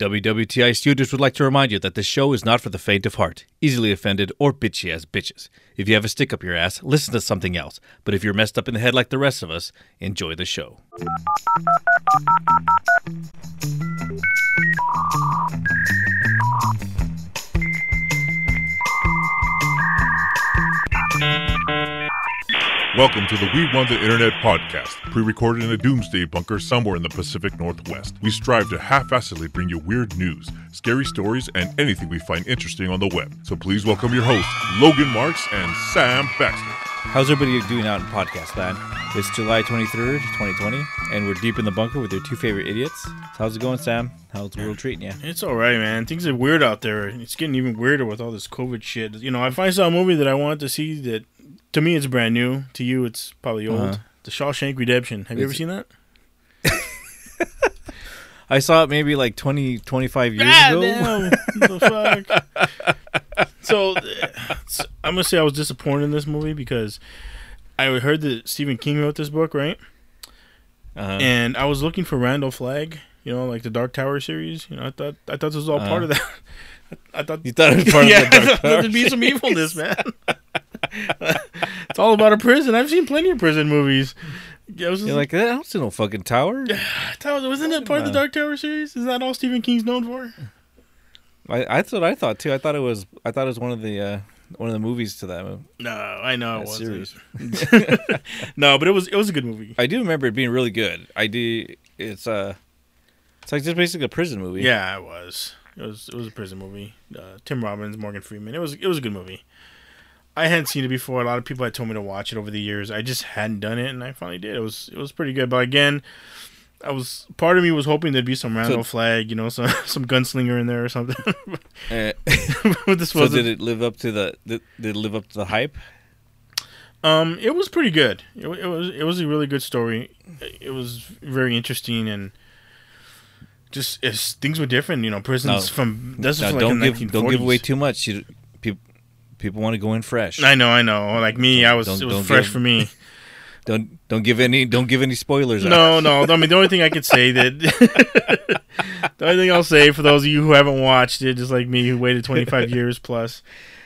WWTI 0.00 0.74
Studios 0.74 1.12
would 1.12 1.20
like 1.20 1.34
to 1.34 1.44
remind 1.44 1.70
you 1.70 1.78
that 1.78 1.94
this 1.94 2.06
show 2.06 2.32
is 2.32 2.42
not 2.42 2.62
for 2.62 2.70
the 2.70 2.78
faint 2.78 3.04
of 3.04 3.16
heart, 3.16 3.44
easily 3.60 3.92
offended, 3.92 4.32
or 4.38 4.50
bitchy 4.50 4.90
as 4.90 5.04
bitches. 5.04 5.50
If 5.76 5.90
you 5.90 5.94
have 5.94 6.06
a 6.06 6.08
stick 6.08 6.32
up 6.32 6.42
your 6.42 6.56
ass, 6.56 6.82
listen 6.82 7.12
to 7.12 7.20
something 7.20 7.54
else. 7.54 7.80
But 8.04 8.14
if 8.14 8.24
you're 8.24 8.32
messed 8.32 8.56
up 8.56 8.66
in 8.66 8.72
the 8.72 8.80
head 8.80 8.94
like 8.94 9.10
the 9.10 9.18
rest 9.18 9.42
of 9.42 9.50
us, 9.50 9.72
enjoy 9.98 10.36
the 10.36 10.46
show. 10.46 10.78
Welcome 23.00 23.26
to 23.28 23.36
the 23.38 23.48
We 23.54 23.66
Won 23.72 23.86
the 23.86 23.98
Internet 23.98 24.34
podcast, 24.42 24.90
pre 25.10 25.22
recorded 25.22 25.64
in 25.64 25.70
a 25.70 25.76
doomsday 25.78 26.26
bunker 26.26 26.58
somewhere 26.58 26.96
in 26.96 27.02
the 27.02 27.08
Pacific 27.08 27.58
Northwest. 27.58 28.14
We 28.20 28.30
strive 28.30 28.68
to 28.68 28.78
half 28.78 29.08
assedly 29.08 29.50
bring 29.50 29.70
you 29.70 29.78
weird 29.78 30.18
news, 30.18 30.50
scary 30.70 31.06
stories, 31.06 31.48
and 31.54 31.80
anything 31.80 32.10
we 32.10 32.18
find 32.18 32.46
interesting 32.46 32.90
on 32.90 33.00
the 33.00 33.08
web. 33.14 33.34
So 33.42 33.56
please 33.56 33.86
welcome 33.86 34.12
your 34.12 34.22
hosts, 34.22 34.52
Logan 34.82 35.08
Marks 35.14 35.42
and 35.50 35.74
Sam 35.94 36.28
Baxter. 36.38 36.66
How's 37.12 37.30
everybody 37.30 37.66
doing 37.68 37.86
out 37.86 38.00
in 38.00 38.06
podcast 38.08 38.54
land? 38.56 38.76
It's 39.16 39.34
July 39.34 39.62
23rd, 39.62 40.20
2020, 40.38 40.84
and 41.14 41.26
we're 41.26 41.32
deep 41.34 41.58
in 41.58 41.64
the 41.64 41.70
bunker 41.70 42.00
with 42.00 42.12
your 42.12 42.22
two 42.22 42.36
favorite 42.36 42.68
idiots. 42.68 43.02
So 43.02 43.10
how's 43.38 43.56
it 43.56 43.62
going, 43.62 43.78
Sam? 43.78 44.10
How's 44.32 44.50
the 44.50 44.62
world 44.62 44.76
treating 44.76 45.06
you? 45.06 45.12
It's 45.22 45.42
all 45.42 45.54
right, 45.54 45.78
man. 45.78 46.04
Things 46.04 46.26
are 46.26 46.34
weird 46.34 46.62
out 46.62 46.82
there. 46.82 47.08
It's 47.08 47.34
getting 47.34 47.54
even 47.54 47.78
weirder 47.78 48.04
with 48.04 48.20
all 48.20 48.30
this 48.30 48.46
COVID 48.46 48.82
shit. 48.82 49.14
You 49.14 49.30
know, 49.30 49.46
if 49.46 49.58
I 49.58 49.70
saw 49.70 49.86
a 49.86 49.90
movie 49.90 50.14
that 50.14 50.28
I 50.28 50.34
wanted 50.34 50.60
to 50.60 50.68
see 50.68 51.00
that, 51.00 51.24
to 51.72 51.80
me, 51.80 51.94
it's 51.96 52.06
brand 52.06 52.34
new. 52.34 52.64
To 52.74 52.84
you, 52.84 53.04
it's 53.04 53.32
probably 53.42 53.66
old. 53.68 53.80
Uh-huh. 53.80 53.96
The 54.24 54.30
Shawshank 54.30 54.78
Redemption. 54.78 55.24
Have 55.26 55.38
you 55.38 55.44
ever 55.44 55.52
It's- 55.52 55.58
seen 55.58 55.68
that? 55.68 55.86
I 58.52 58.58
saw 58.58 58.82
it 58.82 58.90
maybe 58.90 59.14
like 59.14 59.36
20, 59.36 59.78
25 59.78 60.34
years 60.34 60.44
God 60.48 60.72
ago. 60.72 60.80
damn. 60.82 61.30
the 61.60 62.24
fuck? 63.36 63.48
So, 63.62 63.92
uh, 63.96 64.54
so, 64.66 64.84
I'm 65.04 65.14
gonna 65.14 65.22
say 65.24 65.38
I 65.38 65.42
was 65.42 65.52
disappointed 65.52 66.04
in 66.04 66.10
this 66.10 66.26
movie 66.26 66.52
because 66.52 66.98
I 67.78 67.86
heard 68.00 68.22
that 68.22 68.48
Stephen 68.48 68.76
King 68.76 69.00
wrote 69.00 69.14
this 69.14 69.28
book, 69.28 69.54
right? 69.54 69.78
Uh-huh. 70.96 71.18
And 71.20 71.56
I 71.56 71.66
was 71.66 71.80
looking 71.82 72.04
for 72.04 72.16
Randall 72.18 72.50
Flagg. 72.50 72.98
You 73.22 73.32
know, 73.34 73.46
like 73.46 73.62
the 73.62 73.70
Dark 73.70 73.92
Tower 73.92 74.18
series. 74.18 74.66
You 74.68 74.76
know, 74.76 74.86
I 74.86 74.90
thought 74.90 75.14
I 75.28 75.32
thought 75.36 75.48
this 75.48 75.56
was 75.56 75.68
all 75.68 75.78
part 75.78 76.02
Uh-huh. 76.02 76.12
of 76.12 76.18
that. 76.90 76.98
I 77.14 77.22
thought 77.22 77.46
you 77.46 77.52
thought 77.52 77.72
it 77.74 77.84
was 77.84 77.92
part 77.94 78.06
yeah, 78.06 78.22
of 78.22 78.30
the 78.30 78.36
I 78.36 78.40
Dark 78.40 78.44
thought 78.48 78.62
Tower 78.68 78.80
there'd 78.82 78.92
be 78.92 79.08
some 79.08 79.20
series. 79.20 79.34
evilness, 79.36 79.76
man. 79.76 79.96
it's 81.90 81.98
all 81.98 82.14
about 82.14 82.32
a 82.32 82.38
prison. 82.38 82.74
I've 82.74 82.90
seen 82.90 83.06
plenty 83.06 83.30
of 83.30 83.38
prison 83.38 83.68
movies. 83.68 84.14
Yeah, 84.74 84.88
was 84.90 85.04
You're 85.04 85.16
like, 85.16 85.34
I 85.34 85.44
don't 85.44 85.66
see 85.66 85.78
no 85.78 85.90
fucking 85.90 86.22
tower. 86.22 86.64
Tower, 87.18 87.48
wasn't 87.48 87.72
that 87.72 87.86
part 87.86 88.00
of 88.00 88.06
the 88.06 88.12
Dark 88.12 88.32
Tower 88.32 88.56
series? 88.56 88.94
Is 88.96 89.04
that 89.04 89.22
all 89.22 89.34
Stephen 89.34 89.62
King's 89.62 89.84
known 89.84 90.04
for? 90.04 90.32
I, 91.48 91.64
that's 91.64 91.92
what 91.92 92.04
I 92.04 92.14
thought 92.14 92.38
too. 92.38 92.52
I 92.52 92.58
thought 92.58 92.76
it 92.76 92.80
was. 92.80 93.06
I 93.24 93.32
thought 93.32 93.44
it 93.44 93.46
was 93.48 93.58
one 93.58 93.72
of 93.72 93.82
the 93.82 94.00
uh, 94.00 94.20
one 94.56 94.68
of 94.68 94.72
the 94.72 94.78
movies 94.78 95.18
to 95.18 95.26
that 95.26 95.44
movie. 95.44 95.64
No, 95.80 95.90
I 95.90 96.36
know 96.36 96.60
it 96.60 96.66
wasn't. 96.66 97.08
series. 97.08 97.70
no, 98.56 98.78
but 98.78 98.86
it 98.86 98.92
was 98.92 99.08
it 99.08 99.16
was 99.16 99.28
a 99.28 99.32
good 99.32 99.44
movie. 99.44 99.74
I 99.76 99.86
do 99.86 99.98
remember 99.98 100.26
it 100.26 100.34
being 100.34 100.50
really 100.50 100.70
good. 100.70 101.08
I 101.16 101.26
do. 101.26 101.66
It's 101.98 102.26
uh, 102.26 102.54
it's 103.42 103.52
like 103.52 103.62
just 103.62 103.76
basically 103.76 104.04
a 104.04 104.08
prison 104.08 104.40
movie. 104.40 104.62
Yeah, 104.62 104.96
it 104.96 105.02
was. 105.02 105.56
It 105.76 105.82
was 105.82 106.08
it 106.08 106.14
was 106.14 106.28
a 106.28 106.30
prison 106.30 106.58
movie. 106.58 106.94
Uh, 107.16 107.38
Tim 107.44 107.64
Robbins, 107.64 107.96
Morgan 107.96 108.22
Freeman. 108.22 108.54
It 108.54 108.60
was 108.60 108.74
it 108.74 108.86
was 108.86 108.98
a 108.98 109.00
good 109.00 109.12
movie. 109.12 109.42
I 110.40 110.46
hadn't 110.46 110.66
seen 110.66 110.84
it 110.84 110.88
before. 110.88 111.20
A 111.20 111.24
lot 111.24 111.38
of 111.38 111.44
people 111.44 111.64
had 111.64 111.74
told 111.74 111.88
me 111.88 111.94
to 111.94 112.00
watch 112.00 112.32
it 112.32 112.38
over 112.38 112.50
the 112.50 112.60
years. 112.60 112.90
I 112.90 113.02
just 113.02 113.22
hadn't 113.22 113.60
done 113.60 113.78
it, 113.78 113.90
and 113.90 114.02
I 114.02 114.12
finally 114.12 114.38
did. 114.38 114.56
It 114.56 114.60
was 114.60 114.88
it 114.92 114.98
was 114.98 115.12
pretty 115.12 115.32
good. 115.32 115.50
But 115.50 115.58
again, 115.62 116.02
I 116.82 116.92
was 116.92 117.26
part 117.36 117.58
of 117.58 117.64
me 117.64 117.70
was 117.70 117.84
hoping 117.84 118.12
there'd 118.12 118.24
be 118.24 118.34
some 118.34 118.56
Randall 118.56 118.82
Flagg, 118.84 119.28
you 119.28 119.36
know, 119.36 119.50
some 119.50 119.68
some 119.86 120.06
gunslinger 120.06 120.58
in 120.58 120.66
there 120.66 120.84
or 120.84 120.88
something. 120.88 121.16
Uh, 121.90 122.12
but 122.86 122.98
this 122.98 123.10
so 123.10 123.20
wasn't. 123.20 123.44
did 123.44 123.46
it 123.46 123.60
live 123.60 123.82
up 123.82 123.96
to 123.96 124.12
the 124.12 124.34
did, 124.46 124.60
did 124.80 124.94
it 124.94 124.98
live 124.98 125.14
up 125.14 125.26
to 125.26 125.34
the 125.34 125.46
hype? 125.46 125.76
Um, 127.02 127.38
it 127.40 127.54
was 127.54 127.68
pretty 127.68 127.90
good. 127.90 128.22
It, 128.36 128.46
it 128.46 128.66
was 128.66 128.90
it 128.90 129.04
was 129.04 129.20
a 129.20 129.26
really 129.26 129.46
good 129.46 129.62
story. 129.62 130.10
It 130.60 130.70
was 130.70 130.98
very 130.98 131.56
interesting 131.56 132.08
and 132.08 132.30
just 133.70 134.00
things 134.40 134.60
were 134.60 134.66
different. 134.66 135.04
You 135.04 135.10
know, 135.10 135.20
prisons 135.20 135.66
No. 135.68 135.74
from 135.74 136.16
Now, 136.18 136.28
was 136.28 136.42
like 136.42 136.58
don't 136.58 136.80
give 136.80 137.10
don't 137.10 137.28
give 137.30 137.40
away 137.40 137.58
too 137.58 137.76
much. 137.76 138.06
You, 138.06 138.24
people 139.40 139.60
want 139.60 139.74
to 139.74 139.78
go 139.78 139.94
in 139.94 140.02
fresh. 140.02 140.42
I 140.42 140.54
know, 140.54 140.68
I 140.68 140.82
know. 140.82 141.18
Like 141.20 141.36
me, 141.36 141.64
I 141.64 141.74
was 141.74 141.86
Don't- 141.86 142.00
it 142.00 142.04
was 142.04 142.14
don't 142.16 142.24
fresh 142.24 142.44
give- 142.44 142.52
for 142.52 142.60
me. 142.60 142.88
Don't 143.66 143.98
don't 144.08 144.22
give 144.22 144.40
any 144.40 144.64
don't 144.64 144.88
give 144.88 145.02
any 145.02 145.14
spoilers. 145.14 145.66
out. 145.66 145.68
No, 145.68 146.00
no. 146.00 146.22
I 146.32 146.36
mean, 146.38 146.48
the 146.48 146.56
only 146.56 146.68
thing 146.68 146.80
I 146.80 146.88
could 146.88 147.04
say 147.04 147.30
that 147.30 147.58
the 149.18 149.24
only 149.26 149.36
thing 149.44 149.52
I'll 149.52 149.62
say 149.62 149.90
for 149.90 150.00
those 150.00 150.22
of 150.22 150.28
you 150.28 150.42
who 150.42 150.52
haven't 150.52 150.80
watched 150.80 151.20
it, 151.20 151.34
just 151.34 151.50
like 151.50 151.68
me, 151.68 151.86
who 151.86 151.98
waited 151.98 152.24
25 152.24 152.70
years 152.74 152.98
plus. 152.98 153.42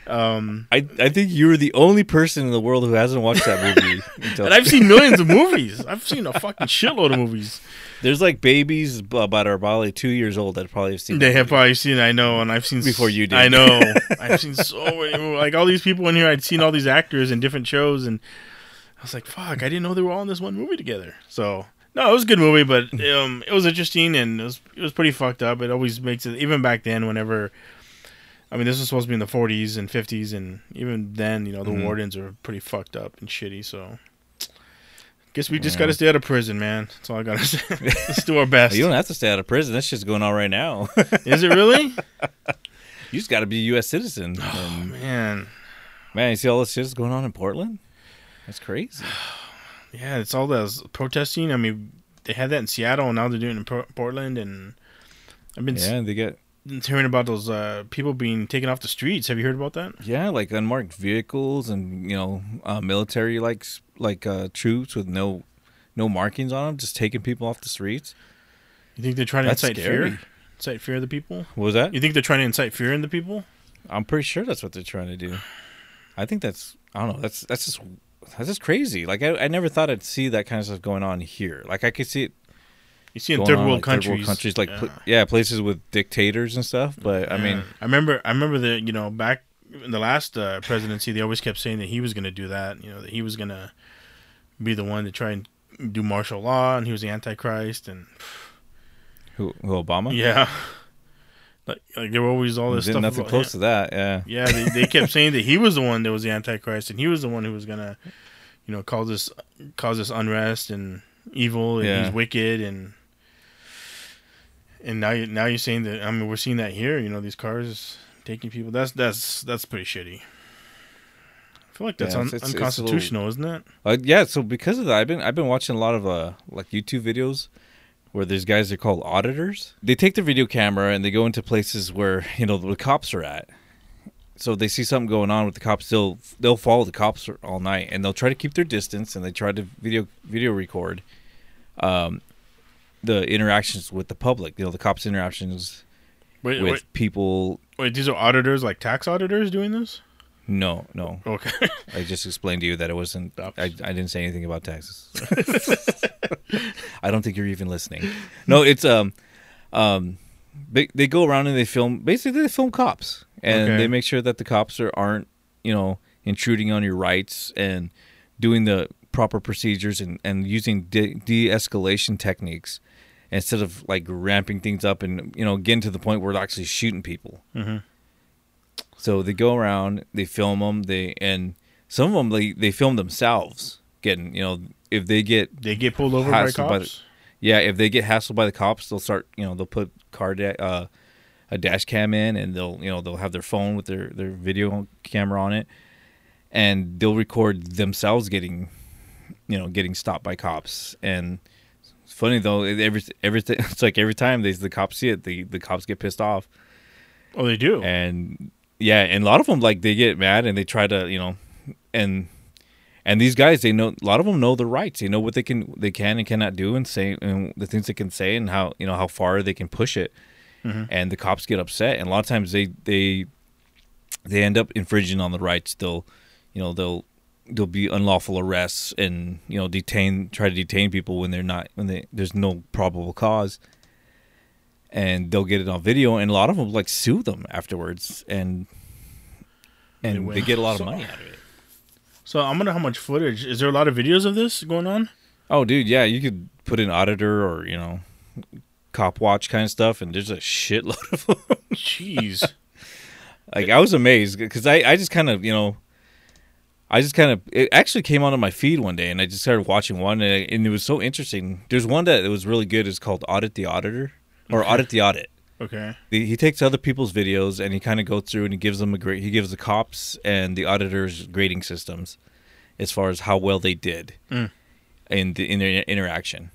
Um, 0.06 0.68
I 0.70 0.86
I 1.00 1.08
think 1.08 1.30
you're 1.32 1.56
the 1.56 1.72
only 1.74 2.04
person 2.04 2.46
in 2.46 2.52
the 2.52 2.60
world 2.60 2.84
who 2.84 2.92
hasn't 2.92 3.20
watched 3.22 3.46
that 3.46 3.76
movie. 3.76 4.00
until- 4.22 4.44
and 4.46 4.54
I've 4.54 4.68
seen 4.68 4.86
millions 4.86 5.18
of 5.18 5.26
movies. 5.26 5.84
I've 5.84 6.06
seen 6.06 6.26
a 6.28 6.32
fucking 6.38 6.68
shitload 6.68 7.12
of 7.12 7.18
movies. 7.18 7.60
There's 8.04 8.20
like 8.20 8.40
babies 8.40 9.00
about 9.00 9.46
our 9.46 9.58
probably 9.58 9.90
two 9.90 10.08
years 10.10 10.38
old 10.38 10.54
that 10.54 10.70
probably 10.70 10.92
have 10.92 11.00
seen. 11.00 11.18
They 11.18 11.32
have 11.32 11.46
movie. 11.46 11.48
probably 11.48 11.74
seen. 11.74 11.98
I 11.98 12.12
know, 12.12 12.40
and 12.40 12.52
I've 12.52 12.66
seen 12.66 12.82
Before 12.82 13.08
you 13.10 13.26
did. 13.26 13.36
I 13.38 13.48
know. 13.48 13.80
I've 14.20 14.40
seen 14.40 14.54
so 14.54 14.84
many. 14.84 15.36
Like 15.36 15.54
all 15.54 15.66
these 15.66 15.82
people 15.82 16.06
in 16.08 16.14
here, 16.14 16.28
I'd 16.28 16.44
seen 16.44 16.60
all 16.60 16.70
these 16.70 16.86
actors 16.86 17.30
in 17.30 17.40
different 17.40 17.66
shows, 17.66 18.06
and 18.06 18.20
I 18.98 19.02
was 19.02 19.14
like, 19.14 19.26
"Fuck!" 19.26 19.62
I 19.62 19.68
didn't 19.68 19.82
know 19.82 19.94
they 19.94 20.02
were 20.02 20.12
all 20.12 20.22
in 20.22 20.28
this 20.28 20.40
one 20.40 20.54
movie 20.54 20.76
together. 20.76 21.14
So 21.28 21.66
no, 21.94 22.08
it 22.10 22.12
was 22.12 22.24
a 22.24 22.26
good 22.26 22.38
movie, 22.38 22.62
but 22.64 22.92
um, 23.08 23.42
it 23.46 23.52
was 23.52 23.66
interesting 23.66 24.14
and 24.16 24.40
it 24.40 24.44
was 24.44 24.60
it 24.76 24.82
was 24.82 24.92
pretty 24.92 25.10
fucked 25.12 25.42
up. 25.42 25.62
It 25.62 25.70
always 25.70 26.00
makes 26.00 26.26
it 26.26 26.36
even 26.36 26.60
back 26.62 26.82
then. 26.84 27.06
Whenever 27.06 27.52
I 28.52 28.56
mean, 28.56 28.66
this 28.66 28.78
was 28.78 28.88
supposed 28.88 29.04
to 29.06 29.08
be 29.08 29.14
in 29.14 29.20
the 29.20 29.26
40s 29.26 29.76
and 29.78 29.88
50s, 29.88 30.32
and 30.32 30.60
even 30.74 31.14
then, 31.14 31.44
you 31.46 31.52
know, 31.52 31.64
the 31.64 31.70
Mhm. 31.72 31.82
wardens 31.84 32.16
are 32.16 32.34
pretty 32.42 32.60
fucked 32.60 32.96
up 32.96 33.16
and 33.18 33.28
shitty. 33.28 33.64
So. 33.64 33.98
Guess 35.34 35.50
we 35.50 35.58
just 35.58 35.74
Yeah. 35.76 35.80
got 35.80 35.86
to 35.86 35.92
stay 35.94 36.08
out 36.08 36.16
of 36.16 36.22
prison, 36.22 36.58
man. 36.58 36.86
That's 36.86 37.10
all 37.10 37.18
I 37.18 37.22
gotta 37.24 37.44
say. 37.44 37.60
Let's 37.70 38.24
do 38.24 38.38
our 38.38 38.46
best. 38.46 38.74
You 38.76 38.84
don't 38.84 38.92
have 38.92 39.06
to 39.08 39.14
stay 39.14 39.30
out 39.30 39.38
of 39.38 39.46
prison. 39.46 39.74
That's 39.74 39.90
just 39.90 40.06
going 40.06 40.22
on 40.22 40.32
right 40.32 40.48
now. 40.50 40.88
Is 41.26 41.42
it 41.42 41.48
really? 41.48 41.92
you 43.10 43.18
just 43.20 43.28
got 43.30 43.40
to 43.40 43.46
be 43.46 43.58
a 43.58 43.62
U.S. 43.74 43.86
citizen. 43.88 44.36
Oh 44.40 44.70
And, 44.80 44.92
man, 44.92 45.46
man, 46.14 46.30
you 46.30 46.36
see 46.36 46.48
all 46.48 46.60
this 46.60 46.72
shit 46.72 46.84
that's 46.84 46.94
going 46.94 47.12
on 47.12 47.24
in 47.24 47.32
Portland? 47.32 47.78
That's 48.46 48.58
crazy. 48.58 49.04
Yeah, 49.92 50.16
it's 50.18 50.34
all 50.34 50.48
those 50.48 50.82
protesting. 50.92 51.52
I 51.52 51.56
mean, 51.56 51.92
they 52.24 52.32
had 52.32 52.50
that 52.50 52.56
in 52.58 52.66
Seattle, 52.66 53.06
and 53.06 53.14
now 53.14 53.28
they're 53.28 53.38
doing 53.38 53.56
it 53.58 53.70
in 53.70 53.82
Portland. 53.94 54.36
And 54.38 54.74
I've 55.56 55.64
been 55.64 55.76
Yeah, 55.76 56.00
they 56.00 56.14
get 56.14 56.36
hearing 56.68 57.04
about 57.06 57.26
those 57.26 57.48
uh, 57.50 57.84
people 57.90 58.14
being 58.14 58.46
taken 58.46 58.68
off 58.68 58.80
the 58.80 58.88
streets. 58.88 59.28
Have 59.28 59.38
you 59.38 59.44
heard 59.44 59.54
about 59.56 59.74
that? 59.74 59.92
yeah, 60.06 60.28
like 60.30 60.50
unmarked 60.50 60.94
vehicles 60.94 61.68
and 61.68 62.10
you 62.10 62.16
know 62.16 62.42
uh, 62.64 62.80
military 62.80 63.38
like 63.38 63.64
like 63.98 64.26
uh, 64.26 64.48
troops 64.52 64.94
with 64.96 65.06
no 65.06 65.42
no 65.96 66.08
markings 66.08 66.52
on 66.52 66.66
them, 66.68 66.76
just 66.76 66.96
taking 66.96 67.20
people 67.22 67.46
off 67.46 67.60
the 67.60 67.68
streets. 67.68 68.14
You 68.96 69.02
think 69.04 69.16
they're 69.16 69.24
trying 69.24 69.44
to 69.44 69.50
That's 69.50 69.62
incite 69.64 69.76
scary. 69.82 70.10
fear? 70.10 70.20
Incite 70.56 70.80
fear 70.80 70.94
of 70.96 71.00
the 71.00 71.08
people? 71.08 71.46
What 71.54 71.64
was 71.64 71.74
that? 71.74 71.94
You 71.94 72.00
think 72.00 72.14
they're 72.14 72.22
trying 72.22 72.40
to 72.40 72.44
incite 72.44 72.72
fear 72.72 72.92
in 72.92 73.02
the 73.02 73.08
people? 73.08 73.44
I'm 73.90 74.04
pretty 74.04 74.22
sure 74.22 74.44
that's 74.44 74.62
what 74.62 74.72
they're 74.72 74.82
trying 74.82 75.08
to 75.08 75.16
do. 75.16 75.36
I 76.16 76.26
think 76.26 76.42
that's 76.42 76.76
I 76.94 77.00
don't 77.00 77.16
know. 77.16 77.20
That's 77.22 77.40
that's 77.42 77.66
just 77.66 77.80
that's 78.38 78.48
just 78.48 78.60
crazy. 78.62 79.04
Like 79.04 79.22
I, 79.22 79.36
I 79.36 79.48
never 79.48 79.68
thought 79.68 79.90
I'd 79.90 80.02
see 80.02 80.28
that 80.30 80.46
kind 80.46 80.60
of 80.60 80.66
stuff 80.66 80.80
going 80.80 81.02
on 81.02 81.20
here. 81.20 81.62
Like 81.66 81.84
I 81.84 81.90
could 81.90 82.06
see 82.06 82.24
it 82.24 82.32
You 83.14 83.20
see 83.20 83.32
in 83.34 83.44
third 83.44 83.58
on, 83.58 83.64
world 83.66 83.76
like, 83.76 83.82
countries. 83.84 84.06
third 84.06 84.16
world 84.18 84.26
countries 84.26 84.58
like 84.58 84.68
yeah. 84.68 84.78
pla- 84.80 84.88
yeah, 85.06 85.24
places 85.24 85.60
with 85.62 85.80
dictators 85.92 86.56
and 86.56 86.64
stuff. 86.66 86.96
But 87.00 87.30
I 87.32 87.38
mean, 87.38 87.62
I 87.80 87.84
remember, 87.84 88.20
I 88.24 88.30
remember 88.32 88.58
that 88.58 88.82
you 88.86 88.92
know 88.92 89.08
back 89.10 89.44
in 89.84 89.90
the 89.92 89.98
last 90.00 90.36
uh, 90.36 90.60
presidency, 90.60 91.12
they 91.12 91.20
always 91.20 91.40
kept 91.40 91.58
saying 91.58 91.78
that 91.78 91.88
he 91.88 92.00
was 92.00 92.12
going 92.12 92.24
to 92.24 92.30
do 92.30 92.48
that. 92.48 92.82
You 92.82 92.90
know 92.90 93.00
that 93.00 93.10
he 93.10 93.22
was 93.22 93.36
going 93.36 93.48
to 93.50 93.70
be 94.62 94.74
the 94.74 94.84
one 94.84 95.04
to 95.04 95.12
try 95.12 95.30
and 95.30 95.48
do 95.92 96.02
martial 96.02 96.40
law, 96.42 96.76
and 96.76 96.86
he 96.86 96.92
was 96.92 97.00
the 97.02 97.08
antichrist, 97.08 97.86
and 97.88 98.06
who, 99.36 99.54
who 99.62 99.68
Obama? 99.82 100.14
yeah, 100.16 100.48
like 101.66 101.82
like 101.96 102.10
there 102.10 102.22
were 102.22 102.28
always 102.30 102.58
all 102.58 102.72
this 102.72 102.84
Did 102.86 102.92
stuff. 102.92 103.02
nothing 103.02 103.20
about 103.20 103.30
close 103.30 103.54
him. 103.54 103.60
to 103.60 103.66
that. 103.66 103.92
Yeah. 103.92 104.22
Yeah, 104.26 104.46
they, 104.46 104.64
they 104.80 104.86
kept 104.86 105.12
saying 105.16 105.32
that 105.32 105.44
he 105.44 105.56
was 105.58 105.76
the 105.76 105.82
one 105.82 106.02
that 106.02 106.10
was 106.12 106.22
the 106.24 106.30
Antichrist, 106.30 106.90
and 106.90 106.98
he 106.98 107.06
was 107.06 107.22
the 107.22 107.28
one 107.28 107.44
who 107.44 107.52
was 107.52 107.64
gonna, 107.64 107.96
you 108.66 108.74
know, 108.74 108.82
cause 108.82 109.08
this 109.08 109.30
cause 109.76 109.98
this 109.98 110.10
unrest 110.10 110.70
and 110.70 111.02
evil, 111.32 111.78
and 111.78 111.86
Yeah. 111.88 112.04
he's 112.06 112.12
wicked, 112.14 112.60
and 112.60 112.92
and 114.84 115.00
now 115.00 115.10
you 115.10 115.26
now 115.26 115.46
you're 115.46 115.58
saying 115.58 115.82
that. 115.84 116.02
I 116.02 116.10
mean, 116.10 116.28
we're 116.28 116.36
seeing 116.36 116.56
that 116.58 116.72
here. 116.72 116.98
You 116.98 117.08
know, 117.08 117.20
these 117.20 117.34
cars 117.34 117.98
taking 118.24 118.50
people. 118.50 118.70
That's 118.70 118.92
that's 118.92 119.42
that's 119.42 119.64
pretty 119.64 119.84
shitty. 119.84 120.20
I 120.20 121.76
feel 121.76 121.86
like 121.88 121.98
that's 121.98 122.14
Yeah, 122.14 122.20
un- 122.20 122.26
it's- 122.28 122.42
it's- 122.42 122.50
it's 122.50 122.54
unconstitutional, 122.54 123.28
isn't 123.28 123.44
it? 123.44 123.62
Uh, 123.84 123.96
yeah, 124.00 124.24
so 124.24 124.42
because 124.42 124.78
of 124.78 124.86
that, 124.86 124.96
I've 124.98 125.06
been 125.08 125.20
I've 125.20 125.34
been 125.34 125.48
watching 125.48 125.74
a 125.74 125.78
lot 125.78 125.94
of 125.94 126.06
uh 126.06 126.32
like 126.50 126.70
YouTube 126.70 127.02
videos 127.02 127.48
where 128.12 128.24
there's 128.24 128.44
guys 128.44 128.68
that 128.68 128.74
are 128.76 128.78
called 128.78 129.02
auditors. 129.04 129.74
They 129.82 129.96
take 129.96 130.14
their 130.14 130.22
video 130.24 130.46
camera 130.46 130.92
and 130.92 131.04
they 131.04 131.10
go 131.10 131.26
into 131.26 131.42
places 131.42 131.92
where 131.92 132.24
you 132.38 132.46
know 132.46 132.58
the 132.58 132.76
cops 132.76 133.12
are 133.14 133.24
at. 133.24 133.48
So 134.36 134.52
if 134.52 134.58
they 134.58 134.66
see 134.68 134.82
something 134.84 135.06
going 135.06 135.30
on 135.30 135.46
with 135.46 135.54
the 135.54 135.60
cops, 135.60 135.88
they'll 135.88 136.18
they'll 136.40 136.56
follow 136.56 136.84
the 136.84 136.92
cops 136.92 137.28
all 137.42 137.60
night 137.60 137.88
and 137.90 138.04
they'll 138.04 138.12
try 138.12 138.28
to 138.28 138.34
keep 138.34 138.54
their 138.54 138.64
distance 138.64 139.14
and 139.16 139.24
they 139.24 139.30
try 139.32 139.52
to 139.52 139.62
video 139.80 140.06
video 140.24 140.52
record, 140.52 141.02
um, 141.80 142.20
the 143.06 143.22
interactions 143.28 143.92
with 143.92 144.08
the 144.08 144.14
public. 144.14 144.58
You 144.58 144.64
know, 144.66 144.70
the 144.70 144.78
cops' 144.78 145.06
interactions 145.06 145.84
Wait, 146.42 146.60
with 146.62 146.72
wait, 146.72 146.92
people. 146.92 147.60
wait. 147.78 147.94
These 147.94 148.08
are 148.08 148.14
auditors, 148.16 148.62
like 148.62 148.78
tax 148.80 149.06
auditors, 149.08 149.50
doing 149.50 149.72
this. 149.72 150.00
No, 150.46 150.84
no. 150.92 151.20
Okay. 151.26 151.50
I 151.94 152.02
just 152.04 152.26
explained 152.26 152.60
to 152.60 152.66
you 152.66 152.76
that 152.76 152.90
it 152.90 152.94
wasn't. 152.94 153.32
I, 153.40 153.52
I 153.56 153.68
didn't 153.68 154.08
say 154.08 154.22
anything 154.22 154.44
about 154.44 154.62
taxes. 154.64 155.08
I 157.02 157.10
don't 157.10 157.22
think 157.22 157.36
you're 157.36 157.46
even 157.46 157.68
listening. 157.68 158.08
No, 158.46 158.62
it's 158.62 158.84
um, 158.84 159.12
um, 159.72 160.18
they 160.70 160.88
they 160.94 161.06
go 161.06 161.24
around 161.24 161.46
and 161.46 161.56
they 161.56 161.64
film. 161.64 162.00
Basically, 162.00 162.42
they 162.42 162.48
film 162.48 162.70
cops 162.70 163.24
and 163.42 163.70
Okay. 163.70 163.76
they 163.78 163.88
make 163.88 164.04
sure 164.04 164.20
that 164.22 164.38
the 164.38 164.44
cops 164.44 164.80
are 164.80 164.90
aren't 164.94 165.28
you 165.62 165.72
know 165.74 165.98
intruding 166.24 166.70
on 166.70 166.82
your 166.82 166.96
rights 166.96 167.52
and 167.56 167.90
doing 168.40 168.64
the 168.64 168.88
proper 169.12 169.40
procedures 169.40 170.00
and 170.00 170.18
and 170.24 170.46
using 170.46 170.82
de- 170.84 171.14
de-escalation 171.14 172.18
techniques 172.18 172.80
instead 173.34 173.60
of 173.62 173.84
like 173.88 174.04
ramping 174.08 174.60
things 174.60 174.84
up 174.84 175.02
and 175.02 175.34
you 175.36 175.44
know 175.44 175.56
getting 175.56 175.80
to 175.82 175.90
the 175.90 175.98
point 175.98 176.20
where 176.20 176.32
they're 176.32 176.42
actually 176.42 176.64
shooting 176.64 177.02
people. 177.02 177.42
hmm 177.52 177.78
So 178.96 179.22
they 179.22 179.32
go 179.32 179.54
around, 179.54 180.04
they 180.14 180.24
film 180.24 180.60
them, 180.60 180.84
they 180.84 181.14
and 181.20 181.54
some 181.88 182.08
of 182.08 182.14
them 182.14 182.30
they 182.30 182.52
they 182.52 182.70
film 182.70 182.96
themselves 182.96 183.80
getting 184.02 184.34
you 184.34 184.42
know 184.42 184.60
if 184.90 185.06
they 185.06 185.22
get 185.22 185.62
They 185.62 185.76
get 185.76 185.94
pulled 185.94 186.14
over 186.14 186.30
by 186.30 186.44
Hassled 186.44 186.68
by 186.68 186.78
the- 186.78 186.84
cops. 186.84 187.02
yeah 187.40 187.58
if 187.58 187.76
they 187.76 187.88
get 187.88 188.04
hassled 188.04 188.34
by 188.34 188.46
the 188.46 188.52
cops 188.52 188.88
they'll 188.88 188.98
start 189.00 189.26
you 189.36 189.44
know 189.44 189.54
they'll 189.54 189.66
put 189.66 189.90
car 190.12 190.34
da- 190.34 190.56
uh, 190.58 190.86
a 191.50 191.58
dash 191.58 191.84
cam 191.84 192.14
in 192.14 192.36
and 192.36 192.54
they'll 192.54 192.78
you 192.82 192.90
know 192.90 193.00
they'll 193.00 193.16
have 193.24 193.32
their 193.32 193.42
phone 193.42 193.76
with 193.76 193.86
their 193.86 194.08
their 194.10 194.30
video 194.30 194.86
camera 195.02 195.40
on 195.42 195.52
it 195.52 195.66
and 196.52 196.98
they'll 197.00 197.14
record 197.16 197.76
themselves 197.76 198.28
getting 198.28 198.68
you 199.48 199.58
know 199.58 199.68
getting 199.68 199.94
stopped 199.94 200.22
by 200.24 200.34
cops 200.36 200.94
and 201.02 201.38
funny 202.14 202.38
though 202.38 202.62
every 202.62 203.02
everything 203.22 203.56
it's 203.70 203.82
like 203.82 203.98
every 203.98 204.14
time 204.14 204.42
they 204.42 204.52
the 204.52 204.70
cops 204.70 204.96
see 204.98 205.08
it 205.10 205.24
the 205.24 205.42
the 205.44 205.58
cops 205.58 205.84
get 205.86 205.98
pissed 205.98 206.20
off. 206.20 206.48
Oh, 207.36 207.46
they 207.46 207.56
do. 207.56 207.82
and 207.82 208.50
yeah 208.78 209.02
and 209.02 209.22
a 209.24 209.26
lot 209.26 209.40
of 209.40 209.46
them 209.46 209.60
like 209.60 209.82
they 209.82 209.94
get 209.94 210.18
mad 210.18 210.46
and 210.46 210.56
they 210.58 210.64
try 210.64 210.86
to 210.86 211.08
you 211.08 211.18
know 211.18 211.36
and 211.92 212.28
and 213.04 213.20
these 213.20 213.34
guys 213.34 213.62
they 213.62 213.72
know 213.72 213.88
a 214.00 214.04
lot 214.04 214.20
of 214.20 214.26
them 214.26 214.40
know 214.40 214.54
their 214.56 214.66
rights. 214.66 215.00
They 215.00 215.08
know 215.08 215.20
what 215.20 215.34
they 215.34 215.42
can 215.42 215.74
they 215.76 215.90
can 215.90 216.18
and 216.18 216.26
cannot 216.26 216.56
do 216.56 216.74
and 216.76 216.86
say 216.86 217.16
and 217.20 217.52
the 217.56 217.66
things 217.66 217.86
they 217.86 217.94
can 217.94 218.10
say 218.10 218.36
and 218.36 218.48
how 218.50 218.72
you 218.78 218.86
know 218.86 218.94
how 218.96 219.06
far 219.08 219.42
they 219.42 219.54
can 219.54 219.68
push 219.68 219.96
it. 219.96 220.12
Mhm. 220.64 220.88
and 220.90 221.12
the 221.12 221.16
cops 221.16 221.44
get 221.44 221.58
upset. 221.58 221.98
And 221.98 222.08
a 222.08 222.10
lot 222.10 222.20
of 222.20 222.26
times 222.26 222.52
they 222.52 222.66
they 222.84 223.26
they 224.24 224.42
end 224.42 224.56
up 224.56 224.72
infringing 224.74 225.20
on 225.20 225.30
the 225.32 225.38
rights. 225.38 225.74
They'll 225.74 226.06
you 226.54 226.62
know 226.62 226.72
they'll 226.72 227.04
there'll 227.46 227.66
be 227.66 227.86
unlawful 227.88 228.38
arrests 228.38 228.94
and 228.96 229.38
you 229.48 229.58
know 229.58 229.68
detain 229.68 230.28
try 230.30 230.48
to 230.48 230.54
detain 230.54 230.90
people 230.90 231.18
when 231.18 231.30
they're 231.30 231.42
not 231.42 231.68
when 231.74 231.86
they 231.86 232.04
there's 232.12 232.34
no 232.34 232.62
probable 232.72 233.12
cause 233.12 233.58
and 234.90 235.30
they'll 235.30 235.44
get 235.44 235.60
it 235.60 235.68
on 235.68 235.82
video 235.82 236.16
and 236.16 236.30
a 236.30 236.34
lot 236.34 236.48
of 236.50 236.56
them 236.56 236.72
like 236.72 236.88
sue 236.88 237.22
them 237.22 237.44
afterwards 237.50 238.24
and 238.28 238.66
and 240.02 240.26
win. 240.26 240.34
they 240.34 240.40
get 240.40 240.58
a 240.58 240.62
lot 240.62 240.72
of 240.72 240.78
So- 240.78 240.84
money 240.86 241.04
out 241.04 241.14
of 241.14 241.26
it 241.26 241.38
So 242.24 242.40
I'm 242.40 242.58
wonder 242.58 242.72
how 242.72 242.78
much 242.78 242.96
footage. 242.96 243.44
Is 243.44 243.58
there 243.60 243.68
a 243.68 243.72
lot 243.72 243.86
of 243.88 243.94
videos 243.94 244.24
of 244.24 244.34
this 244.34 244.64
going 244.64 244.86
on? 244.86 245.10
oh 245.50 245.64
dude 245.66 245.86
yeah 245.86 246.04
you 246.04 246.20
could 246.22 246.48
put 246.64 246.80
in 246.80 246.88
auditor 246.88 247.46
or 247.46 247.66
you 247.66 247.76
know 247.76 248.00
cop 248.92 249.20
watch 249.20 249.50
kind 249.50 249.64
of 249.64 249.70
stuff 249.70 250.00
and 250.00 250.14
there's 250.14 250.30
a 250.30 250.38
shitload 250.38 251.12
of 251.12 251.26
them 251.26 251.58
Jeez. 251.74 252.52
like 253.54 253.68
i 253.68 253.78
was 253.78 253.92
amazed 253.92 254.38
because 254.38 254.66
i 254.66 254.76
i 254.76 254.96
just 254.96 255.10
kind 255.10 255.28
of 255.28 255.44
you 255.44 255.52
know 255.52 255.76
i 256.90 257.00
just 257.00 257.14
kind 257.14 257.30
of 257.30 257.40
it 257.52 257.68
actually 257.72 258.02
came 258.02 258.22
onto 258.22 258.36
my 258.36 258.50
feed 258.50 258.80
one 258.80 258.96
day 258.96 259.10
and 259.10 259.20
i 259.20 259.26
just 259.26 259.42
started 259.42 259.66
watching 259.66 259.98
one 259.98 260.20
and 260.20 260.32
it, 260.42 260.50
and 260.52 260.66
it 260.66 260.70
was 260.70 260.82
so 260.82 261.00
interesting 261.02 261.62
there's 261.70 261.86
one 261.86 262.04
that 262.04 262.24
it 262.24 262.28
was 262.28 262.46
really 262.46 262.66
good 262.66 262.86
it's 262.86 262.98
called 262.98 263.24
audit 263.28 263.54
the 263.54 263.64
auditor 263.66 264.12
or 264.50 264.60
Okay. 264.60 264.70
audit 264.70 264.88
the 264.90 265.00
audit 265.02 265.30
okay. 265.60 265.96
the, 266.10 266.26
he 266.26 266.36
takes 266.36 266.60
other 266.62 266.78
people's 266.78 267.12
videos 267.12 267.58
and 267.64 267.72
he 267.72 267.80
kind 267.80 268.00
of 268.00 268.06
goes 268.06 268.24
through 268.24 268.44
and 268.44 268.52
he 268.52 268.58
gives 268.58 268.78
them 268.78 268.92
a 268.94 268.98
great 268.98 269.22
he 269.22 269.30
gives 269.30 269.50
the 269.50 269.56
cops 269.56 270.18
and 270.24 270.56
the 270.56 270.64
auditors 270.64 271.26
grading 271.28 271.62
systems 271.62 272.18
as 272.78 272.90
far 272.92 273.08
as 273.08 273.20
how 273.20 273.36
well 273.36 273.58
they 273.58 273.74
did 273.74 274.14
Mm. 274.30 274.50
in 275.10 275.34
the 275.34 275.50
in 275.50 275.58
their 275.60 275.82
interaction 275.82 276.50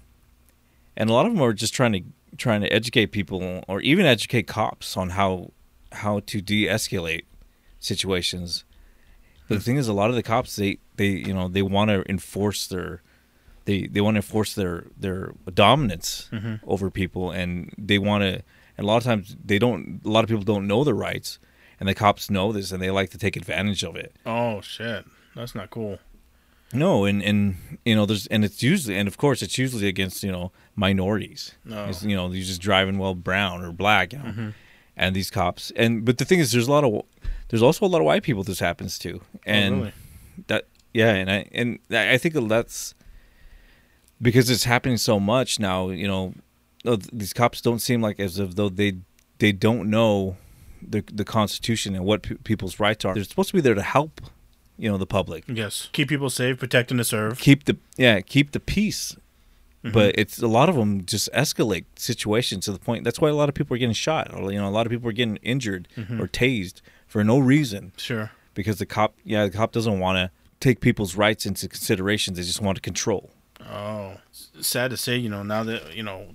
and 0.97 1.09
a 1.09 1.13
lot 1.13 1.25
of 1.25 1.33
them 1.33 1.41
are 1.41 1.53
just 1.53 1.73
trying 1.73 1.93
to 1.93 2.01
trying 2.37 2.61
to 2.61 2.71
educate 2.71 3.07
people 3.07 3.63
or 3.67 3.81
even 3.81 4.05
educate 4.05 4.45
cops 4.47 4.95
on 4.95 5.11
how 5.11 5.51
how 5.91 6.19
to 6.19 6.39
de-escalate 6.41 7.23
situations 7.79 8.63
the 9.49 9.59
thing 9.59 9.75
is 9.77 9.87
a 9.87 9.93
lot 9.93 10.09
of 10.09 10.15
the 10.15 10.23
cops 10.23 10.55
they 10.55 10.77
they 10.95 11.07
you 11.27 11.33
know 11.33 11.47
they 11.47 11.61
want 11.61 11.89
to 11.89 12.03
enforce 12.09 12.67
their 12.67 13.01
they 13.65 13.87
they 13.87 14.01
want 14.01 14.15
to 14.15 14.19
enforce 14.19 14.53
their 14.55 14.85
their 14.97 15.33
dominance 15.53 16.29
Mhm. 16.31 16.59
over 16.65 16.89
people 16.89 17.31
and 17.31 17.73
they 17.77 17.97
want 17.99 18.21
to 18.23 18.31
and 18.77 18.85
a 18.85 18.87
lot 18.87 18.97
of 18.97 19.03
times 19.03 19.35
they 19.43 19.59
don't 19.59 20.01
a 20.05 20.09
lot 20.09 20.23
of 20.23 20.29
people 20.29 20.43
don't 20.43 20.67
know 20.67 20.83
their 20.83 20.93
rights 20.95 21.39
and 21.79 21.87
the 21.89 21.93
cops 21.95 22.29
know 22.29 22.51
this 22.51 22.71
and 22.71 22.81
they 22.81 22.89
like 22.91 23.09
to 23.11 23.17
take 23.17 23.35
advantage 23.35 23.83
of 23.83 23.95
it 23.95 24.11
Oh 24.25 24.61
shit. 24.61 25.05
That's 25.35 25.55
not 25.55 25.69
cool. 25.69 25.99
no 26.73 27.05
and 27.05 27.21
and 27.23 27.55
you 27.85 27.95
know 27.95 28.05
there's 28.05 28.27
and 28.27 28.43
it's 28.45 28.61
usually 28.63 28.97
and 28.97 29.07
of 29.07 29.17
course 29.17 29.41
it's 29.41 29.57
usually 29.57 29.87
against 29.87 30.23
you 30.23 30.31
know 30.31 30.51
minorities 30.75 31.55
No. 31.65 31.85
It's, 31.89 32.03
you 32.03 32.15
know 32.15 32.27
you're 32.31 32.45
just 32.45 32.61
driving 32.61 32.97
well 32.97 33.15
brown 33.15 33.61
or 33.63 33.71
black 33.71 34.13
you 34.13 34.19
know 34.19 34.25
Mhm. 34.25 34.53
and 34.97 35.15
these 35.15 35.29
cops 35.31 35.71
and 35.75 36.05
but 36.05 36.17
the 36.17 36.25
thing 36.25 36.39
is 36.39 36.51
there's 36.51 36.67
a 36.67 36.71
lot 36.71 36.83
of 36.83 37.03
there's 37.49 37.61
also 37.63 37.85
a 37.85 37.87
lot 37.87 37.99
of 37.99 38.05
white 38.05 38.23
people 38.23 38.43
this 38.43 38.59
happens 38.59 38.97
to 38.99 39.21
and 39.45 39.73
oh, 39.73 39.77
really? 39.79 39.93
that 40.47 40.67
yeah 40.93 41.13
and 41.13 41.29
i 41.31 41.45
and 41.51 41.79
i 41.91 42.17
think 42.17 42.33
that's 42.47 42.93
because 44.21 44.49
it's 44.49 44.63
happening 44.65 44.97
so 44.97 45.19
much 45.19 45.59
now 45.59 45.89
you 45.89 46.07
know 46.07 46.33
uh, 46.85 46.97
these 47.11 47.33
cops 47.33 47.61
don't 47.61 47.79
seem 47.79 48.01
like 48.01 48.19
as 48.19 48.39
if 48.39 48.55
though 48.55 48.69
they 48.69 48.93
they 49.39 49.51
don't 49.51 49.89
know 49.89 50.37
the 50.81 51.03
the 51.11 51.25
constitution 51.25 51.95
and 51.95 52.05
what 52.05 52.23
pe- 52.23 52.35
people's 52.35 52.79
rights 52.79 53.03
are 53.05 53.13
they're 53.13 53.23
supposed 53.23 53.49
to 53.49 53.55
be 53.55 53.61
there 53.61 53.75
to 53.75 53.81
help 53.81 54.21
you 54.77 54.89
know 54.89 54.97
the 54.97 55.05
public 55.05 55.43
Yes. 55.47 55.89
Keep 55.91 56.07
people 56.07 56.29
safe, 56.29 56.57
protect 56.57 56.89
and 56.91 56.99
to 56.99 57.03
serve. 57.03 57.37
keep 57.39 57.65
the 57.65 57.77
yeah 57.97 58.21
keep 58.21 58.51
the 58.51 58.59
peace 58.59 59.15
Mhm. 59.83 59.93
but 59.93 60.13
it's 60.17 60.39
a 60.41 60.47
lot 60.47 60.67
of 60.67 60.75
them 60.75 61.05
just 61.05 61.29
escalate 61.33 61.85
situations 61.95 62.65
to 62.65 62.73
the 62.73 62.79
point 62.79 63.05
that's 63.05 63.21
why 63.21 63.29
a 63.29 63.33
lot 63.33 63.47
of 63.47 63.55
people 63.55 63.73
are 63.75 63.77
getting 63.77 63.93
shot 63.93 64.33
or 64.33 64.51
you 64.51 64.57
know 64.59 64.67
a 64.67 64.75
lot 64.77 64.85
of 64.85 64.89
people 64.91 65.07
are 65.09 65.13
getting 65.13 65.37
injured 65.37 65.87
Mhm. 65.95 66.19
or 66.19 66.27
tased 66.27 66.81
for 67.09 67.23
no 67.25 67.37
reason 67.39 67.91
Sure. 67.97 68.31
because 68.53 68.77
the 68.79 68.85
cop 68.85 69.15
yeah 69.25 69.43
the 69.45 69.51
cop 69.51 69.73
doesn't 69.73 69.99
want 69.99 70.15
to 70.17 70.31
take 70.61 70.79
people's 70.79 71.15
rights 71.17 71.45
into 71.45 71.67
consideration 71.67 72.33
they 72.35 72.43
just 72.43 72.61
want 72.61 72.75
to 72.77 72.81
control 72.81 73.31
Oh, 73.71 74.15
sad 74.61 74.89
to 74.91 74.97
say, 74.97 75.17
you 75.17 75.27
know, 75.29 75.43
now 75.43 75.63
that 75.63 75.93
you 75.95 76.01
know 76.01 76.29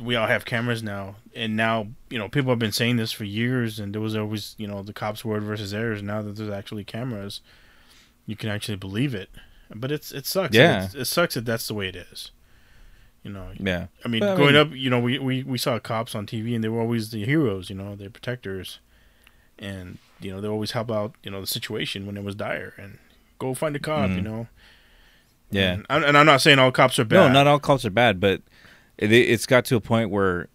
we 0.00 0.14
all 0.14 0.28
have 0.28 0.44
cameras 0.44 0.80
now, 0.82 1.16
and 1.34 1.56
now 1.56 1.88
you 2.08 2.16
know 2.18 2.28
people 2.28 2.50
have 2.50 2.58
been 2.60 2.72
saying 2.72 2.96
this 2.96 3.10
for 3.10 3.24
years, 3.24 3.80
and 3.80 3.92
there 3.92 4.00
was 4.00 4.16
always 4.16 4.54
you 4.58 4.66
know 4.68 4.82
the 4.84 4.92
cops' 4.92 5.24
word 5.24 5.42
versus 5.42 5.72
theirs. 5.72 6.02
Now 6.04 6.22
that 6.22 6.36
there's 6.36 6.48
actually 6.50 6.84
cameras, 6.84 7.40
you 8.26 8.36
can 8.36 8.48
actually 8.48 8.76
believe 8.76 9.12
it. 9.12 9.28
But 9.74 9.90
it's 9.90 10.12
it 10.12 10.24
sucks. 10.24 10.54
Yeah. 10.54 10.84
It's- 10.84 10.94
it 10.94 11.04
sucks 11.06 11.34
that 11.34 11.44
that's 11.44 11.66
the 11.66 11.74
way 11.74 11.88
it 11.88 11.96
is. 11.96 12.30
You 13.24 13.32
know, 13.32 13.48
yeah 13.58 13.88
I 14.04 14.08
mean, 14.08 14.20
But, 14.20 14.30
I 14.30 14.36
growing 14.36 14.52
mean- 14.54 14.60
up, 14.62 14.70
you 14.72 14.88
know, 14.88 15.00
we, 15.00 15.18
we, 15.18 15.42
we 15.42 15.58
saw 15.58 15.78
cops 15.80 16.14
on 16.14 16.26
TV, 16.26 16.54
and 16.54 16.62
they 16.62 16.68
were 16.68 16.80
always 16.80 17.10
the 17.10 17.24
heroes. 17.24 17.68
You 17.68 17.76
know, 17.76 17.96
they're 17.96 18.08
protectors, 18.08 18.78
and 19.58 19.98
you 20.20 20.30
know 20.32 20.40
they 20.40 20.48
always 20.48 20.72
help 20.72 20.90
out. 20.90 21.14
You 21.22 21.30
know, 21.30 21.40
the 21.40 21.46
situation 21.46 22.06
when 22.06 22.16
it 22.16 22.24
was 22.24 22.34
dire, 22.34 22.74
and 22.78 22.98
go 23.38 23.54
find 23.54 23.74
a 23.76 23.78
cop. 23.78 24.10
You 24.10 24.16
Mhm. 24.16 24.24
know, 24.24 24.48
yeah 25.50 25.72
And, 25.74 25.86
I'm- 25.88 26.04
and 26.04 26.18
I'm 26.18 26.26
not 26.26 26.40
saying 26.40 26.58
all 26.58 26.70
cops 26.72 26.98
are 26.98 27.04
bad. 27.04 27.28
no 27.28 27.32
not 27.32 27.46
all 27.46 27.58
cops 27.58 27.84
are 27.84 27.90
bad 27.90 28.20
but 28.20 28.42
it, 28.98 29.10
it's 29.12 29.46
got 29.46 29.64
to 29.66 29.76
a 29.76 29.80
point 29.80 30.10
where 30.10 30.48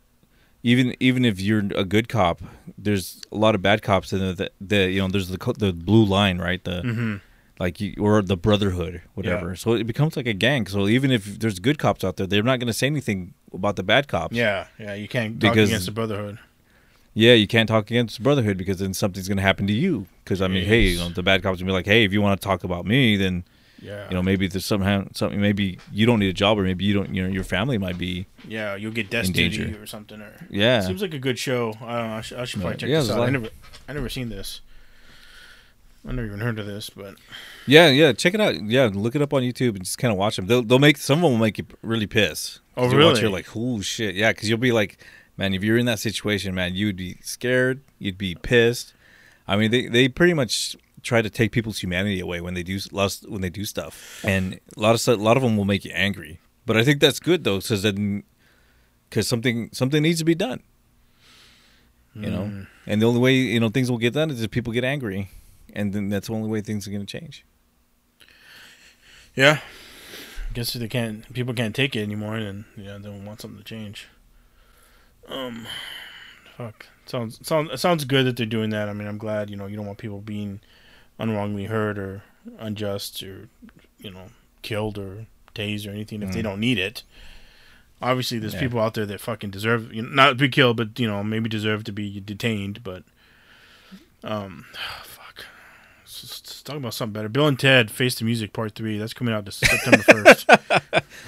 even 0.62 0.96
even 1.00 1.26
if 1.26 1.40
you're 1.42 1.64
a 1.76 1.84
good 1.84 2.08
cop 2.10 2.42
there's 2.78 3.22
a 3.32 3.38
lot 3.38 3.56
of 3.56 3.62
bad 3.62 3.82
cops 3.82 4.12
and 4.14 4.38
the, 4.38 4.52
the 4.62 4.92
you 4.92 5.02
know 5.02 5.08
there's 5.08 5.30
the 5.30 5.54
the 5.58 5.74
blue 5.74 6.06
line 6.06 6.38
right 6.38 6.64
the 6.64 6.82
hmm 6.82 7.16
like 7.60 7.80
you, 7.80 7.94
or 8.00 8.22
the 8.22 8.36
brotherhood 8.38 9.02
whatever 9.14 9.56
so 9.56 9.74
it 9.74 9.86
becomes 9.86 10.16
like 10.18 10.28
a 10.28 10.34
gang 10.34 10.66
so 10.68 10.88
even 10.88 11.12
if 11.12 11.40
there's 11.40 11.60
good 11.60 11.78
cops 11.80 12.04
out 12.04 12.18
there 12.18 12.28
they're 12.28 12.44
not 12.44 12.60
going 12.60 12.68
to 12.68 12.74
say 12.74 12.88
anything 12.88 13.34
about 13.54 13.76
the 13.76 13.84
bad 13.84 14.08
cops 14.08 14.36
Yeah, 14.36 14.68
yeah, 14.80 14.94
you 14.96 15.08
can't 15.08 15.40
talk 15.40 15.54
Because- 15.54 15.70
against 15.70 15.86
the 15.86 15.92
brotherhood. 15.92 16.38
Yeah, 17.16 17.34
you 17.34 17.48
can't 17.48 17.68
talk 17.70 17.92
against 17.92 18.24
brotherhood 18.24 18.58
because 18.58 18.80
then 18.80 18.94
something's 18.94 19.28
going 19.28 19.38
to 19.38 19.44
happen 19.44 19.68
to 19.68 19.74
you. 19.74 20.08
Because 20.24 20.42
I 20.42 20.48
mean, 20.48 20.66
hey, 20.66 20.88
you 20.88 20.98
know, 20.98 21.10
the 21.10 21.22
bad 21.24 21.44
cops 21.44 21.60
will 21.60 21.68
be 21.68 21.72
like, 21.72 21.86
hey, 21.86 22.04
if 22.04 22.12
you 22.14 22.22
want 22.22 22.40
to 22.42 22.44
talk 22.44 22.64
about 22.64 22.86
me, 22.88 23.18
then 23.18 23.44
Yeah, 23.82 24.08
you 24.10 24.16
know 24.16 24.24
maybe 24.24 24.48
there's 24.48 24.66
somehow 24.66 25.06
something. 25.14 25.40
Maybe 25.40 25.78
you 25.92 26.06
don't 26.08 26.20
need 26.20 26.30
a 26.30 26.34
job, 26.34 26.58
or 26.58 26.64
maybe 26.64 26.86
you 26.86 26.94
don't. 26.94 27.14
You 27.14 27.24
know, 27.24 27.30
your 27.30 27.44
family 27.44 27.78
might 27.78 27.98
be. 27.98 28.26
yeah, 28.48 28.76
you'll 28.76 28.94
get 28.94 29.10
death 29.12 29.32
duty 29.32 29.74
or 29.76 29.86
something. 29.86 30.22
Or 30.22 30.32
Yeah, 30.50 30.82
seems 30.82 31.02
like 31.02 31.14
a 31.14 31.20
good 31.20 31.38
show. 31.38 31.74
I 31.82 31.98
don't 32.00 32.10
know. 32.10 32.16
I 32.16 32.22
should, 32.22 32.40
I 32.40 32.46
should 32.46 32.62
probably 32.62 32.76
Yeah, 32.76 32.78
check 32.80 32.90
yeah, 32.90 33.00
this 33.02 33.10
out. 33.12 33.20
a 33.20 33.24
I 33.24 33.30
never, 33.30 33.50
I 33.90 33.94
never 33.94 34.10
seen 34.10 34.30
this. 34.30 34.62
I 36.08 36.12
never 36.12 36.28
even 36.28 36.40
heard 36.42 36.60
of 36.60 36.66
this, 36.66 36.90
but 36.90 37.16
yeah, 37.68 37.90
yeah. 37.90 38.12
Check 38.12 38.34
it 38.34 38.42
out. 38.42 38.56
Yeah, 38.62 38.90
look 38.94 39.16
it 39.16 39.22
up 39.22 39.34
on 39.34 39.42
YouTube 39.42 39.76
and 39.76 39.86
just 39.86 39.98
kind 39.98 40.12
of 40.12 40.18
watch 40.18 40.36
them. 40.36 40.48
They'll 40.48 40.62
they'll 40.64 40.80
make 40.80 40.98
some 40.98 41.20
of 41.20 41.24
them 41.24 41.32
will 41.34 41.46
make 41.46 41.58
you 41.58 41.66
really 41.82 42.08
piss. 42.08 42.60
Oh, 42.76 42.86
watch, 42.88 42.94
really? 42.94 43.22
You're 43.22 43.30
like, 43.30 43.48
oh 43.56 43.80
shit, 43.82 44.16
yeah. 44.16 44.32
Because 44.34 44.50
you'll 44.50 44.58
be 44.58 44.72
like, 44.74 44.98
man, 45.38 45.54
if 45.54 45.64
you're 45.64 45.78
in 45.78 45.86
that 45.86 46.00
situation, 46.00 46.54
man, 46.56 46.76
you'd 46.76 46.96
be 46.98 47.18
scared. 47.22 47.82
You'd 48.00 48.18
be 48.18 48.36
pissed. 48.36 48.94
I 49.48 49.58
mean, 49.58 49.72
they 49.72 49.88
they 49.88 50.08
pretty 50.08 50.34
much 50.34 50.76
try 51.02 51.22
to 51.22 51.30
take 51.30 51.52
people's 51.52 51.80
humanity 51.80 52.20
away 52.22 52.40
when 52.40 52.54
they 52.54 52.64
do 52.64 52.80
lots 52.92 53.24
when 53.28 53.42
they 53.42 53.50
do 53.50 53.66
stuff, 53.66 54.24
and 54.24 54.60
a 54.76 54.80
lot 54.80 54.94
of 54.96 55.02
stuff, 55.02 55.20
a 55.20 55.22
lot 55.22 55.36
of 55.38 55.44
them 55.44 55.58
will 55.58 55.66
make 55.66 55.84
you 55.86 55.92
angry. 55.94 56.40
But 56.66 56.78
I 56.78 56.84
think 56.84 57.02
that's 57.02 57.20
good 57.20 57.44
though, 57.44 57.60
because 57.60 57.82
then 57.84 58.24
because 59.10 59.28
something 59.28 59.70
something 59.74 60.02
needs 60.02 60.20
to 60.20 60.26
be 60.26 60.36
done. 60.36 60.62
You 62.16 62.30
know, 62.30 62.44
Mm. 62.44 62.68
and 62.86 63.02
the 63.02 63.08
only 63.08 63.20
way 63.20 63.34
you 63.36 63.60
know 63.60 63.70
things 63.70 63.90
will 63.90 63.98
get 63.98 64.14
done 64.14 64.30
is 64.30 64.42
if 64.42 64.52
people 64.52 64.72
get 64.72 64.84
angry, 64.84 65.30
and 65.74 65.94
then 65.94 66.10
that's 66.10 66.28
the 66.28 66.34
only 66.34 66.48
way 66.50 66.62
things 66.62 66.88
are 66.88 66.92
going 66.92 67.06
to 67.06 67.20
change. 67.20 67.44
Yeah. 69.36 69.60
I 70.50 70.54
guess 70.54 70.76
if 70.76 70.82
they 70.82 70.88
can't, 70.88 71.32
people 71.34 71.56
can't 71.56 71.76
take 71.76 71.96
it 71.96 72.04
anymore, 72.04 72.40
then 72.40 72.66
yeah, 72.78 73.00
they 73.00 73.10
want 73.10 73.42
something 73.42 73.58
to 73.58 73.64
change. 73.64 74.08
Um, 75.28 75.68
fuck. 76.58 76.88
Sounds 77.06 77.46
sounds 77.46 77.80
sounds 77.82 78.06
good 78.06 78.26
that 78.26 78.38
they're 78.38 78.46
doing 78.46 78.70
that. 78.70 78.90
I 78.90 78.94
mean, 78.94 79.08
I'm 79.08 79.18
glad. 79.18 79.50
You 79.50 79.56
know, 79.58 79.66
you 79.68 79.76
don't 79.76 79.86
want 79.86 79.98
people 79.98 80.22
being 80.22 80.62
unwrongly 81.20 81.66
hurt 81.66 81.98
or 81.98 82.24
unjust 82.60 83.22
or 83.24 83.48
you 84.00 84.12
know 84.12 84.28
killed 84.62 84.98
or 84.98 85.26
tased 85.56 85.88
or 85.88 85.92
anything 85.92 86.24
if 86.24 86.32
they 86.32 86.40
Mm. 86.40 86.44
don't 86.44 86.60
need 86.60 86.78
it. 86.80 87.04
Obviously, 88.02 88.40
there's 88.40 88.54
Yeah. 88.54 88.60
people 88.62 88.80
out 88.80 88.94
there 88.96 89.06
that 89.06 89.22
fucking 89.22 89.52
deserve 89.52 89.94
you 89.94 90.02
know, 90.02 90.10
not 90.10 90.30
to 90.30 90.36
be 90.36 90.50
killed, 90.50 90.78
but 90.78 90.98
you 91.00 91.08
know 91.08 91.24
maybe 91.24 91.50
deserve 91.50 91.84
to 91.86 91.92
be 91.92 92.20
detained. 92.20 92.84
But 92.84 93.04
um. 94.24 94.66
Let's, 96.24 96.64
talk 96.64 96.78
about 96.78 96.94
something 96.94 97.14
better. 97.14 97.30
Bill 97.30 97.48
and 97.48 97.60
Ted 97.60 97.92
Face 97.92 98.16
the 98.16 98.26
Music 98.26 98.54
Part 98.54 98.76
Three. 98.76 98.98
That's 98.98 99.14
coming 99.14 99.34
out 99.34 99.46
this 99.46 99.58
September 99.58 100.00
first. 100.00 100.50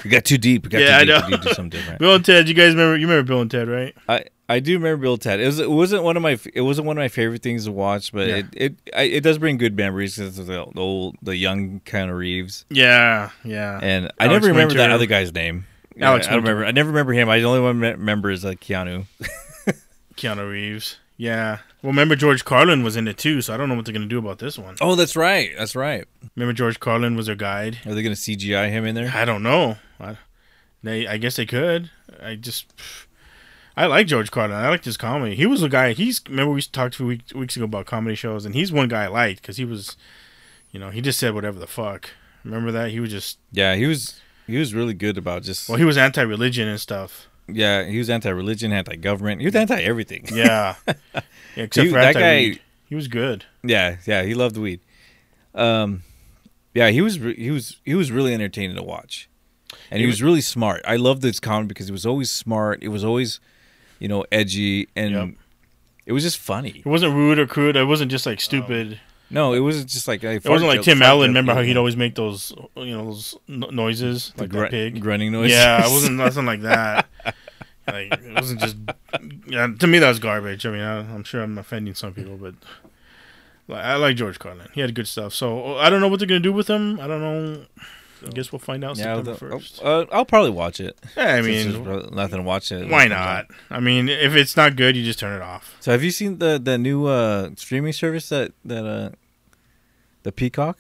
We 0.03 0.09
got 0.09 0.25
too 0.25 0.37
deep. 0.37 0.63
We 0.63 0.69
got 0.69 0.81
Yeah, 0.81 0.97
I 0.97 0.99
too 0.99 1.05
deep. 1.05 1.15
know. 1.21 1.25
We 1.25 1.31
need 1.31 1.41
to 1.41 1.47
do 1.49 1.53
something 1.53 1.69
different. 1.79 1.99
Bill 1.99 2.15
and 2.15 2.25
Ted. 2.25 2.47
You 2.47 2.53
guys 2.53 2.73
remember? 2.73 2.97
You 2.97 3.07
remember 3.07 3.27
Bill 3.27 3.41
and 3.41 3.49
Ted, 3.51 3.67
right? 3.67 3.95
I 4.09 4.25
I 4.49 4.59
do 4.59 4.73
remember 4.77 5.01
Bill 5.03 5.13
and 5.13 5.21
Ted. 5.21 5.39
It 5.39 5.45
was 5.45 5.59
it 5.59 5.69
wasn't 5.69 6.03
one 6.03 6.15
of 6.17 6.23
my 6.23 6.39
it 6.53 6.61
wasn't 6.61 6.87
one 6.87 6.97
of 6.97 7.01
my 7.01 7.07
favorite 7.07 7.41
things 7.43 7.65
to 7.65 7.71
watch, 7.71 8.11
but 8.11 8.27
Yeah. 8.27 8.35
it 8.37 8.45
it 8.53 8.75
I, 8.95 9.01
it 9.03 9.21
does 9.23 9.37
bring 9.37 9.57
good 9.57 9.75
memories 9.75 10.15
because 10.17 10.37
of 10.39 10.47
the, 10.47 10.65
the 10.73 10.79
old 10.81 11.15
the 11.21 11.35
young 11.35 11.81
kind 11.85 12.09
of 12.11 12.17
Reeves, 12.17 12.65
Yeah, 12.69 13.29
yeah. 13.43 13.79
and 13.81 14.11
I 14.19 14.27
never 14.27 14.47
remember 14.47 14.73
that 14.75 14.91
other 14.91 15.05
guy's 15.07 15.33
name. 15.33 15.65
Yeah, 15.95 16.09
Alex 16.09 16.27
I 16.27 16.31
don't 16.31 16.41
remember. 16.43 16.65
I 16.65 16.71
never 16.71 16.89
remember 16.89 17.13
him. 17.13 17.29
I 17.29 17.39
the 17.39 17.45
only 17.45 17.61
one 17.61 17.79
me- 17.79 17.89
remember 17.91 18.29
is 18.31 18.43
like 18.43 18.59
Keanu. 18.59 19.05
Keanu 20.17 20.49
Reeves. 20.49 20.97
Yeah. 21.17 21.59
Well, 21.85 21.91
remember 21.91 22.15
George 22.15 22.43
Carlin 22.43 22.81
was 22.81 22.95
in 22.95 23.07
it 23.07 23.15
too, 23.19 23.43
so 23.43 23.53
I 23.53 23.57
don't 23.57 23.69
know 23.69 23.75
what 23.75 23.85
they're 23.85 23.93
gonna 23.93 24.07
do 24.07 24.17
about 24.17 24.39
this 24.39 24.57
one. 24.57 24.75
Oh, 24.81 24.95
that's 24.95 25.15
right. 25.15 25.51
That's 25.55 25.75
right. 25.75 26.03
Remember 26.35 26.51
George 26.51 26.79
Carlin 26.79 27.15
was 27.15 27.27
their 27.27 27.35
guide. 27.35 27.77
Are 27.85 27.93
they 27.93 28.01
going 28.01 28.15
to 28.15 28.19
CGI 28.19 28.71
him 28.71 28.85
in 28.87 28.95
there? 28.95 29.11
I 29.13 29.23
don't 29.23 29.43
know. 29.43 29.77
I, 29.99 30.17
they, 30.81 31.05
I 31.05 31.17
guess 31.17 31.35
they 31.35 31.45
could. 31.45 31.91
I 32.19 32.33
just, 32.37 32.73
I 33.77 33.85
like 33.85 34.07
George 34.07 34.31
Carlin. 34.31 34.57
I 34.57 34.67
liked 34.69 34.85
his 34.85 34.97
comedy. 34.97 35.35
He 35.35 35.45
was 35.45 35.61
a 35.61 35.69
guy. 35.69 35.93
He's 35.93 36.21
remember 36.27 36.53
we 36.53 36.63
talked 36.63 36.95
a 36.95 36.97
few 36.97 37.05
weeks, 37.05 37.33
weeks 37.35 37.55
ago 37.55 37.65
about 37.65 37.85
comedy 37.85 38.15
shows, 38.15 38.45
and 38.47 38.55
he's 38.55 38.71
one 38.71 38.87
guy 38.87 39.03
I 39.03 39.07
liked 39.07 39.43
because 39.43 39.57
he 39.57 39.65
was, 39.65 39.95
you 40.71 40.79
know, 40.79 40.89
he 40.89 41.01
just 41.01 41.19
said 41.19 41.35
whatever 41.35 41.59
the 41.59 41.67
fuck. 41.67 42.09
Remember 42.43 42.71
that 42.71 42.89
he 42.89 42.99
was 42.99 43.11
just 43.11 43.37
Yeah, 43.51 43.75
he 43.75 43.85
was 43.85 44.19
he 44.47 44.57
was 44.57 44.73
really 44.73 44.95
good 44.95 45.19
about 45.19 45.43
just 45.43 45.69
well, 45.69 45.77
he 45.77 45.85
was 45.85 45.97
anti-religion 45.99 46.67
and 46.67 46.81
stuff. 46.81 47.29
yeah 47.47 47.83
he 47.83 47.99
was 47.99 48.09
anti-religion, 48.09 48.73
anti-government. 48.73 49.39
He 49.41 49.45
was 49.45 49.55
anti-everything. 49.55 50.29
Yeah, 50.33 50.75
yeah 51.55 51.63
except 51.63 51.85
He- 51.85 51.91
for 51.91 51.99
that 51.99 52.13
guy- 52.13 52.21
anti-weed. 52.21 52.61
He 52.87 52.95
was 52.95 53.07
good. 53.07 53.45
Yeah, 53.63 53.97
yeah, 54.05 54.23
he 54.23 54.33
loved 54.35 54.57
weed. 54.57 54.79
Um, 55.53 56.03
yeah, 56.73 56.89
he 56.89 57.01
was 57.01 57.19
re- 57.19 57.35
he 57.35 57.49
was 57.51 57.77
he 57.83 57.95
was 57.95 58.11
really 58.11 58.33
entertaining 58.33 58.75
to 58.75 58.83
watch, 58.83 59.27
and 59.89 59.97
he, 59.99 60.03
He 60.03 60.07
was 60.07 60.21
really 60.21 60.41
smart. 60.41 60.81
I 60.87 60.95
loved 60.97 61.21
this 61.21 61.39
comedy 61.39 61.67
because 61.69 61.87
he 61.87 61.91
was 61.91 62.05
always 62.05 62.29
smart. 62.29 62.83
It 62.83 62.89
was 62.89 63.03
always, 63.03 63.39
you 63.99 64.07
know, 64.07 64.25
edgy, 64.31 64.87
and 64.95 65.11
Yep. 65.13 65.29
it 66.05 66.11
was 66.11 66.23
just 66.23 66.37
funny. 66.37 66.79
It 66.79 66.85
wasn't 66.85 67.15
rude 67.15 67.39
or 67.39 67.47
crude. 67.47 67.75
It 67.75 67.85
wasn't 67.85 68.11
just 68.11 68.25
like 68.25 68.39
stupid. 68.41 68.99
No, 69.31 69.53
it 69.53 69.61
wasn't 69.61 69.87
just 69.89 70.07
like 70.07 70.23
It 70.23 70.45
wasn't 70.47 70.67
like 70.69 70.83
Tim 70.83 71.01
Allen. 71.01 71.31
Remember 71.31 71.55
how 71.55 71.61
he'd 71.63 71.77
always 71.77 71.97
make 71.97 72.13
those, 72.13 72.53
you 72.75 72.95
know, 72.95 73.05
those 73.05 73.35
no- 73.47 73.69
noises 73.71 74.31
the 74.35 74.43
like 74.43 74.51
gr- 74.51 74.67
pig. 74.67 74.99
grunting 75.01 75.31
noise. 75.31 75.49
Yeah, 75.49 75.83
it 75.83 75.91
wasn't 75.91 76.17
nothing 76.17 76.45
like 76.45 76.61
that. 76.61 77.07
Like 77.87 78.13
it 78.13 78.33
wasn't 78.33 78.59
just. 78.61 78.75
Yeah, 79.47 79.67
to 79.79 79.87
me 79.87 79.99
that 79.99 80.09
was 80.09 80.19
garbage. 80.19 80.65
I 80.65 80.71
mean, 80.71 80.81
I, 80.81 80.99
I'm 81.13 81.23
sure 81.23 81.41
I'm 81.41 81.57
offending 81.57 81.93
some 81.93 82.13
people, 82.13 82.35
but 82.37 82.55
like, 83.67 83.83
I 83.83 83.95
like 83.95 84.15
George 84.15 84.39
Carlin. 84.39 84.67
He 84.73 84.81
had 84.81 84.93
good 84.95 85.07
stuff. 85.07 85.33
So 85.33 85.77
I 85.77 85.89
don't 85.89 86.01
know 86.01 86.07
what 86.07 86.19
they're 86.19 86.27
gonna 86.27 86.39
do 86.39 86.53
with 86.53 86.67
him. 86.67 86.99
I 86.99 87.07
don't 87.07 87.21
know. 87.21 87.65
I 88.25 88.29
guess 88.29 88.51
we'll 88.51 88.59
find 88.59 88.83
out 88.83 88.97
yeah. 88.97 89.15
September 89.15 89.31
the- 89.31 89.37
first. 89.37 89.81
uh, 89.83 90.05
I'll 90.11 90.25
probably 90.25 90.49
watch 90.49 90.79
it. 90.79 90.97
yeah, 91.15 91.35
I 91.35 91.41
mean, 91.41 91.83
nothing 92.15 92.37
to 92.37 92.43
watch 92.43 92.71
it. 92.71 92.89
why 92.89 93.07
not? 93.07 93.47
I 93.69 93.79
mean, 93.79 94.09
if 94.09 94.35
it's 94.35 94.57
not 94.57 94.75
good, 94.75 94.95
you 94.95 95.03
just 95.03 95.19
turn 95.19 95.35
it 95.35 95.43
off. 95.43 95.75
So 95.79 95.91
have 95.91 96.03
you 96.03 96.11
seen 96.11 96.39
the 96.39 96.59
the 96.61 96.77
new 96.77 97.05
uh, 97.05 97.51
streaming 97.55 97.93
service 97.93 98.29
that 98.29 98.53
that 98.63 98.85
uh, 98.85 99.09
the 100.23 100.31
Peacock? 100.31 100.79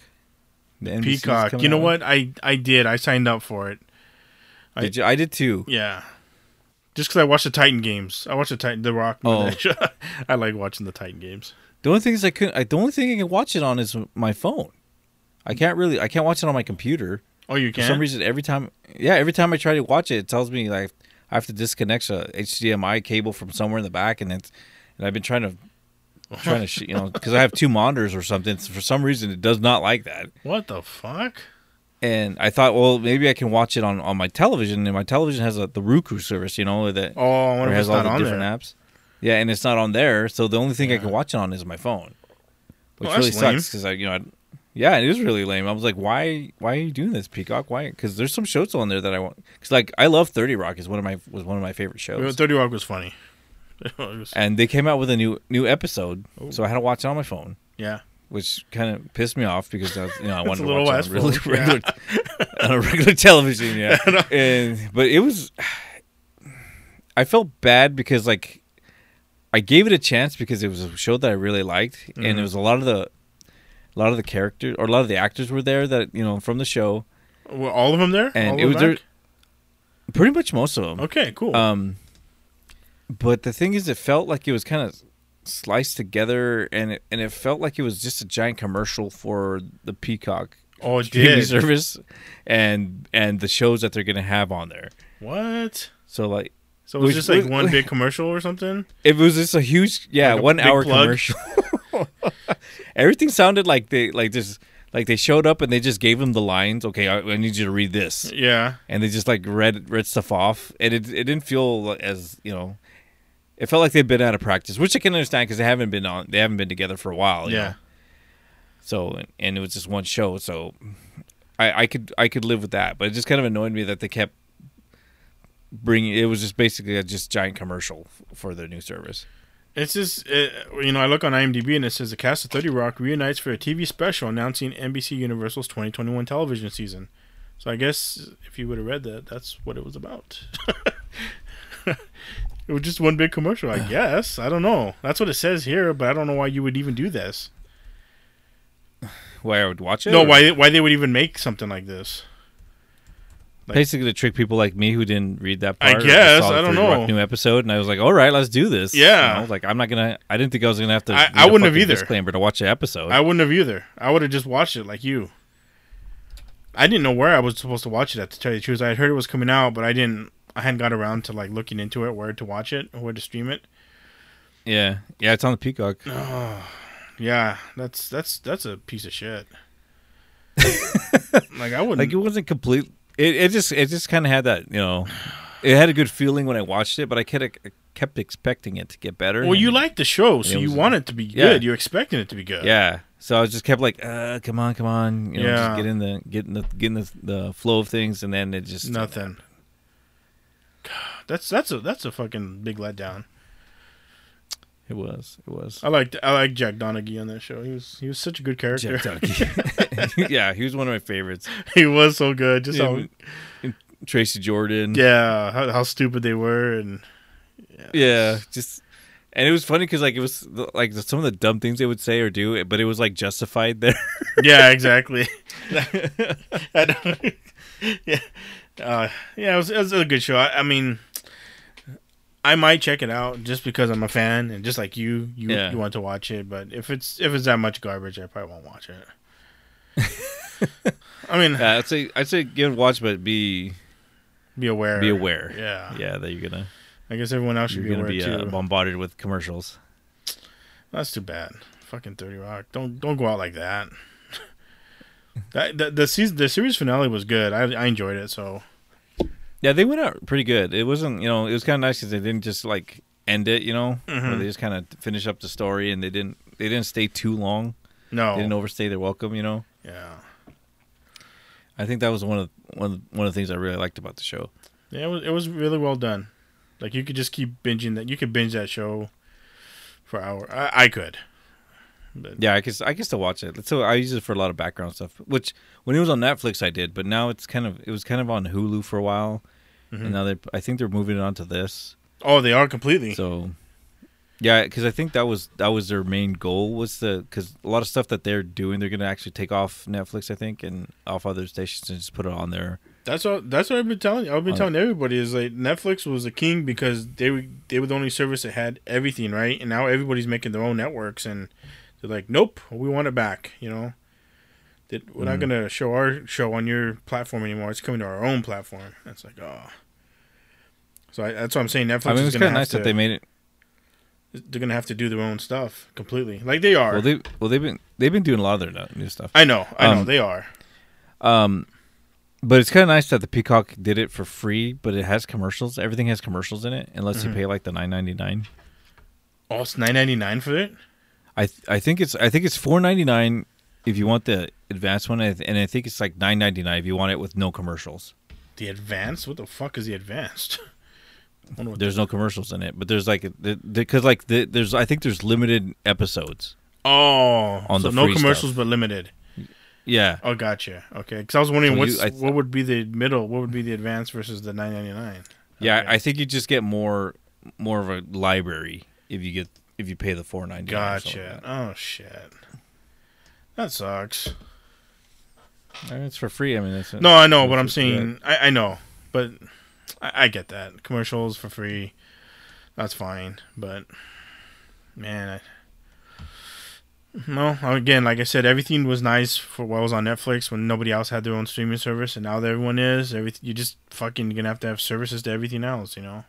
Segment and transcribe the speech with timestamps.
[0.81, 1.61] The Peacock.
[1.61, 2.01] You know with?
[2.01, 2.03] what?
[2.03, 2.85] I I did.
[2.85, 3.79] I signed up for it.
[4.75, 5.03] I- you?
[5.03, 5.65] I did too.
[5.67, 6.01] Yeah.
[6.95, 9.19] Just because I watched the Titan games, I watched the Titan, the Rock.
[9.23, 9.51] Oh.
[10.29, 11.53] I like watching the Titan games.
[11.81, 12.55] The only thing is I couldn't.
[12.55, 14.71] I, the only thing I can watch it on is my phone.
[15.45, 15.99] I can't really.
[15.99, 17.83] I can't watch it on my computer Oh, you can.
[17.83, 18.21] for some reason.
[18.21, 20.91] Every time, yeah, every time I try to watch it, it tells me like
[21.29, 24.51] I have to disconnect a HDMI cable from somewhere in the back, and it's
[24.97, 25.55] and I've been trying to
[26.41, 28.57] trying to you know because I have two monitors or something.
[28.57, 30.31] For some reason, it does not like that.
[30.43, 31.41] What the fuck?
[32.05, 35.03] And I thought, well, maybe I can watch it on, on my television, and my
[35.03, 38.03] television has a, the Roku service, you know, that Oh, I wonder has all not
[38.03, 38.57] the on different there.
[38.57, 38.73] apps.
[39.21, 41.51] Yeah, and it's not on there, so the only thing I can watch it on
[41.53, 42.13] is my phone,
[42.97, 44.19] which Well, really sucks because I, you know, I,
[44.73, 45.67] yeah, it is really lame.
[45.67, 47.69] I was like, why, why are you doing this, Peacock?
[47.69, 47.89] Why?
[47.89, 49.37] Because there's some shows on there that I want.
[49.53, 52.01] Because like I love Thirty Rock is one of my was one of my favorite
[52.09, 53.13] Well, shows, Thirty Rock was funny.
[54.33, 56.51] And they came out with a new new episode, Oh.
[56.51, 57.55] so I had to watch it on my phone.
[57.77, 60.73] yeah, Which kind of pissed me off because I was, you know I wanted to
[60.83, 61.51] watch it on, really, yeah.
[61.51, 61.81] regular,
[62.61, 63.97] on a regular television, yeah.
[64.31, 65.51] and but it was,
[67.15, 68.61] I felt bad because like,
[69.53, 72.25] I gave it a chance because it was a show that I really liked, and
[72.25, 72.37] Mhm.
[72.39, 73.09] it was a lot of the,
[73.95, 76.23] a lot of the characters or a lot of the actors were there that you
[76.23, 77.05] know from the show,
[77.49, 78.31] were all of them there?
[78.35, 78.97] and All it was there,
[80.13, 80.99] pretty much most of them.
[80.99, 81.55] Okay, cool.
[81.55, 81.97] Um,
[83.07, 84.99] but the thing is, it felt like it was kind of
[85.47, 89.61] sliced together, and it and it felt like it was just a giant commercial for
[89.83, 91.47] the Peacock oh, it streaming did.
[91.47, 91.97] service,
[92.47, 94.89] and and the shows that they're gonna have on there.
[95.19, 95.89] What?
[96.07, 96.51] So like,
[96.85, 98.85] So it was Which- just like which- one big commercial or something?
[99.03, 101.03] it was just a huge, yeah, Like a one hour plug?
[101.05, 101.37] commercial.
[102.95, 104.59] Everything sounded like they like just
[104.93, 106.85] like they showed up and they just gave them the lines.
[106.85, 108.31] Okay, I, I need you to read this.
[108.31, 108.75] Yeah.
[108.87, 112.53] and they just like read read stuff off, and it it didn't feel as you
[112.53, 112.77] know,
[113.57, 115.89] it felt like they'd been out of practice, which I can understand because they haven't
[115.89, 117.49] been on, they haven't been together for a while.
[117.49, 117.57] Yeah.
[117.57, 117.73] know?
[118.81, 120.73] So and it was just one show, so
[121.57, 123.83] I I could I could live with that, but it just kind of annoyed me
[123.83, 124.33] that they kept
[125.71, 126.13] bringing.
[126.13, 129.25] It was just basically a just giant commercial for their new service.
[129.75, 130.47] It's just, uh,
[130.81, 133.39] you know, I look on IMDb and it says the cast of 30 Rock reunites
[133.39, 137.09] for a TV special announcing NBC Universal's 2021 television season.
[137.57, 140.47] So I guess if you would have read that, that's what it was about.
[142.67, 144.39] it was just one big commercial, I guess.
[144.39, 144.95] I don't know.
[145.01, 147.49] That's what it says here, but I don't know why you would even do this.
[149.41, 150.11] Why I would watch it?
[150.11, 152.23] No, or- why why they would even make something like this?
[153.67, 155.97] Like- Basically, to trick people like me who didn't read that part.
[155.97, 157.05] I guess, I don't 30 Rock know.
[157.07, 159.35] New episode, and I was like, "All right, let's do this." Yeah.
[159.35, 160.17] You know, like I'm not gonna.
[160.29, 161.13] I didn't think I was gonna have to.
[161.13, 161.93] I- I wouldn't have either.
[161.95, 163.11] Disclaimer to watch the episode.
[163.11, 163.85] I wouldn't have either.
[163.97, 165.29] I would have just watched it like you.
[166.75, 168.31] I didn't know where I was supposed to watch it at.
[168.31, 170.31] To tell you the truth, I had heard it was coming out, but I didn't.
[170.55, 173.13] I hadn't got around to like looking into it, where to watch it, or where
[173.13, 173.67] to stream it.
[174.65, 175.97] yeah, yeah, it's on the Peacock.
[176.07, 176.63] Oh,
[177.19, 179.47] Yeah, that's that's that's a piece of shit.
[181.57, 181.99] like I wouldn't.
[181.99, 182.91] Like it wasn't complete.
[183.17, 185.07] It, it just it just kind of had that you know,
[185.63, 187.57] it had a good feeling when I watched it, but I kept
[187.93, 189.45] kept expecting it to get better.
[189.45, 191.53] well, you like the show, so you want it to be Yeah.
[191.53, 191.63] good.
[191.63, 192.65] You're expecting it to be good.
[192.65, 192.99] Yeah.
[193.19, 195.67] So I just kept like, uh, come on, come on, you know, Yeah.
[195.67, 198.33] just get in the get in the get in the, the flow of things, and
[198.33, 199.37] then it just Nothing.
[200.87, 200.91] God,
[201.27, 203.25] That's that's a that's a fucking big letdown.
[204.87, 205.37] It was.
[205.47, 205.79] It was.
[205.83, 207.63] I liked I like Jack Donaghy on that show.
[207.63, 208.97] He was he was such a good character.
[208.97, 210.25] Jack Ducky.
[210.33, 211.47] yeah, he was one of my favorites.
[211.73, 212.65] he was so good.
[212.65, 213.01] Just how
[214.05, 214.93] Tracy Jordan.
[214.93, 216.99] yeah, how, how stupid they were, and
[217.93, 218.83] Yeah, just
[219.33, 221.87] and it was funny because like it was like some of the dumb things they
[221.87, 223.95] would say or do, but it was like justified there.
[224.43, 225.27] yeah, exactly.
[228.05, 228.19] Yeah,
[228.81, 230.37] uh, yeah, it was, it was a good show.
[230.37, 230.99] I, I mean,
[232.43, 235.49] I might check it out just because I'm a fan, and just like you, you
[235.49, 235.71] Yeah.
[235.71, 236.47] you want to watch it.
[236.49, 239.07] But if it's if it's that much garbage, I probably won't watch it.
[241.29, 243.73] I mean, Uh, I'd say I'd say give it a watch, but be
[244.57, 244.99] be aware.
[244.99, 245.53] be aware.
[245.57, 245.95] Yeah.
[245.97, 246.67] yeah, that you're gonna
[247.09, 249.77] I guess everyone else should you're be gonna aware be uh, bombarded with commercials.
[250.91, 251.51] That's too bad.
[251.81, 252.65] Fucking Thirty Rock.
[252.71, 253.89] Don't don't go out like that.
[255.53, 257.53] That the, the season the series finale was good.
[257.53, 258.29] I I enjoyed it.
[258.29, 258.63] So
[259.61, 260.73] Yeah, they went out pretty good.
[260.73, 263.47] It wasn't, you know, it was kind of nice because they didn't just like end
[263.47, 264.33] it, you know, Mhm.
[264.33, 267.07] or they just kind of finish up the story and they didn't they didn't stay
[267.07, 267.73] too long.
[268.11, 268.35] no.
[268.35, 269.65] They didn't overstay their welcome, you know.
[269.83, 270.15] yeah.
[271.77, 273.97] I think that was one of one of, one of the things I really liked
[273.97, 274.49] about the show.
[274.91, 276.27] Yeah, it was it was really well done.
[276.79, 278.09] Like you could just keep binging that.
[278.09, 279.09] You could binge that show
[280.05, 280.47] for hour.
[280.51, 281.17] I, I could.
[282.15, 283.65] But Yeah, I guess I can still watch it.
[283.67, 285.19] So I use it for a lot of background stuff.
[285.25, 288.03] Which when it was on Netflix, I did, but now it's kind of it was
[288.03, 289.43] kind of on Hulu for a while,
[289.91, 290.01] Mhm.
[290.01, 291.95] and now they I think they're moving it on to this.
[292.23, 293.13] oh, they are completely.
[293.13, 293.51] So
[294.41, 297.69] yeah, because I think that was that was their main goal was the because a
[297.69, 300.91] lot of stuff that they're doing they're gonna actually take off Netflix I think and
[301.07, 302.79] off other stations and just put it on there.
[303.05, 304.35] That's what that's what I've been telling you.
[304.35, 307.87] I've been telling everybody is like Netflix was the king because they were they were
[307.87, 311.47] the only service that had everything right, and now everybody's making their own networks, and
[312.07, 313.53] they're like, nope, we want it back.
[313.59, 313.93] You know,
[314.89, 315.41] that we're not Mhm.
[315.41, 317.71] gonna show our show on your platform anymore.
[317.71, 318.95] It's coming to our own platform.
[319.05, 319.69] That's like, oh.
[321.11, 321.87] So I, that's what I'm saying.
[321.87, 323.23] Netflix I mean, it is kind of nice to, that they made it.
[324.33, 326.93] they're gonna have to do their own stuff completely, like they are.
[326.93, 329.31] Well, they well they've been they've been doing a lot of their new stuff.
[329.33, 330.45] I know, I know, Um, they are.
[331.21, 331.67] Um,
[332.43, 335.25] but it's kind of nice that the Peacock did it for free, but it has
[335.25, 335.79] commercials.
[335.79, 337.29] Everything has commercials in it, unless Mhm.
[337.29, 338.45] you pay like the nine ninety nine.
[339.49, 340.75] Oh, it's nine ninety nine for it.
[341.37, 343.45] I th- I think it's I think it's four ninety nine
[343.85, 346.39] if you want the advanced one, and I th- and I think it's like nine
[346.39, 348.13] ninety nine if you want it with no commercials.
[348.57, 349.27] The advanced?
[349.27, 350.59] What the fuck is the advanced?
[351.57, 353.23] There's no commercials in it, but there's like
[353.71, 356.55] because like the, there's I think there's limited episodes.
[356.83, 358.55] Oh, on so the no commercials stuff.
[358.55, 359.11] but limited.
[359.87, 360.83] Yeah, Oh, gotcha.
[360.95, 363.41] Okay, because I was wondering So what's you- th- what would be the middle, what
[363.41, 365.21] would be the advanced versus the nine ninety nine.
[365.59, 365.81] yeah.
[365.81, 365.87] Okay.
[365.89, 367.13] I think you just get more
[367.59, 371.01] more of a library if you get if you pay the four ninety nine.
[371.01, 371.41] Gotcha.
[371.43, 372.31] Oh shit,
[373.55, 374.33] that sucks.
[375.89, 376.57] It's for free.
[376.57, 378.77] I mean, it's No, I know, but I'm saying I, I know,
[379.11, 379.31] but
[380.01, 381.93] I, I get that commercials for free.
[382.75, 383.85] That's fine, but
[384.95, 386.21] man, I,
[387.27, 387.57] no.
[387.63, 391.09] Again, like I said, everything was nice for what was on Netflix when nobody else
[391.09, 393.13] had their own streaming service, and now that everyone is.
[393.13, 396.25] Everything you just fucking gonna have to have services to everything else, you know.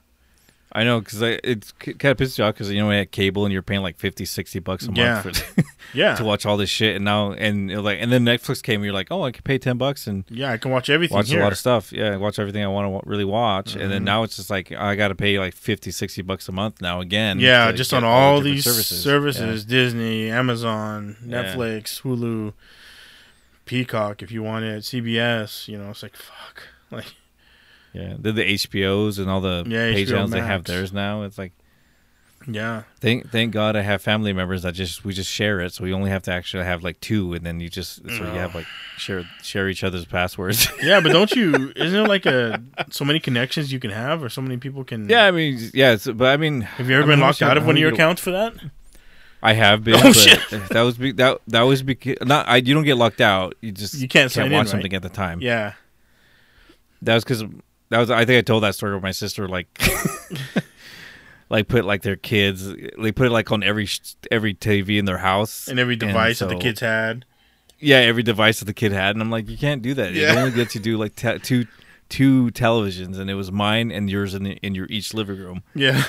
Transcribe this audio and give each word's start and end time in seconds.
I 0.78 0.84
know 0.84 1.00
because 1.00 1.22
it's 1.22 1.72
kind 1.72 2.04
of 2.04 2.16
pisses 2.18 2.36
you 2.36 2.44
off 2.44 2.54
because 2.54 2.70
you 2.70 2.78
know 2.80 2.88
we 2.88 2.96
had 2.96 3.10
cable 3.10 3.44
and 3.46 3.52
you're 3.52 3.62
paying 3.62 3.80
like 3.82 3.96
50, 3.96 4.24
60 4.26 4.58
bucks 4.60 4.84
a 4.84 4.88
month 4.88 4.98
Yeah. 4.98 5.22
for, 5.22 5.62
Yeah, 5.94 6.16
to 6.16 6.24
watch 6.24 6.44
all 6.44 6.56
this 6.56 6.68
shit, 6.68 6.96
and 6.96 7.04
now 7.04 7.32
and 7.32 7.82
like 7.82 7.98
and 8.00 8.10
then 8.12 8.24
Netflix 8.24 8.62
came, 8.62 8.76
and 8.80 8.84
you're 8.84 8.92
like, 8.92 9.06
oh, 9.10 9.22
I 9.22 9.30
can 9.30 9.42
pay 9.42 9.56
ten 9.56 9.78
bucks 9.78 10.06
and 10.08 10.24
yeah, 10.28 10.50
I 10.52 10.58
can 10.58 10.70
watch 10.72 10.90
everything 10.90 11.14
watch 11.16 11.28
here. 11.30 11.40
a 11.40 11.42
lot 11.44 11.52
of 11.52 11.58
stuff. 11.58 11.92
Yeah, 11.92 12.16
watch 12.16 12.38
everything 12.38 12.62
I 12.64 12.66
want 12.66 13.02
to 13.04 13.08
really 13.08 13.24
watch, 13.24 13.74
and 13.74 13.84
Mhm. 13.84 13.88
then 13.90 14.04
now 14.04 14.22
it's 14.24 14.36
just 14.36 14.50
like 14.50 14.70
I 14.72 14.96
got 14.96 15.08
to 15.08 15.14
pay 15.14 15.38
like 15.38 15.54
50, 15.54 15.90
60 15.92 16.22
bucks 16.22 16.48
a 16.48 16.52
month 16.52 16.82
now 16.82 17.00
again. 17.00 17.38
yeah, 17.40 17.70
just 17.72 17.94
on 17.94 18.02
the 18.02 18.08
all 18.08 18.40
these 18.40 18.64
services, 18.64 19.02
services 19.02 19.64
Disney, 19.64 20.28
Amazon, 20.28 21.16
Yeah. 21.24 21.44
Netflix, 21.44 22.02
Hulu, 22.02 22.52
Peacock, 23.64 24.22
if 24.22 24.30
you 24.30 24.42
want 24.42 24.64
it, 24.64 24.82
CBS. 24.84 25.68
You 25.68 25.78
know, 25.78 25.90
it's 25.90 26.02
like 26.02 26.16
fuck, 26.16 26.64
like. 26.90 27.14
Yeah. 27.96 28.14
Then 28.18 28.34
the 28.34 28.44
HBOs 28.54 29.18
and 29.18 29.30
all 29.30 29.40
the 29.40 29.64
Yeah, 29.66 29.92
pay 29.92 30.04
channels 30.04 30.30
they 30.30 30.40
have 30.40 30.64
theirs 30.64 30.92
now. 30.92 31.22
It's 31.22 31.38
like 31.38 31.52
Yeah, 32.48 32.82
thank 33.00 33.30
thank 33.32 33.52
God 33.52 33.74
I 33.74 33.80
have 33.82 34.02
family 34.02 34.32
members 34.32 34.62
that 34.62 34.74
just 34.74 35.04
we 35.04 35.12
just 35.12 35.30
share 35.30 35.60
it, 35.60 35.72
so 35.72 35.82
we 35.84 35.92
only 35.92 36.10
have 36.10 36.22
to 36.24 36.32
actually 36.32 36.64
have 36.64 36.84
like 36.84 37.00
two, 37.00 37.34
and 37.34 37.44
then 37.44 37.58
you 37.60 37.68
just 37.68 38.02
so 38.08 38.12
you 38.12 38.22
Oh. 38.24 38.34
have 38.34 38.54
like 38.54 38.66
share 38.98 39.24
share 39.42 39.68
each 39.68 39.82
other's 39.82 40.04
passwords. 40.04 40.68
yeah, 40.82 41.00
but 41.00 41.10
don't 41.12 41.32
you? 41.32 41.72
Isn't 41.76 41.92
there 41.92 42.06
like 42.06 42.26
a 42.26 42.62
so 42.90 43.04
many 43.04 43.18
connections 43.18 43.72
you 43.72 43.80
can 43.80 43.90
have, 43.90 44.22
or 44.22 44.28
so 44.28 44.40
many 44.42 44.58
people 44.58 44.84
can? 44.84 45.08
yeah, 45.08 45.24
I 45.26 45.30
mean, 45.32 45.58
yeah, 45.74 45.92
it's, 45.92 46.06
but 46.06 46.28
I 46.28 46.36
mean, 46.36 46.60
Have 46.60 46.88
you 46.88 46.94
ever 46.96 47.02
I 47.02 47.06
mean, 47.06 47.12
been 47.14 47.20
locked 47.20 47.40
much- 47.40 47.50
out 47.50 47.56
of 47.56 47.66
one 47.66 47.74
of 47.76 47.80
your 47.80 47.92
accounts 47.92 48.20
for 48.22 48.30
that? 48.32 48.52
I 49.42 49.52
have 49.52 49.82
been. 49.84 49.94
Oh, 49.98 50.02
but 50.02 50.12
shit. 50.14 50.40
That 50.70 50.82
was 50.82 50.96
be, 50.98 51.12
that 51.12 51.40
that 51.48 51.62
was 51.62 51.82
because 51.82 52.16
not 52.22 52.48
I. 52.48 52.56
You 52.56 52.74
don't 52.74 52.84
get 52.84 52.96
locked 52.96 53.20
out. 53.20 53.54
You 53.60 53.72
just 53.72 53.94
You 53.94 54.08
can't 54.08 54.34
in, 54.36 54.52
watch 54.52 54.66
right? 54.66 54.68
something 54.68 54.92
at 54.94 55.02
the 55.02 55.08
time. 55.08 55.40
Yeah. 55.40 55.72
That 57.02 57.14
was 57.14 57.24
because 57.24 57.44
that 57.90 57.98
was. 57.98 58.10
I 58.10 58.24
think 58.24 58.38
I 58.38 58.42
told 58.42 58.62
that 58.62 58.74
story 58.74 58.94
with 58.94 59.02
my 59.02 59.12
sister. 59.12 59.48
Like, 59.48 59.66
like 61.48 61.68
put 61.68 61.84
like 61.84 62.02
their 62.02 62.16
kids. 62.16 62.66
They 62.98 63.12
put 63.12 63.26
it 63.26 63.30
like 63.30 63.50
on 63.52 63.62
every 63.62 63.88
every 64.30 64.54
TV 64.54 64.98
in 64.98 65.04
their 65.04 65.18
house 65.18 65.68
And 65.68 65.78
every 65.78 65.96
device 65.96 66.40
that 66.40 66.48
the 66.48 66.56
kids 66.56 66.80
had. 66.80 67.24
Yeah, 67.78 67.98
every 67.98 68.22
device 68.22 68.60
that 68.60 68.64
the 68.64 68.74
kid 68.74 68.92
had, 68.92 69.14
and 69.14 69.22
I'm 69.22 69.30
like, 69.30 69.50
you 69.50 69.58
can't 69.58 69.82
do 69.82 69.92
that. 69.94 70.14
Yeah. 70.14 70.32
It 70.32 70.38
only 70.38 70.50
lets 70.52 70.74
you 70.74 70.80
do 70.80 70.96
like 70.96 71.14
te- 71.14 71.38
two 71.40 71.66
two 72.08 72.50
televisions, 72.52 73.18
and 73.18 73.28
it 73.28 73.34
was 73.34 73.52
mine 73.52 73.92
and 73.92 74.08
yours 74.08 74.34
in 74.34 74.46
in 74.46 74.74
your 74.74 74.86
each 74.88 75.12
living 75.14 75.38
room. 75.38 75.62
Yeah. 75.74 76.04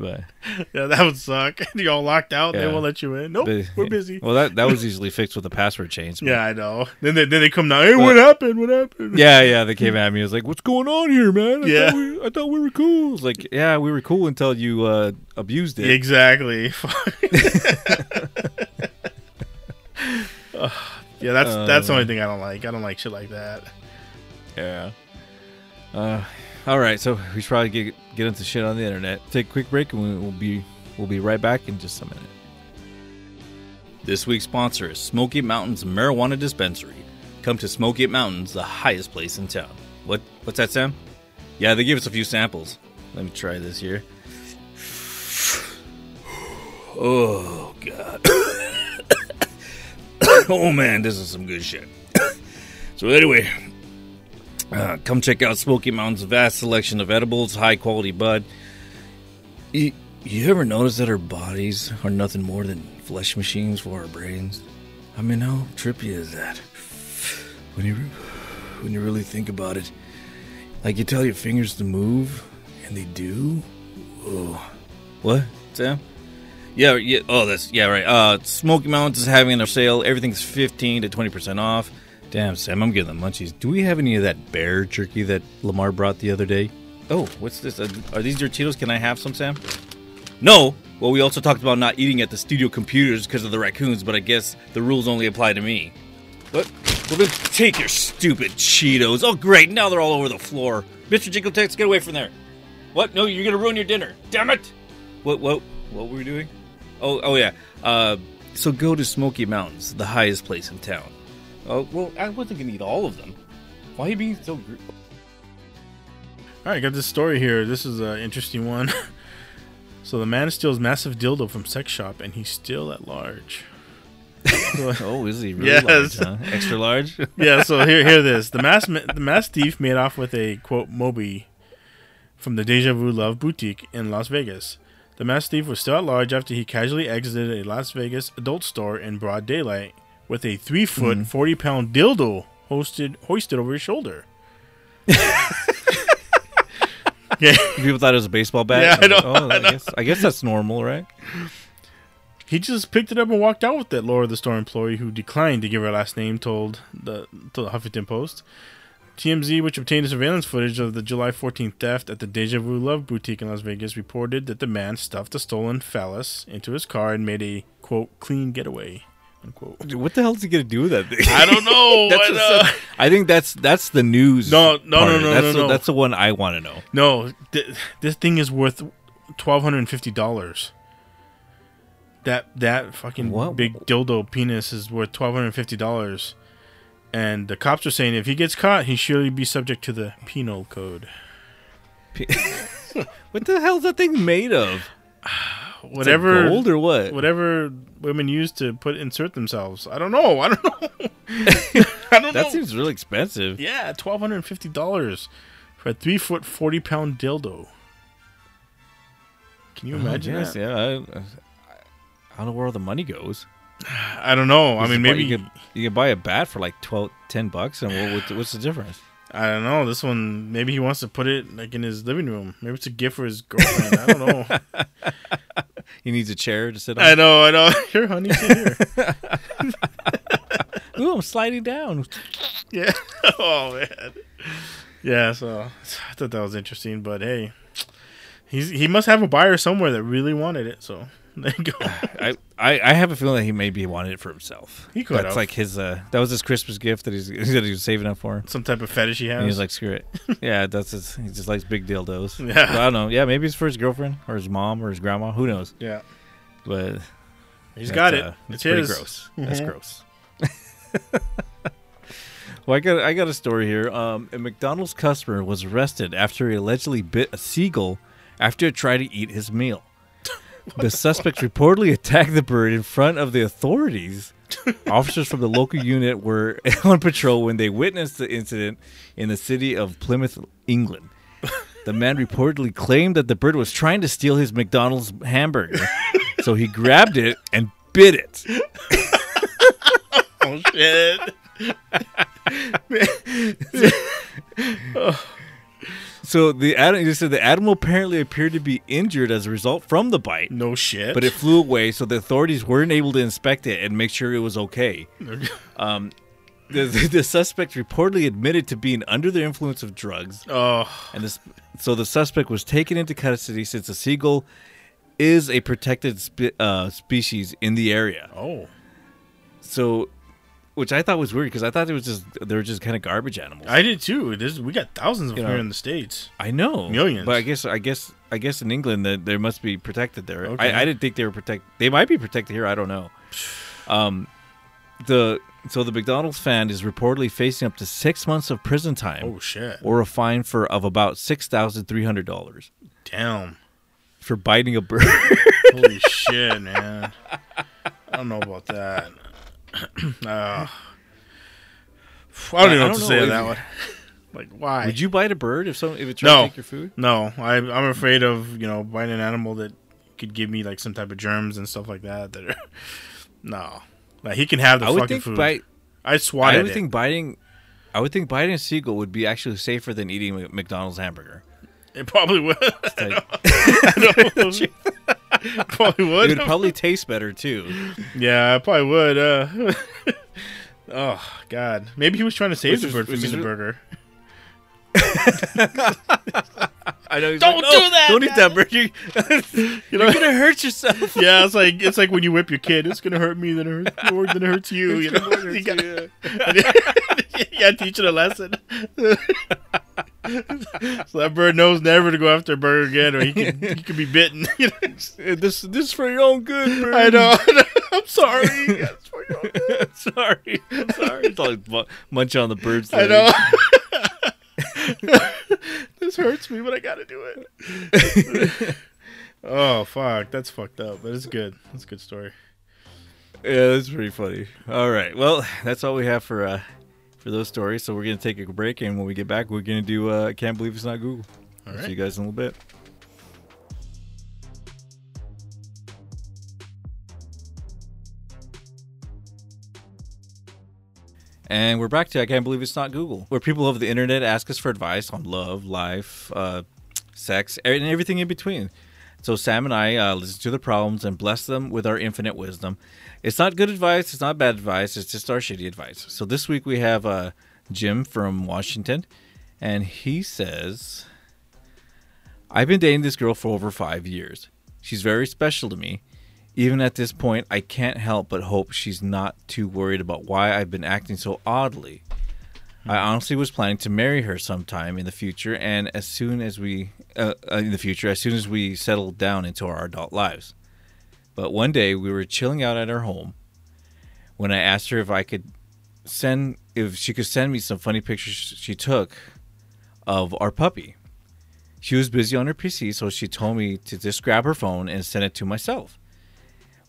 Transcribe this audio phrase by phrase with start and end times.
[0.00, 0.24] But,
[0.72, 1.60] Yeah, that would suck.
[1.74, 2.54] you all locked out.
[2.54, 3.32] They won't let you in.
[3.32, 4.18] Nope, but- we're busy.
[4.22, 6.20] Well, that that was easily fixed with a password change.
[6.20, 6.86] but- Yeah, I know.
[7.00, 7.84] Then they, then they come down.
[7.84, 8.58] Hey, what happened?
[8.60, 9.18] What happened?
[9.18, 9.64] Yeah, yeah.
[9.64, 10.20] They came at me.
[10.20, 11.90] I was like, "What's going on here, man?" I Yeah.
[11.90, 13.08] thought we, I thought we were cool.
[13.08, 16.72] I was like, "Yeah, we were cool until you uh, abused it." Exactly.
[21.20, 21.96] Yeah, that's that's the Uh.
[21.96, 22.64] only thing I don't like.
[22.64, 23.62] I don't like shit like that.
[24.56, 24.90] Yeah.
[25.92, 26.22] Uh,
[26.66, 29.20] all right, so we should probably get get into shit on the internet.
[29.30, 30.64] Take a quick break, and we- we'll be
[30.96, 32.22] we'll be right back in just a minute.
[34.04, 36.94] This week's sponsor is Smoky Mountains Marijuana Dispensary.
[37.42, 39.70] Come to Smoky Mountains, the highest place in town.
[40.04, 40.94] What what's that, Sam?
[41.58, 42.78] Yeah, they gave us a few samples.
[43.14, 44.02] Let me try this here.
[46.96, 48.20] Oh god.
[50.48, 51.88] oh man, this is some good shit.
[52.96, 53.50] so anyway,
[54.72, 58.44] uh, come check out Smoky Mountain's vast selection of edibles, high quality bud.
[59.72, 64.06] You, you ever notice that our bodies are nothing more than flesh machines for our
[64.06, 64.62] brains?
[65.16, 66.60] I mean, how trippy is that?
[67.74, 67.94] When you
[68.82, 69.90] when you really think about it,
[70.84, 72.44] like you tell your fingers to move,
[72.86, 73.62] and they do.
[74.24, 74.70] Oh,
[75.22, 75.98] what, Sam?
[76.76, 77.20] Yeah, yeah.
[77.28, 78.04] Oh, that's yeah, right.
[78.04, 80.02] Uh, Smoky Mountains is having a sale.
[80.04, 81.90] Everything's fifteen to twenty percent off.
[82.34, 83.54] Damn, Sam, I'm getting the munchies.
[83.60, 86.68] Do we have any of that bear jerky that Lamar brought the other day?
[87.08, 87.78] Oh, what's this?
[87.78, 88.76] Uh, are these your Cheetos?
[88.76, 89.54] Can I have some, Sam?
[90.40, 90.74] No.
[90.98, 94.02] Well, we also talked about not eating at the studio computers because of the raccoons,
[94.02, 95.92] but I guess the rules only apply to me.
[96.50, 96.68] What?
[97.08, 99.22] Well, then take your stupid Cheetos.
[99.22, 99.70] Oh, great.
[99.70, 100.84] Now they're all over the floor.
[101.10, 101.30] Mr.
[101.30, 102.30] Jiggletex, get away from there.
[102.94, 103.14] What?
[103.14, 104.12] No, you're to ruin your dinner.
[104.32, 104.72] Damn it.
[105.22, 106.48] What, what, what were we doing?
[107.00, 107.52] Oh, oh yeah.
[107.84, 108.16] Uh,
[108.54, 111.08] so go to Smoky Mountains, the highest place in town.
[111.66, 113.34] Oh, well, I wasn't going to eat all of them.
[113.96, 114.56] Why are you being so...
[114.56, 114.74] Gr-
[116.66, 117.64] All right, got this story here.
[117.64, 118.90] This is an interesting one.
[120.02, 123.64] so the man steals massive dildo from sex shop, and he's still at large.
[124.76, 125.84] Oh, is he really Yes.
[125.84, 126.36] large, huh?
[126.52, 127.16] Extra large?
[127.36, 128.50] yeah, so here, hear this.
[128.50, 131.46] The mass, the mass thief made off with a quote Moby
[132.36, 134.76] from the Deja Vu Love boutique in Las Vegas.
[135.16, 138.64] The mass thief was still at large after he casually exited a Las Vegas adult
[138.64, 139.94] store in broad daylight
[140.28, 141.26] with a three foot, Mhm.
[141.26, 144.24] 40 pound dildo hosted, hoisted over his shoulder.
[147.40, 148.82] yeah, People thought it was a baseball bat.
[149.00, 151.06] Yeah, I know, Oh, I, I guess I guess that's normal, right?
[152.46, 154.02] he just picked it up and walked out with it.
[154.04, 157.70] Laura, the store employee who declined to give her last name, told the told the
[157.78, 158.42] Huffington Post.
[159.16, 163.06] TMZ, which obtained surveillance footage of the July 14th theft at the Deja Vu Love
[163.06, 167.12] Boutique in Las Vegas, reported that the man stuffed a stolen phallus into his car
[167.14, 169.04] and made a quote clean getaway.
[169.44, 169.78] Unquote.
[169.86, 171.18] Dude, what the hell is he gonna do with that thing?
[171.28, 172.08] I don't know.
[172.08, 172.56] That's I just know.
[172.56, 174.50] a- uh, I think that's that's the news.
[174.50, 175.68] No, no, part no, no, that's no, the, no.
[175.68, 176.82] That's the one I want to know.
[176.92, 178.82] No, th- this thing is worth
[179.36, 180.72] twelve hundred and fifty dollars.
[182.24, 183.54] That that fucking What?
[183.56, 186.34] big dildo penis is worth twelve hundred and fifty dollars,
[187.12, 190.14] and the cops are saying if he gets caught, he surely be subject to the
[190.24, 191.06] penal code.
[193.32, 194.88] What the hell's that thing made of?
[195.92, 197.12] Whatever, gold or what?
[197.12, 199.86] whatever women use to put insert themselves.
[199.86, 200.40] I don't know.
[200.42, 200.88] I don't know.
[202.10, 202.50] I don't That know.
[202.50, 203.58] seems really expensive.
[203.60, 205.28] yeah, twelve hundred and fifty dollars
[205.76, 207.66] for a three foot forty pound dildo.
[209.76, 210.60] Can you Oh, imagine yes, that?
[210.60, 210.76] yeah.
[210.76, 213.46] I, I don't know where all the money goes.
[214.18, 214.78] I don't know.
[214.78, 217.82] I mean, maybe you could you could buy a bat for like 12, 10 bucks,
[217.82, 219.00] and what, what's, what's the difference?
[219.32, 219.84] I don't know.
[219.84, 222.54] This one, maybe he wants to put it like in his living room.
[222.62, 223.98] Maybe it's a gift for his girlfriend.
[223.98, 224.58] I don't know.
[226.02, 227.04] He needs a chair to sit on.
[227.04, 227.44] I know.
[227.44, 227.70] I know.
[227.92, 229.16] Here, honey, sit here.
[230.98, 232.06] Ooh, I'm sliding down.
[232.70, 232.90] Yeah.
[233.38, 234.14] Oh man.
[235.04, 235.30] Yeah.
[235.30, 235.60] So
[236.10, 237.52] I thought that was interesting, but hey,
[238.48, 240.82] he's he must have a buyer somewhere that really wanted it.
[240.82, 241.72] So there you go.
[241.80, 244.88] I, I, I have a feeling that he maybe wanted it for himself.
[244.94, 245.36] He could That's have.
[245.36, 245.76] like his.
[245.78, 248.44] Uh, that was his Christmas gift that he's he said he was saving up for.
[248.46, 249.36] Some type of fetish he has.
[249.36, 250.06] And he was like, "Screw it."
[250.40, 251.16] yeah, that's his.
[251.16, 252.38] He just likes big dildos.
[252.46, 252.54] Yeah.
[252.54, 253.08] But I don't know.
[253.08, 255.32] Yeah, maybe it's for his girlfriend or his mom or his grandma.
[255.32, 255.74] Who knows?
[255.80, 256.02] yeah,
[256.64, 256.98] But
[257.76, 258.24] he's got it.
[258.24, 258.94] uh, it's pretty his.
[258.94, 259.30] gross.
[259.36, 259.66] That's Mhm.
[259.66, 260.02] gross.
[262.66, 263.88] well, I got I got a story here.
[263.90, 267.98] Um, a McDonald's customer was arrested after he allegedly bit a seagull
[268.40, 269.82] after it tried to eat his meal.
[270.78, 274.32] the suspect reportedly attacked the bird in front of the authorities
[274.88, 278.78] Officers from the local unit were on patrol when they witnessed the incident
[279.16, 281.10] in the city of Plymouth, England.
[281.84, 285.86] The man reportedly claimed that the bird was trying to steal his McDonald's hamburger,
[286.40, 288.44] so he grabbed it and bit it.
[290.46, 291.34] Oh shit!
[294.94, 295.26] Oh.
[296.24, 300.10] So the animal, said the animal apparently appeared to be injured as a result from
[300.10, 301.12] the bite, No shit.
[301.14, 301.92] but it flew away.
[301.92, 305.06] So the authorities weren't able to inspect it and make sure it was okay.
[305.76, 306.12] Um,
[306.70, 311.38] the, the suspect reportedly admitted to being under the influence of drugs, oh, and this,
[311.78, 314.44] so the suspect was taken into custody since the seagull
[315.18, 318.30] is a protected spe- uh, species in the area.
[318.34, 318.66] oh,
[319.60, 320.08] So,
[320.74, 322.96] which I thought was weird because I thought it was just they were just kind
[322.96, 323.66] of garbage animals.
[323.68, 324.36] I did too.
[324.36, 325.54] This we got thousands of You them know.
[325.56, 326.30] here in the states.
[326.40, 327.26] I know Millions.
[327.26, 330.46] but I guess I guess I guess in England that they must be protected there.
[330.46, 330.72] Okay.
[330.72, 331.68] I, I didn't think they were protected.
[331.78, 332.66] They might be protected here.
[332.66, 333.10] I don't know.
[333.86, 334.26] Um,
[335.06, 339.22] the so the McDonald's fan is reportedly facing up to six months of prison time
[339.24, 339.78] Oh shit!
[339.82, 342.70] or a fine for of about six thousand three hundred dollars
[343.04, 343.56] Damn!
[344.20, 345.02] for biting a bird.
[345.72, 347.12] Holy shit, man!
[348.12, 349.10] I don't know about that.
[350.26, 350.68] uh, I
[352.52, 353.56] don't even know what to say know on that you- one.
[354.34, 354.86] Like, why?
[354.86, 356.42] Would you bite a bird if some if it tried No.
[356.42, 356.90] to take your food?
[356.96, 359.72] No, I, I'm afraid of you know biting an animal that
[360.18, 362.32] could give me like some type of germs and stuff like that.
[362.32, 362.56] That are
[363.44, 363.80] no,
[364.24, 365.36] like he can have the I would fucking think food.
[365.36, 365.62] bite.
[366.04, 366.74] I swat I at would it.
[366.74, 367.36] think biting.
[367.94, 371.44] I would think biting a seagull would be actually safer than eating a McDonald's hamburger.
[371.94, 372.56] it probably would.
[372.98, 374.72] Like,
[375.68, 376.28] probably it would.
[376.30, 377.92] would probably taste better too.
[378.16, 379.18] yeah, I probably would.
[379.18, 379.72] Uh,
[380.92, 383.42] oh God, maybe he was trying to save the bird from which eating is- the
[383.42, 383.78] burger.
[387.10, 387.36] I know.
[387.38, 388.78] Don't do that, Don't eat that burger.
[388.78, 388.90] You,
[389.90, 391.16] You know, are gonna hurt yourself.
[391.16, 392.86] yeah, it's like it's like when you whip your kid.
[392.86, 394.98] It's gonna hurt me, then it hurts more than it hurts you.
[394.98, 396.10] You know, you you
[397.58, 398.54] gotta teach it a lesson.
[401.06, 403.82] so that bird knows never to go after a bird again, or he can he
[403.82, 404.46] can be bitten.
[405.16, 406.94] This this is for your own good, bird.
[406.94, 407.36] I know.
[407.92, 408.66] I'm sorry.
[408.66, 409.96] That's for your own good.
[409.96, 410.62] sorry.
[410.94, 411.26] Sorry.
[411.26, 413.30] It's like mu- munch on the bird's I know.
[416.00, 417.22] this hurts me, but I gotta do
[417.62, 418.76] it.
[419.44, 421.00] oh fuck, that's fucked up.
[421.02, 421.54] But it's good.
[421.72, 422.32] That's a good story.
[423.44, 424.46] Yeah, that's pretty funny.
[424.68, 425.14] All right.
[425.16, 426.60] Well, that's all we have for uh
[427.24, 427.82] for those stories.
[427.82, 430.34] So we're gonna take a break, and when we get back, we're gonna do uh,
[430.34, 431.24] can't believe it's not Google.
[431.66, 431.88] All See right.
[431.88, 432.54] you guys in a little bit.
[441.46, 444.22] And we're back to I Can't Believe It's Not Google, where people of the internet
[444.22, 446.62] ask us for advice on love, life, uh,
[447.14, 448.70] sex, and everything in between.
[449.24, 452.36] So Sam and I uh, listen to the problems and bless them with our infinite
[452.36, 452.76] wisdom.
[453.22, 456.04] It's not good advice, it's not bad advice, it's just our shitty advice.
[456.10, 457.30] So this week we have uh,
[457.72, 459.06] Jim from Washington,
[459.62, 461.06] and he says,
[462.50, 464.50] I've been dating this girl for over five years.
[464.82, 466.02] She's very special to me.
[466.54, 470.54] Even at this point, I can't help but hope she's not too worried about why
[470.54, 472.02] I've been acting so oddly.
[472.86, 476.58] I honestly was planning to marry her sometime in the future, and as soon as
[476.58, 480.12] we, uh, uh, in the future, as soon as we settled down into our adult
[480.12, 480.54] lives.
[481.34, 483.32] But one day we were chilling out at her home
[484.36, 485.44] when I asked her if I could
[486.04, 489.16] send, if she could send me some funny pictures she took
[490.06, 490.96] of our puppy.
[491.80, 494.90] She was busy on her PC, so she told me to just grab her phone
[494.90, 495.98] and send it to myself.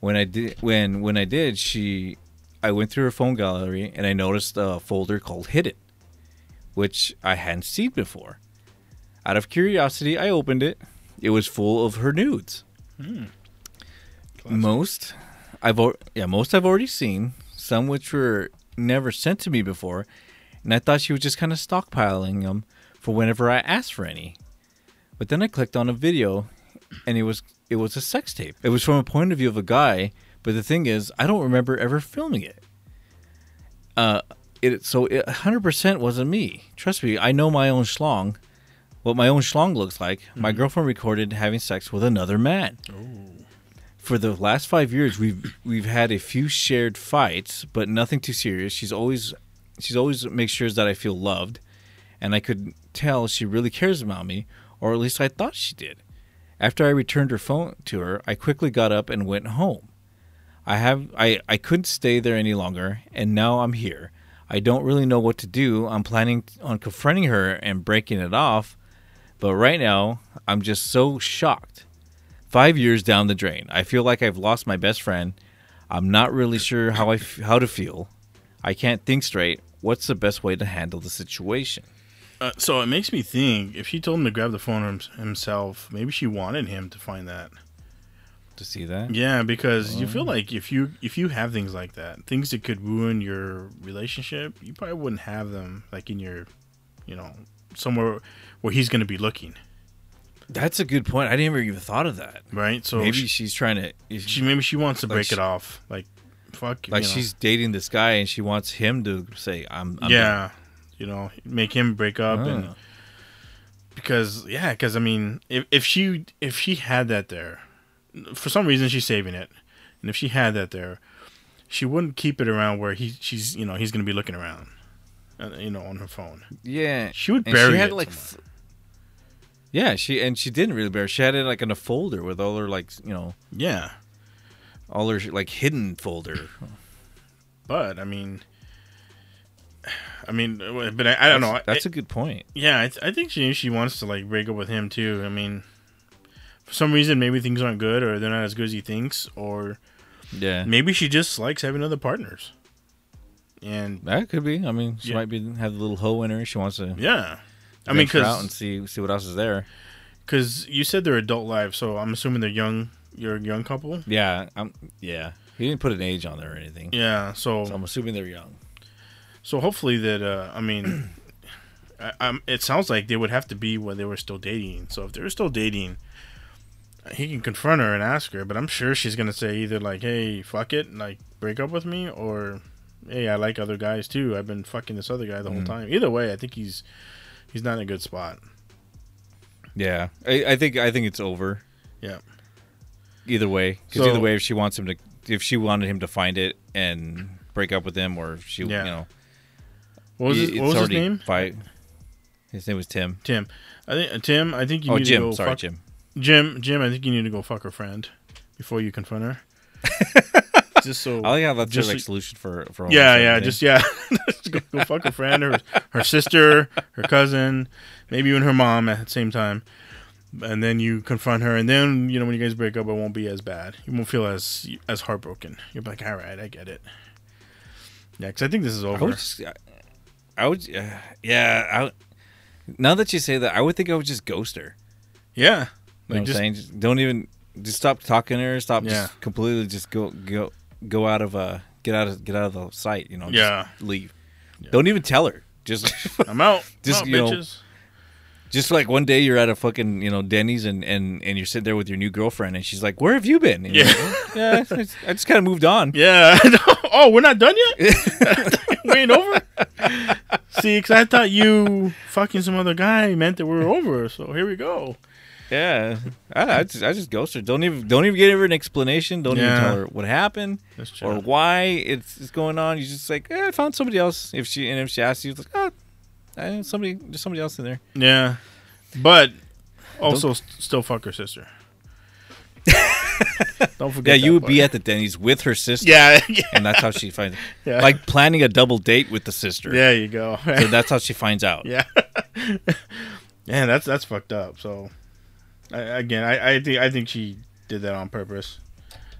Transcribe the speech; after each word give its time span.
When 0.01 0.17
I 0.17 0.25
did, 0.25 0.61
when 0.61 0.99
when 1.01 1.15
I 1.15 1.23
did, 1.23 1.57
she, 1.57 2.17
I 2.61 2.71
went 2.71 2.91
through 2.91 3.05
her 3.05 3.11
phone 3.11 3.35
gallery 3.35 3.93
and 3.95 4.05
I 4.05 4.11
noticed 4.13 4.57
a 4.57 4.79
folder 4.79 5.19
called 5.19 5.47
Hidden, 5.47 5.73
which 6.75 7.15
I 7.23 7.35
hadn't 7.35 7.65
seen 7.65 7.89
before. 7.89 8.39
Out 9.25 9.37
of 9.37 9.49
curiosity, 9.49 10.17
I 10.17 10.29
opened 10.29 10.61
it. 10.61 10.77
It 11.19 11.31
was 11.31 11.47
full 11.47 11.85
of 11.85 11.95
her 11.95 12.13
nudes. 12.13 12.63
Most, 14.47 15.15
I've 15.63 15.79
yeah, 16.13 16.27
most 16.27 16.53
I've 16.53 16.65
already 16.65 16.85
seen. 16.85 17.33
Some 17.55 17.87
which 17.87 18.13
were 18.13 18.51
never 18.77 19.11
sent 19.11 19.39
to 19.39 19.49
me 19.49 19.63
before, 19.63 20.05
and 20.63 20.71
I 20.71 20.77
thought 20.77 21.01
she 21.01 21.13
was 21.13 21.21
just 21.21 21.39
kind 21.39 21.51
of 21.51 21.57
stockpiling 21.57 22.43
them 22.43 22.63
for 22.99 23.15
whenever 23.15 23.49
I 23.49 23.59
asked 23.59 23.95
for 23.95 24.05
any. 24.05 24.35
But 25.17 25.29
then 25.29 25.41
I 25.41 25.47
clicked 25.47 25.75
on 25.75 25.89
a 25.89 25.93
video, 25.93 26.47
and 27.07 27.17
it 27.17 27.23
was 27.23 27.41
it 27.69 27.77
was 27.77 27.95
a 27.95 28.01
sex 28.01 28.33
tape. 28.35 28.55
It 28.61 28.69
was 28.69 28.83
from 28.83 28.95
a 28.95 29.03
point 29.03 29.31
of 29.31 29.39
view 29.39 29.49
of 29.49 29.57
a 29.57 29.63
guy, 29.63 30.11
but 30.43 30.53
the 30.53 30.61
thing 30.61 30.85
is, 30.85 31.11
I 31.17 31.25
don't 31.25 31.41
remember 31.41 31.75
ever 31.77 31.99
filming 31.99 32.43
it. 32.43 32.63
Uh, 33.97 34.21
it 34.61 34.85
so 34.85 35.05
it 35.07 35.25
100% 35.25 35.97
wasn't 35.97 36.29
me. 36.29 36.63
Trust 36.75 37.03
me, 37.03 37.17
I 37.17 37.31
know 37.31 37.49
my 37.51 37.69
own 37.69 37.83
schlong. 37.83 38.35
What 39.03 39.15
my 39.15 39.27
own 39.27 39.41
schlong 39.41 39.75
looks 39.75 40.01
like. 40.01 40.21
My 40.35 40.49
mm-hmm. 40.49 40.57
girlfriend 40.57 40.87
recorded 40.87 41.33
having 41.33 41.59
sex 41.59 41.93
with 41.93 42.03
another 42.03 42.39
man. 42.39 42.77
For 43.97 44.17
the 44.17 44.33
last 44.33 44.67
five 44.67 44.91
years, 44.91 45.19
we've 45.19 45.57
we've 45.63 45.85
had 45.85 46.11
a 46.11 46.17
few 46.17 46.47
shared 46.47 46.97
fights, 46.97 47.65
but 47.65 47.87
nothing 47.87 48.19
too 48.19 48.33
serious. 48.33 48.73
She's 48.73 48.91
always 48.91 49.33
she's 49.79 49.95
always 49.95 50.25
makes 50.27 50.51
sure 50.51 50.69
that 50.69 50.87
I 50.87 50.93
feel 50.93 51.17
loved, 51.17 51.59
and 52.19 52.33
I 52.33 52.39
could 52.39 52.73
tell 52.93 53.27
she 53.27 53.45
really 53.45 53.69
cares 53.69 54.01
about 54.01 54.25
me, 54.25 54.47
or 54.79 54.93
at 54.93 54.99
least 54.99 55.21
I 55.21 55.27
thought 55.27 55.55
she 55.55 55.75
did. 55.75 56.01
After 56.59 56.85
I 56.85 56.89
returned 56.89 57.31
her 57.31 57.37
phone 57.37 57.75
to 57.85 57.99
her, 57.99 58.21
I 58.25 58.35
quickly 58.35 58.69
got 58.71 58.91
up 58.91 59.09
and 59.09 59.25
went 59.25 59.47
home. 59.47 59.89
I 60.65 60.77
have 60.77 61.13
I, 61.17 61.39
I 61.47 61.57
couldn't 61.57 61.85
stay 61.85 62.19
there 62.19 62.35
any 62.35 62.53
longer, 62.53 63.01
and 63.13 63.35
now 63.35 63.59
I'm 63.59 63.73
here. 63.73 64.11
I 64.49 64.59
don't 64.59 64.83
really 64.83 65.05
know 65.05 65.19
what 65.19 65.37
to 65.39 65.47
do. 65.47 65.87
I'm 65.87 66.03
planning 66.03 66.43
on 66.61 66.79
confronting 66.79 67.25
her 67.25 67.53
and 67.53 67.83
breaking 67.83 68.19
it 68.19 68.33
off, 68.33 68.77
but 69.39 69.55
right 69.55 69.79
now 69.79 70.19
I'm 70.47 70.61
just 70.61 70.87
so 70.87 71.19
shocked. 71.19 71.85
Five 72.47 72.77
years 72.77 73.03
down 73.03 73.27
the 73.27 73.35
drain, 73.35 73.67
I 73.69 73.83
feel 73.83 74.03
like 74.03 74.21
I've 74.21 74.37
lost 74.37 74.67
my 74.67 74.77
best 74.77 75.01
friend. 75.01 75.33
I'm 75.89 76.09
not 76.09 76.31
really 76.33 76.57
sure 76.57 76.91
how 76.91 77.09
I 77.09 77.15
f- 77.15 77.39
how 77.39 77.59
to 77.59 77.67
feel. 77.67 78.07
I 78.63 78.73
can't 78.73 79.03
think 79.03 79.23
straight. 79.23 79.59
What's 79.81 80.07
the 80.07 80.15
best 80.15 80.43
way 80.43 80.55
to 80.55 80.65
handle 80.65 80.99
the 80.99 81.09
situation? 81.09 81.83
Uh, 82.41 82.51
so 82.57 82.81
it 82.81 82.87
makes 82.87 83.11
me 83.11 83.21
think 83.21 83.75
if 83.75 83.87
she 83.87 83.99
told 83.99 84.19
him 84.19 84.25
to 84.25 84.31
grab 84.31 84.51
the 84.51 84.59
phone 84.59 84.99
himself, 85.17 85.89
maybe 85.91 86.11
she 86.11 86.27
wanted 86.27 86.67
him 86.67 86.89
to 86.89 86.99
find 86.99 87.27
that. 87.27 87.51
To 88.57 88.63
see 88.65 88.85
that? 88.85 89.13
Yeah, 89.13 89.43
because 89.43 89.95
you 89.95 90.07
feel 90.07 90.23
like 90.23 90.53
if 90.53 90.71
you 90.71 90.91
if 91.01 91.17
you 91.17 91.27
have 91.27 91.51
things 91.51 91.73
like 91.73 91.93
that, 91.93 92.25
things 92.25 92.51
that 92.51 92.63
could 92.63 92.79
ruin 92.81 93.19
your 93.21 93.69
relationship, 93.81 94.55
you 94.61 94.73
probably 94.73 94.93
wouldn't 94.95 95.21
have 95.21 95.51
them 95.51 95.83
like 95.91 96.09
in 96.09 96.19
your, 96.19 96.47
you 97.05 97.15
know, 97.17 97.31
somewhere 97.75 98.19
where 98.61 98.71
he's 98.73 98.87
going 98.87 99.01
to 99.01 99.05
be 99.05 99.17
looking, 99.17 99.55
That's 100.49 100.79
a 100.79 100.85
good 100.85 101.05
point. 101.05 101.29
I 101.31 101.35
never 101.35 101.59
even 101.59 101.79
thought 101.79 102.05
of 102.05 102.15
that. 102.17 102.43
right? 102.53 102.85
So 102.85 102.99
Maybe 102.99 103.17
she, 103.17 103.27
she's 103.27 103.53
trying 103.53 103.75
to. 103.75 103.91
if 104.09 104.25
she 104.27 104.41
maybe 104.41 104.61
she 104.61 104.77
wants 104.77 105.01
to 105.01 105.07
Like 105.07 105.15
break 105.15 105.25
she- 105.27 105.35
it 105.35 105.39
off, 105.39 105.81
like 105.89 106.05
fuck, 106.53 106.87
like 106.87 107.03
you 107.03 107.09
know. 107.09 107.13
she's 107.13 107.33
dating 107.33 107.73
this 107.73 107.89
guy 107.89 108.11
and 108.11 108.29
she 108.29 108.39
wants 108.41 108.71
him 108.71 109.03
to 109.03 109.27
say, 109.35 109.65
"I'm." 109.69 109.99
I'm 110.01 110.09
yeah, 110.11 110.51
you 110.97 111.05
know, 111.05 111.29
make 111.43 111.73
him 111.75 111.93
break 111.95 112.21
up 112.21 112.39
done." 112.39 112.47
and 112.47 112.65
Ah. 112.69 112.75
because 113.95 114.45
yeah, 114.47 114.71
because 114.71 114.95
I 114.95 114.99
mean, 114.99 115.41
if 115.49 115.65
if 115.71 115.83
she 115.83 116.25
if 116.39 116.57
she 116.57 116.75
had 116.75 117.09
that 117.09 117.27
there, 117.29 117.59
for 118.33 118.49
some 118.49 118.65
reason 118.67 118.87
she's 118.89 119.05
saving 119.05 119.33
it, 119.35 119.49
and 120.01 120.09
if 120.09 120.15
she 120.15 120.27
had 120.29 120.53
that 120.55 120.71
there, 120.71 120.99
she 121.67 121.85
wouldn't 121.85 122.15
keep 122.15 122.39
it 122.41 122.47
around 122.47 122.79
where 122.79 122.93
he 122.93 123.09
she's 123.19 123.55
you 123.55 123.65
know 123.65 123.75
he's 123.75 123.91
gonna 123.91 124.03
be 124.03 124.13
looking 124.13 124.35
around, 124.35 124.67
uh, 125.39 125.49
you 125.57 125.69
know, 125.71 125.81
on 125.83 125.97
her 125.97 126.07
phone. 126.07 126.43
yeah. 126.63 127.11
She 127.13 127.31
would 127.31 127.43
bury 127.43 127.73
she 127.73 127.77
had 127.77 127.89
it 127.91 127.95
like. 127.95 128.07
f- 128.09 128.37
yeah, 129.71 129.95
she 129.95 130.21
and 130.21 130.37
she 130.37 130.49
didn't 130.49 130.75
really 130.75 130.89
bury. 130.89 131.07
She 131.09 131.21
had 131.21 131.35
it 131.35 131.43
like 131.43 131.61
in 131.61 131.69
a 131.71 131.75
folder 131.75 132.23
with 132.23 132.39
all 132.39 132.57
her 132.57 132.69
like 132.69 132.91
you 133.03 133.13
know 133.13 133.33
Yeah, 133.51 133.91
all 134.89 135.09
her 135.09 135.19
like 135.31 135.49
hidden 135.49 135.95
folder. 135.95 136.47
but 137.67 137.99
I 137.99 138.05
mean, 138.05 138.41
I 140.27 140.31
mean, 140.31 140.57
but 140.95 141.05
I, 141.07 141.17
I 141.19 141.29
don't 141.29 141.41
know. 141.41 141.51
That's, 141.53 141.65
that's 141.65 141.85
I, 141.85 141.89
a 141.89 141.91
good 141.91 142.07
point. 142.07 142.43
yeah, 142.55 142.79
I, 142.79 143.07
I 143.07 143.11
think 143.11 143.31
she 143.31 143.51
she 143.53 143.69
wants 143.69 143.99
to 143.99 144.05
like 144.05 144.29
break 144.29 144.47
up 144.47 144.55
with 144.55 144.69
him 144.69 144.87
too. 144.89 145.21
I 145.25 145.29
mean, 145.29 145.63
for 146.65 146.73
some 146.73 146.91
reason 146.91 147.17
maybe 147.19 147.39
things 147.39 147.61
aren't 147.61 147.77
good 147.79 148.03
or 148.03 148.19
they're 148.19 148.29
not 148.29 148.43
as 148.43 148.53
good 148.53 148.65
as 148.65 148.71
he 148.73 148.81
thinks, 148.81 149.29
or 149.35 149.77
Yeah, 150.37 150.65
maybe 150.65 150.91
she 150.93 151.07
just 151.07 151.39
likes 151.39 151.61
having 151.61 151.83
other 151.83 151.97
partners. 151.97 152.51
And 153.61 154.01
that 154.03 154.29
could 154.29 154.43
be. 154.43 154.65
I 154.65 154.71
mean, 154.71 154.97
she 155.01 155.09
Yeah. 155.09 155.15
might 155.15 155.29
be 155.29 155.39
have 155.55 155.73
a 155.73 155.77
little 155.77 155.97
hoe 155.97 156.21
in 156.23 156.31
her. 156.31 156.45
She 156.45 156.57
wants 156.57 156.77
to. 156.77 156.95
yeah, 156.97 157.39
I 157.87 157.91
mean, 157.93 158.07
venture 158.07 158.23
out 158.23 158.39
and 158.41 158.51
see 158.51 158.85
see 158.87 159.01
what 159.01 159.09
else 159.09 159.25
is 159.25 159.35
there. 159.35 159.65
Because 160.25 160.67
you 160.67 160.83
said 160.83 161.03
they're 161.03 161.17
adult 161.17 161.47
lives, 161.47 161.77
so 161.77 161.97
I'm 161.97 162.13
assuming 162.13 162.41
they're 162.41 162.49
young. 162.49 162.89
You're 163.15 163.35
a 163.37 163.41
young 163.41 163.63
couple. 163.63 164.03
Yeah, 164.07 164.49
I'm. 164.55 164.73
Yeah, 164.99 165.31
he 165.57 165.67
didn't 165.69 165.79
put 165.81 165.91
an 165.93 166.01
age 166.01 166.25
on 166.25 166.37
there 166.39 166.53
or 166.53 166.55
anything. 166.57 166.89
Yeah, 166.91 167.33
so 167.33 167.65
So 167.65 167.73
I'm 167.75 167.83
assuming 167.83 168.13
they're 168.13 168.25
young. 168.27 168.55
so 169.41 169.59
hopefully 169.61 169.97
that 169.97 170.21
uh, 170.21 170.51
I 170.53 170.61
mean, 170.61 171.09
I, 171.99 172.11
I'm, 172.19 172.41
it 172.47 172.61
sounds 172.61 172.89
like 172.89 173.07
they 173.07 173.15
would 173.15 173.29
have 173.29 173.47
to 173.47 173.55
be 173.55 173.77
when 173.77 173.97
they 173.97 174.05
were 174.05 174.17
still 174.17 174.37
dating. 174.37 174.87
So 174.89 175.05
if 175.05 175.13
they 175.13 175.21
were 175.21 175.29
still 175.29 175.49
dating, 175.49 175.97
he 177.13 177.27
can 177.27 177.41
confront 177.41 177.81
her 177.81 177.93
and 177.93 178.01
ask 178.03 178.31
her. 178.33 178.45
But 178.45 178.57
I'm 178.57 178.67
sure 178.67 178.95
she's 178.95 179.15
gonna 179.15 179.33
say 179.33 179.57
either 179.57 179.79
like, 179.79 180.01
"Hey, 180.01 180.41
fuck 180.41 180.73
it, 180.73 180.93
like 180.93 181.19
break 181.39 181.59
up 181.59 181.69
with 181.69 181.85
me," 181.85 182.09
or 182.09 182.61
"Hey, 183.07 183.27
I 183.29 183.35
like 183.35 183.59
other 183.59 183.77
guys 183.77 184.07
too. 184.07 184.35
I've 184.37 184.47
been 184.47 184.63
fucking 184.63 184.95
this 184.95 185.09
other 185.09 185.25
guy 185.25 185.41
the 185.41 185.51
whole 185.51 185.61
Mhm. 185.61 185.65
time." 185.67 185.93
Either 185.93 186.09
way, 186.09 186.31
I 186.31 186.35
think 186.35 186.53
he's 186.55 186.83
he's 187.51 187.63
not 187.63 187.73
in 187.75 187.79
a 187.81 187.85
good 187.85 188.01
spot. 188.01 188.39
Yeah, 189.75 190.09
I, 190.25 190.45
I 190.45 190.55
think 190.55 190.77
I 190.77 190.91
think 190.91 191.05
it's 191.05 191.19
over. 191.19 191.61
Yeah. 192.01 192.19
Either 193.27 193.49
way, 193.49 193.79
because 193.89 194.03
So- 194.05 194.09
either 194.11 194.19
way, 194.19 194.35
if 194.35 194.41
she 194.41 194.53
wants 194.53 194.77
him 194.77 194.85
to, 194.85 194.95
if 195.27 195.41
she 195.41 195.57
wanted 195.57 195.89
him 195.89 195.99
to 195.99 196.07
find 196.07 196.37
it 196.37 196.55
and 196.73 197.29
break 197.53 197.71
up 197.71 197.83
with 197.83 197.95
him, 197.95 198.17
or 198.17 198.33
if 198.33 198.45
she, 198.47 198.63
Yeah. 198.63 198.83
you 198.85 198.91
know, 198.91 199.07
What 200.17 200.27
was, 200.29 200.37
his, 200.37 200.51
what 200.59 200.67
was 200.67 200.75
his 200.81 200.89
name? 200.89 201.17
Fi- 201.25 201.53
his 202.51 202.67
name 202.67 202.77
was 202.77 202.85
Tim. 202.87 203.17
Tim. 203.23 203.47
I 203.87 203.93
think 203.93 204.13
uh, 204.13 204.17
Tim. 204.19 204.53
I 204.53 204.65
think 204.65 204.85
you 204.85 204.91
oh, 204.93 204.97
need 204.97 205.05
Jim. 205.05 205.21
to 205.23 205.27
go 205.29 205.35
Sorry, 205.35 205.49
fuck 205.49 205.57
Jim. 205.59 205.79
Jim. 206.17 206.61
Jim. 206.61 206.81
I 206.81 206.89
think 206.89 207.05
you 207.05 207.11
need 207.11 207.23
to 207.23 207.29
go 207.29 207.41
fuck 207.41 207.63
her 207.63 207.71
friend 207.71 208.07
before 208.57 208.81
you 208.81 208.91
confront 208.91 209.23
her. 209.23 209.41
just 210.83 211.01
so. 211.01 211.23
I 211.23 211.41
how 211.43 211.53
that's 211.53 211.71
Just 211.71 211.87
your 211.89 211.95
like 211.95 212.03
solution 212.03 212.37
for 212.37 212.65
for. 212.71 212.89
yeah, 212.91 213.11
almost 213.13 213.21
yeah, 213.23 213.39
just 213.39 213.61
yeah. 213.61 213.81
Just 214.27 214.51
go, 214.51 214.59
go 214.71 214.83
fuck 214.85 215.03
her 215.03 215.11
friend, 215.11 215.43
her 215.43 215.59
her 215.89 216.03
sister, 216.03 216.69
her 216.93 217.03
cousin, 217.03 217.67
maybe 218.09 218.29
even 218.29 218.41
her 218.43 218.53
mom 218.53 218.87
at 218.89 219.05
the 219.05 219.11
same 219.11 219.31
time. 219.31 219.63
And 220.41 220.61
then 220.63 220.79
you 220.79 221.01
confront 221.01 221.43
her, 221.43 221.55
and 221.55 221.67
then 221.69 222.09
you 222.09 222.19
know 222.19 222.25
when 222.25 222.35
you 222.35 222.41
guys 222.41 222.53
break 222.53 222.75
up, 222.77 222.87
it 222.87 222.93
won't 222.93 223.13
be 223.13 223.27
as 223.27 223.41
bad. 223.41 223.77
You 223.85 223.93
won't 223.93 224.07
feel 224.07 224.25
as 224.25 224.67
as 224.87 225.01
heartbroken. 225.01 225.57
You'll 225.73 225.83
be 225.83 225.91
like, 225.91 226.05
all 226.05 226.15
right, 226.15 226.37
I 226.39 226.47
get 226.47 226.67
it. 226.67 226.81
Yeah, 228.19 228.27
because 228.27 228.43
I 228.43 228.47
think 228.49 228.63
this 228.63 228.73
is 228.73 228.83
I 228.83 228.87
over. 228.89 229.05
would, 229.05 229.13
just, 229.15 229.41
I- 229.41 229.53
I 230.37 230.47
would, 230.47 230.75
uh, 230.75 230.83
yeah. 231.23 231.65
I, 232.67 232.71
now 232.77 232.93
that 232.95 233.13
you 233.13 233.19
say 233.19 233.37
that, 233.37 233.55
I 233.55 233.61
would 233.61 233.75
think 233.77 233.89
I 233.89 233.95
would 233.95 234.05
just 234.05 234.25
ghost 234.25 234.55
her. 234.57 234.75
yeah, 235.33 235.67
like 236.09 236.19
what 236.21 236.29
I'm 236.29 236.33
saying? 236.35 236.53
Just 236.55 236.79
don't 236.79 236.99
even 236.99 237.27
just 237.61 237.77
stop 237.77 238.01
talking 238.01 238.37
to 238.37 238.43
her. 238.43 238.59
Stop 238.59 238.83
Yeah. 238.83 238.89
just 238.91 239.21
completely 239.21 239.67
just 239.67 239.89
go 239.89 240.11
go 240.11 240.51
go 240.87 241.07
out 241.07 241.21
of 241.21 241.35
uh 241.35 241.59
get 241.83 241.95
out 241.95 242.07
of 242.07 242.23
get 242.23 242.35
out 242.35 242.43
of 242.45 242.53
the 242.53 242.69
sight. 242.71 243.07
You 243.09 243.17
know, 243.17 243.25
just 243.27 243.35
Yeah. 243.37 243.67
leave. 243.81 244.13
Yeah. 244.59 244.69
Don't 244.71 244.87
even 244.87 245.01
tell 245.01 245.25
her. 245.27 245.43
Just 245.63 245.93
I'm 246.27 246.41
out. 246.41 246.63
Just, 246.83 247.01
out, 247.01 247.07
you 247.07 247.17
know, 247.17 247.41
just 248.51 248.69
like 248.71 248.87
one 248.87 249.03
day 249.03 249.19
you're 249.19 249.37
at 249.37 249.49
a 249.49 249.55
fucking 249.55 250.01
you 250.01 250.09
know 250.11 250.21
Denny's 250.21 250.63
and 250.65 250.83
and 250.85 251.21
and 251.23 251.37
you're 251.37 251.47
sitting 251.47 251.63
there 251.65 251.75
with 251.75 251.89
your 251.89 251.97
new 251.97 252.09
girlfriend 252.11 252.55
and 252.55 252.63
she's 252.63 252.81
like, 252.83 253.01
"Where 253.01 253.13
have 253.15 253.25
you 253.25 253.39
been?" 253.39 253.65
And 253.65 253.75
Yeah. 253.75 253.85
like, 253.85 253.95
"Oh, 253.97 254.31
yeah. 254.35 254.51
I 254.69 254.75
just- 254.75 254.95
I 255.07 255.13
just 255.13 255.27
kind 255.27 255.39
of 255.39 255.43
moved 255.43 255.65
on. 255.65 255.91
Yeah. 255.95 256.37
oh, 256.93 257.09
we're 257.09 257.21
not 257.21 257.39
done 257.39 257.55
yet. 257.77 258.59
we 258.85 258.91
ain't 258.93 259.11
over. 259.11 259.41
See, 260.61 260.77
because 260.77 260.91
I 260.91 261.05
thought 261.05 261.31
you 261.31 261.91
fucking 262.09 262.43
some 262.43 262.55
other 262.55 262.73
guy 262.73 263.13
meant 263.15 263.37
that 263.37 263.45
we 263.45 263.55
were 263.57 263.67
over. 263.67 264.07
So 264.07 264.31
here 264.33 264.45
we 264.47 264.55
go. 264.55 264.95
Yeah, 265.51 265.97
I, 266.33 266.59
I 266.59 266.63
just 266.63 266.83
I 266.83 266.91
just 266.93 267.09
ghost 267.11 267.33
her. 267.35 267.41
Don't 267.41 267.63
even 267.63 267.87
don't 267.87 268.05
even 268.05 268.17
give 268.17 268.37
her 268.39 268.45
an 268.45 268.51
explanation. 268.51 269.21
Don't 269.21 269.37
Yeah. 269.37 269.51
even 269.51 269.59
tell 269.63 269.75
her 269.75 269.85
what 269.85 270.05
happened 270.05 270.59
or 271.01 271.15
why 271.19 271.63
it's, 271.63 272.17
it's 272.17 272.31
going 272.31 272.57
on. 272.57 272.77
You 272.79 272.83
just 272.85 273.09
like, 273.09 273.29
eh, 273.29 273.47
I 273.47 273.51
found 273.51 273.75
somebody 273.75 273.97
else. 273.97 274.33
If 274.33 274.47
she 274.47 274.69
and 274.69 274.79
if 274.79 274.89
she 274.89 275.01
asks 275.01 275.23
you, 275.23 275.31
it's 275.31 275.39
like, 275.41 275.49
oh, 275.53 275.71
eh, 276.37 276.61
somebody 276.63 276.93
there's 276.95 277.21
somebody 277.21 277.41
else 277.41 277.59
in 277.59 277.65
there. 277.65 277.79
Yeah, 277.93 278.37
but 279.01 279.31
also 279.99 280.33
st- 280.33 280.49
still 280.61 280.81
fuck 280.81 281.05
her 281.05 281.11
sister. 281.11 281.47
Don't 283.77 283.91
forget. 283.91 284.19
Yeah, 284.19 284.25
you 284.25 284.33
would 284.33 284.45
be 284.45 284.61
at 284.61 284.71
the 284.71 284.79
Denny's 284.79 285.17
with 285.17 285.41
her 285.41 285.53
sister, 285.55 285.89
Yeah, 285.89 286.19
yeah, 286.29 286.43
and 286.53 286.65
that's 286.65 286.79
how 286.81 286.91
she 286.91 287.09
finds. 287.11 287.37
yeah. 287.65 287.81
Like 287.81 288.05
planning 288.07 288.41
a 288.43 288.47
double 288.47 288.77
date 288.77 289.11
with 289.11 289.25
the 289.25 289.31
sister. 289.31 289.69
there 289.71 289.95
you 289.95 290.07
go. 290.07 290.37
So 290.43 290.67
that's 290.67 290.89
how 290.89 290.97
she 290.97 291.13
finds 291.13 291.43
out. 291.43 291.65
yeah, 291.65 291.83
yeah, 293.45 293.65
that's 293.65 293.85
that's 293.85 294.05
fucked 294.05 294.33
up. 294.33 294.59
So, 294.59 294.89
I, 295.71 295.79
again, 295.79 296.23
I, 296.23 296.55
I 296.55 296.59
think 296.61 296.77
I 296.77 296.89
think 296.89 297.07
she 297.09 297.37
did 297.67 297.81
that 297.81 297.95
on 297.95 298.09
purpose. 298.09 298.59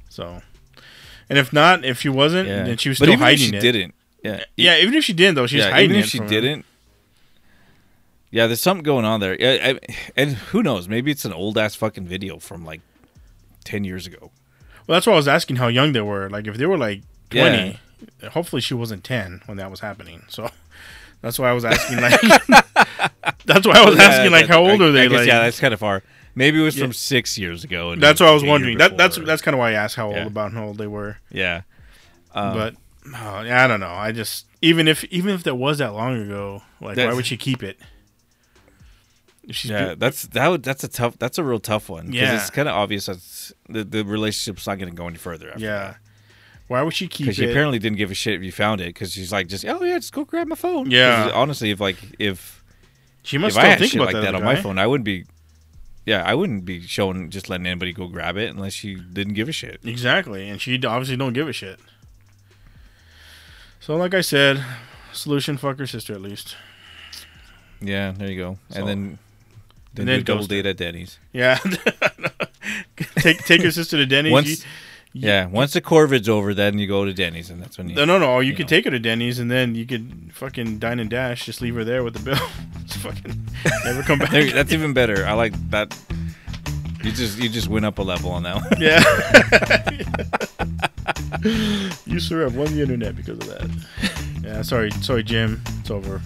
So, 0.09 0.41
and 1.29 1.37
if 1.39 1.51
not, 1.51 1.83
if 1.83 1.99
she 1.99 2.09
wasn't, 2.09 2.47
Yeah. 2.47 2.63
then 2.63 2.77
she 2.77 2.89
was 2.89 2.99
but 2.99 3.05
still 3.05 3.13
even 3.13 3.23
hiding 3.23 3.43
if 3.43 3.49
she 3.49 3.67
it. 3.67 3.71
didn't. 3.71 3.95
Yeah. 4.23 4.43
Yeah, 4.57 4.77
even 4.77 4.93
if 4.95 5.03
she 5.03 5.13
didn't 5.13 5.35
though, 5.35 5.47
she's 5.47 5.59
yeah, 5.63 5.71
hiding 5.71 5.89
even 5.91 5.99
if 5.99 6.05
it 6.05 6.09
she 6.09 6.19
didn't. 6.19 6.65
Yeah, 8.31 8.47
there's 8.47 8.61
something 8.61 8.83
going 8.83 9.05
on 9.05 9.19
there. 9.19 9.37
Yeah, 9.39 9.73
I, 9.73 9.79
and 10.17 10.31
who 10.33 10.61
knows? 10.61 10.87
Maybe 10.89 11.11
it's 11.11 11.25
an 11.25 11.31
old 11.33 11.57
ass 11.57 11.75
fucking 11.75 12.05
video 12.05 12.39
from 12.39 12.65
like 12.65 12.81
ten 13.63 13.83
years 13.83 14.07
ago. 14.07 14.31
Well, 14.87 14.95
that's 14.95 15.07
why 15.07 15.13
I 15.13 15.15
was 15.15 15.27
asking 15.27 15.55
how 15.57 15.67
young 15.67 15.93
they 15.93 16.01
were. 16.01 16.29
Like, 16.29 16.47
if 16.47 16.57
they 16.57 16.65
were 16.65 16.77
like 16.77 17.01
twenty, 17.29 17.79
hopefully 18.31 18.61
she 18.61 18.73
wasn't 18.73 19.03
ten 19.03 19.41
when 19.45 19.57
that 19.57 19.71
was 19.71 19.79
happening. 19.79 20.23
So 20.27 20.49
that's 21.21 21.39
why 21.39 21.49
I 21.49 21.53
was 21.53 21.65
asking. 21.65 21.99
Like, 22.01 22.19
that's 23.45 23.65
why 23.65 23.73
I 23.75 23.85
was 23.85 23.95
Yeah, 23.97 24.03
asking. 24.03 24.31
Like, 24.31 24.47
how 24.47 24.61
old 24.65 24.81
I- 24.81 24.85
are 24.85 24.91
they? 24.91 25.07
Guess, 25.07 25.17
like, 25.19 25.27
yeah, 25.27 25.39
that's 25.39 25.59
kind 25.59 25.73
of 25.73 25.79
far. 25.79 26.03
Maybe 26.35 26.59
it 26.59 26.63
was 26.63 26.77
Yeah. 26.77 26.83
from 26.85 26.93
six 26.93 27.37
years 27.37 27.63
ago. 27.63 27.91
And 27.91 28.03
that's 28.03 28.19
what 28.19 28.29
I 28.29 28.33
was 28.33 28.43
wondering. 28.43 28.77
That 28.77 28.97
that's 28.97 29.17
that's 29.17 29.41
kind 29.41 29.55
of 29.55 29.59
why 29.59 29.69
I 29.71 29.73
asked 29.73 29.95
how 29.95 30.07
old 30.07 30.27
about 30.27 30.51
how 30.53 30.65
old 30.65 30.77
they 30.77 30.87
were. 30.87 31.17
yeah. 31.31 31.61
Um, 32.33 32.53
but 32.53 32.75
oh, 33.15 33.41
yeah, 33.41 33.63
I 33.63 33.67
don't 33.67 33.79
know. 33.79 33.87
I 33.93 34.11
just 34.11 34.45
even 34.61 34.87
if 34.89 35.05
even 35.05 35.33
if 35.33 35.43
that 35.43 35.55
was 35.55 35.77
that 35.77 35.93
long 35.93 36.21
ago, 36.21 36.63
like, 36.81 36.97
why 36.97 37.13
would 37.13 37.25
she 37.25 37.37
keep 37.37 37.63
it? 37.63 37.79
She's 39.51 39.69
yeah, 39.71 39.89
do- 39.89 39.95
that's 39.95 40.23
that. 40.27 40.47
Would, 40.47 40.63
that's 40.63 40.83
a 40.83 40.87
tough. 40.87 41.17
That's 41.19 41.37
a 41.37 41.43
real 41.43 41.59
tough 41.59 41.87
one. 41.87 42.11
Yeah. 42.11 42.35
it's 42.35 42.49
kind 42.49 42.67
of 42.67 42.75
obvious 42.75 43.05
that 43.05 43.19
the 43.69 43.83
the 43.83 44.03
relationship's 44.03 44.65
not 44.65 44.79
going 44.79 44.89
to 44.89 44.95
go 44.95 45.07
any 45.07 45.17
further. 45.17 45.51
After 45.51 45.63
yeah. 45.63 45.93
Why 46.67 46.81
would 46.81 46.95
she 46.95 47.07
keep 47.07 47.21
it? 47.21 47.23
because 47.25 47.35
she 47.35 47.49
apparently 47.49 47.77
didn't 47.77 47.97
give 47.97 48.09
a 48.09 48.15
shit 48.15 48.33
if 48.33 48.41
you 48.43 48.51
found 48.51 48.81
it. 48.81 48.85
Because 48.87 49.11
she's 49.13 49.31
like, 49.31 49.47
just 49.47 49.63
oh 49.65 49.83
yeah, 49.83 49.99
just 49.99 50.13
go 50.13 50.25
grab 50.25 50.47
my 50.47 50.55
phone. 50.55 50.89
Yeah. 50.89 51.29
honestly, 51.33 51.69
if 51.69 51.79
like 51.79 51.97
if 52.17 52.63
she 53.21 53.37
must 53.37 53.55
if 53.55 53.63
I 53.63 53.67
had 53.67 53.79
think 53.79 53.91
shit 53.91 54.01
about 54.01 54.13
like 54.13 54.23
that, 54.23 54.31
that 54.31 54.35
on 54.35 54.43
my 54.43 54.55
phone, 54.55 54.79
I 54.79 54.87
wouldn't 54.87 55.05
be. 55.05 55.25
Yeah, 56.05 56.23
I 56.23 56.35
wouldn't 56.35 56.65
be 56.65 56.81
showing 56.81 57.29
just 57.31 57.49
letting 57.49 57.65
anybody 57.65 57.91
go 57.91 58.07
grab 58.07 58.37
it 58.37 58.49
unless 58.53 58.73
she 58.73 58.95
didn't 58.95 59.33
give 59.33 59.49
a 59.49 59.51
shit. 59.51 59.79
Exactly, 59.83 60.47
and 60.47 60.61
she 60.61 60.75
obviously 60.85 61.17
don't 61.17 61.33
give 61.33 61.47
a 61.47 61.53
shit. 61.53 61.79
So, 63.79 63.95
like 63.95 64.13
I 64.13 64.21
said, 64.21 64.63
solution 65.13 65.57
fuck 65.57 65.79
her 65.79 65.87
sister 65.87 66.13
at 66.13 66.21
least. 66.21 66.55
Yeah, 67.81 68.11
there 68.11 68.29
you 68.31 68.37
go. 68.37 68.57
So- 68.69 68.79
and 68.79 68.87
then 68.87 69.19
then, 69.93 70.05
then 70.07 70.19
do 70.19 70.23
double 70.23 70.45
date 70.45 70.65
at 70.65 70.77
Denny's. 70.77 71.17
Yeah, 71.33 71.57
take 73.17 73.39
take 73.45 73.61
your 73.61 73.71
sister 73.71 73.97
to 73.97 74.05
Denny's. 74.05 74.31
Once- 74.31 74.65
Yeah, 75.17 75.45
once 75.47 75.71
the 75.71 75.79
Corvid's 75.79 76.27
over, 76.27 76.53
then 76.53 76.77
you 76.77 76.87
go 76.87 77.05
to 77.05 77.13
Denny's, 77.13 77.49
and 77.49 77.61
that's 77.61 77.77
when 77.77 77.87
you. 77.87 77.95
No, 77.95 78.03
no, 78.03 78.17
no. 78.19 78.41
You, 78.41 78.49
you 78.51 78.55
could 78.55 78.65
know. 78.65 78.69
take 78.69 78.83
her 78.85 78.91
to 78.91 78.99
Denny's 78.99 79.39
and 79.39 79.49
then 79.49 79.73
you 79.73 79.85
could 79.85 80.31
fucking 80.33 80.77
dine 80.79 80.99
and 80.99 81.09
dash. 81.09 81.45
Just 81.45 81.61
leave 81.61 81.73
her 81.75 81.85
there 81.85 82.03
with 82.03 82.15
the 82.15 82.19
bill. 82.19 82.47
just 82.85 82.97
fucking 82.99 83.47
never 83.85 84.03
come 84.03 84.19
back. 84.23 84.31
There- 84.31 84.51
that's 84.51 84.73
even 84.73 84.93
better. 84.93 85.25
I 85.25 85.31
like 85.33 85.53
that. 85.71 85.97
You 87.01 87.11
just 87.13 87.37
you 87.39 87.47
just 87.47 87.69
went 87.69 87.85
up 87.85 87.97
a 87.97 88.01
level 88.01 88.31
on 88.31 88.43
that 88.43 88.55
one. 88.55 88.81
yeah. 88.81 89.03
you 92.05 92.19
sir 92.19 92.41
have 92.41 92.55
won 92.55 92.73
the 92.75 92.81
internet 92.81 93.15
because 93.15 93.37
of 93.39 93.47
that. 93.47 93.69
Yeah, 94.43 94.61
sorry, 94.63 94.91
sorry, 94.91 95.23
Jim. 95.23 95.61
It's 95.79 95.91
over. 95.91 96.21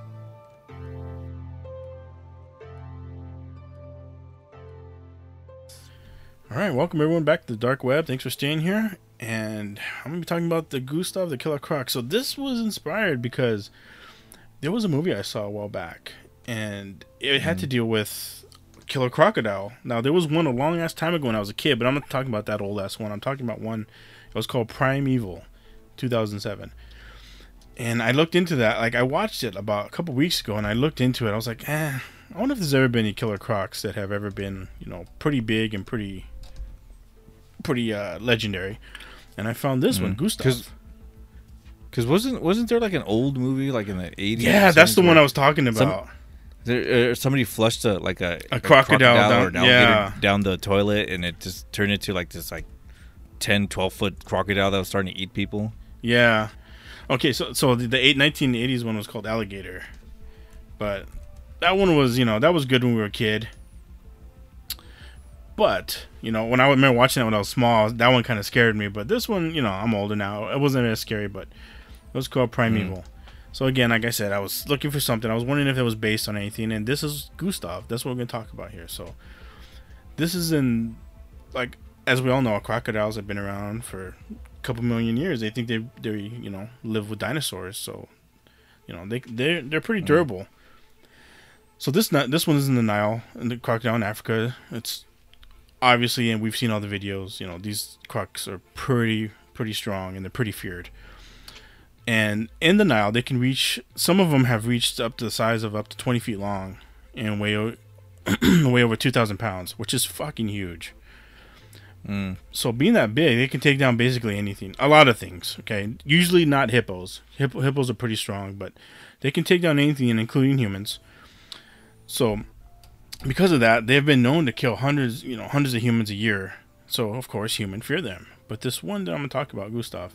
All 6.51 6.57
right, 6.57 6.73
welcome 6.73 6.99
everyone 6.99 7.23
back 7.23 7.45
to 7.45 7.53
the 7.53 7.57
dark 7.57 7.81
web. 7.81 8.05
Thanks 8.05 8.25
for 8.25 8.29
staying 8.29 8.59
here. 8.59 8.97
And 9.21 9.79
I'm 10.03 10.11
gonna 10.11 10.19
be 10.19 10.25
talking 10.25 10.47
about 10.47 10.69
the 10.69 10.81
Gustav 10.81 11.29
the 11.29 11.37
Killer 11.37 11.59
Croc. 11.59 11.89
So 11.89 12.01
this 12.01 12.37
was 12.37 12.59
inspired 12.59 13.21
because 13.21 13.69
there 14.59 14.69
was 14.73 14.83
a 14.83 14.89
movie 14.89 15.15
I 15.15 15.21
saw 15.21 15.43
a 15.43 15.49
while 15.49 15.69
back, 15.69 16.11
and 16.45 17.05
it 17.21 17.41
had 17.41 17.57
to 17.59 17.67
deal 17.67 17.85
with 17.85 18.43
killer 18.85 19.09
crocodile. 19.09 19.71
Now 19.85 20.01
there 20.01 20.11
was 20.11 20.27
one 20.27 20.45
a 20.45 20.51
long 20.51 20.77
ass 20.77 20.93
time 20.93 21.13
ago 21.13 21.27
when 21.27 21.37
I 21.37 21.39
was 21.39 21.49
a 21.49 21.53
kid, 21.53 21.79
but 21.79 21.87
I'm 21.87 21.93
not 21.93 22.09
talking 22.09 22.29
about 22.29 22.47
that 22.47 22.59
old 22.59 22.81
ass 22.81 22.99
one. 22.99 23.13
I'm 23.13 23.21
talking 23.21 23.45
about 23.45 23.61
one. 23.61 23.87
It 24.27 24.35
was 24.35 24.45
called 24.45 24.67
Primeval, 24.67 25.45
2007. 25.95 26.73
And 27.77 28.03
I 28.03 28.11
looked 28.11 28.35
into 28.35 28.57
that. 28.57 28.77
Like 28.79 28.93
I 28.93 29.03
watched 29.03 29.41
it 29.45 29.55
about 29.55 29.87
a 29.87 29.91
couple 29.91 30.13
weeks 30.13 30.41
ago, 30.41 30.57
and 30.57 30.67
I 30.67 30.73
looked 30.73 30.99
into 30.99 31.29
it. 31.29 31.31
I 31.31 31.37
was 31.37 31.47
like, 31.47 31.69
eh. 31.69 31.99
I 32.35 32.37
wonder 32.37 32.51
if 32.51 32.59
there's 32.59 32.73
ever 32.73 32.89
been 32.89 33.05
any 33.05 33.13
killer 33.13 33.37
crocs 33.37 33.81
that 33.83 33.95
have 33.95 34.11
ever 34.11 34.31
been, 34.31 34.67
you 34.79 34.91
know, 34.91 35.05
pretty 35.17 35.39
big 35.39 35.73
and 35.73 35.87
pretty 35.87 36.25
pretty 37.61 37.93
uh, 37.93 38.19
legendary. 38.19 38.79
And 39.37 39.47
I 39.47 39.53
found 39.53 39.81
this 39.81 39.99
one, 39.99 40.13
Mm. 40.15 40.17
Gustav. 40.17 40.45
'Cause- 40.45 40.69
Because 41.89 42.05
wasn't 42.05 42.41
wasn't 42.41 42.69
there 42.69 42.79
like 42.79 42.93
an 42.93 43.03
old 43.03 43.37
movie 43.37 43.69
like 43.71 43.87
in 43.89 43.97
the 43.97 44.11
80s? 44.17 44.41
yeah, 44.43 44.71
that's 44.71 44.95
the 44.95 45.01
one 45.01 45.17
I 45.17 45.21
was 45.21 45.33
talking 45.33 45.67
about. 45.67 46.07
There, 46.63 47.11
uh, 47.11 47.15
somebody 47.15 47.43
flushed 47.43 47.83
a 47.85 47.97
like 47.99 48.21
a, 48.21 48.39
A 48.51 48.59
crocodile 48.61 49.29
down- 49.29 49.43
or 49.43 49.47
an 49.47 49.55
alligator 49.57 49.81
yeah. 49.81 50.11
down 50.21 50.41
the 50.41 50.57
toilet, 50.57 51.09
and 51.09 51.25
it 51.25 51.39
just 51.41 51.69
turned 51.73 51.91
into 51.91 52.13
like 52.13 52.29
this 52.29 52.51
like 52.51 52.65
10, 53.39 53.67
12 53.67 53.91
foot 53.93 54.23
crocodile 54.25 54.69
that 54.71 54.77
was 54.77 54.87
starting 54.87 55.13
to 55.13 55.19
eat 55.19 55.33
people. 55.33 55.73
Yeah. 56.01 56.49
Okay, 57.09 57.33
so 57.33 57.51
so 57.53 57.75
the, 57.75 57.87
the 57.87 57.97
eight, 57.97 58.15
1980s 58.17 58.83
one 58.85 58.95
was 58.95 59.07
called 59.07 59.25
Alligator, 59.27 59.83
but 60.77 61.07
that 61.59 61.75
one 61.77 61.97
was 61.97 62.17
you 62.17 62.23
know 62.25 62.39
that 62.39 62.53
was 62.53 62.65
good 62.65 62.83
when 62.85 62.93
we 62.95 62.99
were 63.01 63.07
a 63.07 63.11
kid. 63.11 63.49
But 65.55 66.05
you 66.21 66.31
know 66.31 66.45
when 66.45 66.59
I 66.59 66.69
remember 66.69 66.97
watching 66.97 67.21
that 67.21 67.25
when 67.25 67.33
I 67.33 67.39
was 67.39 67.49
small, 67.49 67.89
that 67.89 68.07
one 68.07 68.23
kind 68.23 68.39
of 68.39 68.45
scared 68.45 68.75
me. 68.75 68.87
But 68.87 69.07
this 69.07 69.27
one, 69.27 69.53
you 69.53 69.61
know, 69.61 69.69
I'm 69.69 69.93
older 69.93 70.15
now. 70.15 70.49
It 70.49 70.59
wasn't 70.59 70.87
as 70.87 70.99
scary, 70.99 71.27
but 71.27 71.43
it 71.43 72.13
was 72.13 72.27
called 72.27 72.51
Primeval. 72.51 72.97
Mm. 72.97 73.05
So 73.53 73.65
again, 73.65 73.89
like 73.89 74.05
I 74.05 74.11
said, 74.11 74.31
I 74.31 74.39
was 74.39 74.67
looking 74.69 74.91
for 74.91 74.99
something. 74.99 75.29
I 75.29 75.35
was 75.35 75.43
wondering 75.43 75.67
if 75.67 75.77
it 75.77 75.83
was 75.83 75.95
based 75.95 76.29
on 76.29 76.37
anything, 76.37 76.71
and 76.71 76.87
this 76.87 77.03
is 77.03 77.31
Gustav. 77.37 77.87
That's 77.87 78.05
what 78.05 78.11
we're 78.11 78.25
gonna 78.25 78.27
talk 78.27 78.53
about 78.53 78.71
here. 78.71 78.87
So 78.87 79.13
this 80.15 80.33
is 80.33 80.51
in 80.51 80.95
like 81.53 81.77
as 82.07 82.21
we 82.21 82.31
all 82.31 82.41
know, 82.41 82.59
crocodiles 82.59 83.15
have 83.15 83.27
been 83.27 83.37
around 83.37 83.85
for 83.85 84.15
a 84.29 84.61
couple 84.63 84.83
million 84.83 85.17
years. 85.17 85.41
They 85.41 85.49
think 85.49 85.67
they 85.67 85.85
they 86.01 86.17
you 86.17 86.49
know 86.49 86.69
live 86.83 87.09
with 87.09 87.19
dinosaurs, 87.19 87.77
so 87.77 88.07
you 88.87 88.95
know 88.95 89.05
they 89.05 89.19
they 89.19 89.61
they're 89.61 89.81
pretty 89.81 90.01
mm. 90.01 90.07
durable. 90.07 90.47
So 91.77 91.91
this 91.91 92.11
not 92.11 92.31
this 92.31 92.47
one 92.47 92.57
is 92.57 92.67
in 92.67 92.75
the 92.75 92.83
Nile, 92.83 93.21
in 93.35 93.49
the 93.49 93.57
crocodile 93.57 93.95
in 93.95 94.03
Africa. 94.03 94.55
It's 94.71 95.05
obviously, 95.81 96.31
and 96.31 96.41
we've 96.41 96.55
seen 96.55 96.71
all 96.71 96.79
the 96.79 96.87
videos. 96.87 97.39
You 97.39 97.47
know 97.47 97.57
these 97.57 97.97
crocs 98.07 98.47
are 98.47 98.59
pretty 98.73 99.31
pretty 99.53 99.73
strong 99.73 100.15
and 100.15 100.25
they're 100.25 100.29
pretty 100.29 100.51
feared. 100.51 100.89
And 102.07 102.49
in 102.59 102.77
the 102.77 102.85
Nile, 102.85 103.11
they 103.11 103.21
can 103.21 103.39
reach. 103.39 103.79
Some 103.95 104.19
of 104.19 104.31
them 104.31 104.45
have 104.45 104.67
reached 104.67 104.99
up 104.99 105.17
to 105.17 105.25
the 105.25 105.31
size 105.31 105.63
of 105.63 105.75
up 105.75 105.87
to 105.89 105.97
twenty 105.97 106.19
feet 106.19 106.39
long 106.39 106.77
and 107.15 107.39
weigh 107.39 107.55
weigh 108.41 108.83
over 108.83 108.95
two 108.95 109.11
thousand 109.11 109.37
pounds, 109.37 109.77
which 109.77 109.93
is 109.93 110.05
fucking 110.05 110.49
huge. 110.49 110.93
Mm. 112.07 112.37
So 112.51 112.71
being 112.71 112.93
that 112.93 113.13
big, 113.13 113.37
they 113.37 113.47
can 113.47 113.59
take 113.59 113.77
down 113.77 113.95
basically 113.95 114.37
anything. 114.37 114.75
A 114.79 114.87
lot 114.87 115.07
of 115.07 115.17
things. 115.17 115.57
Okay, 115.59 115.93
usually 116.03 116.45
not 116.45 116.71
hippos. 116.71 117.21
Hippo, 117.37 117.61
hippos 117.61 117.89
are 117.89 117.95
pretty 117.95 118.15
strong, 118.15 118.55
but 118.55 118.73
they 119.19 119.29
can 119.29 119.43
take 119.43 119.61
down 119.61 119.77
anything, 119.77 120.09
including 120.09 120.57
humans. 120.57 120.99
So 122.07 122.41
because 123.27 123.51
of 123.51 123.59
that, 123.59 123.87
they've 123.87 124.05
been 124.05 124.21
known 124.21 124.45
to 124.45 124.51
kill 124.51 124.75
hundreds, 124.77 125.23
you 125.23 125.37
know, 125.37 125.47
hundreds 125.47 125.73
of 125.73 125.81
humans 125.81 126.09
a 126.09 126.15
year. 126.15 126.55
So 126.87 127.13
of 127.13 127.27
course, 127.27 127.57
humans 127.59 127.85
fear 127.85 128.01
them. 128.01 128.27
But 128.47 128.61
this 128.61 128.83
one 128.83 129.05
that 129.05 129.11
I'm 129.11 129.19
gonna 129.19 129.29
talk 129.29 129.53
about, 129.53 129.73
Gustav, 129.73 130.13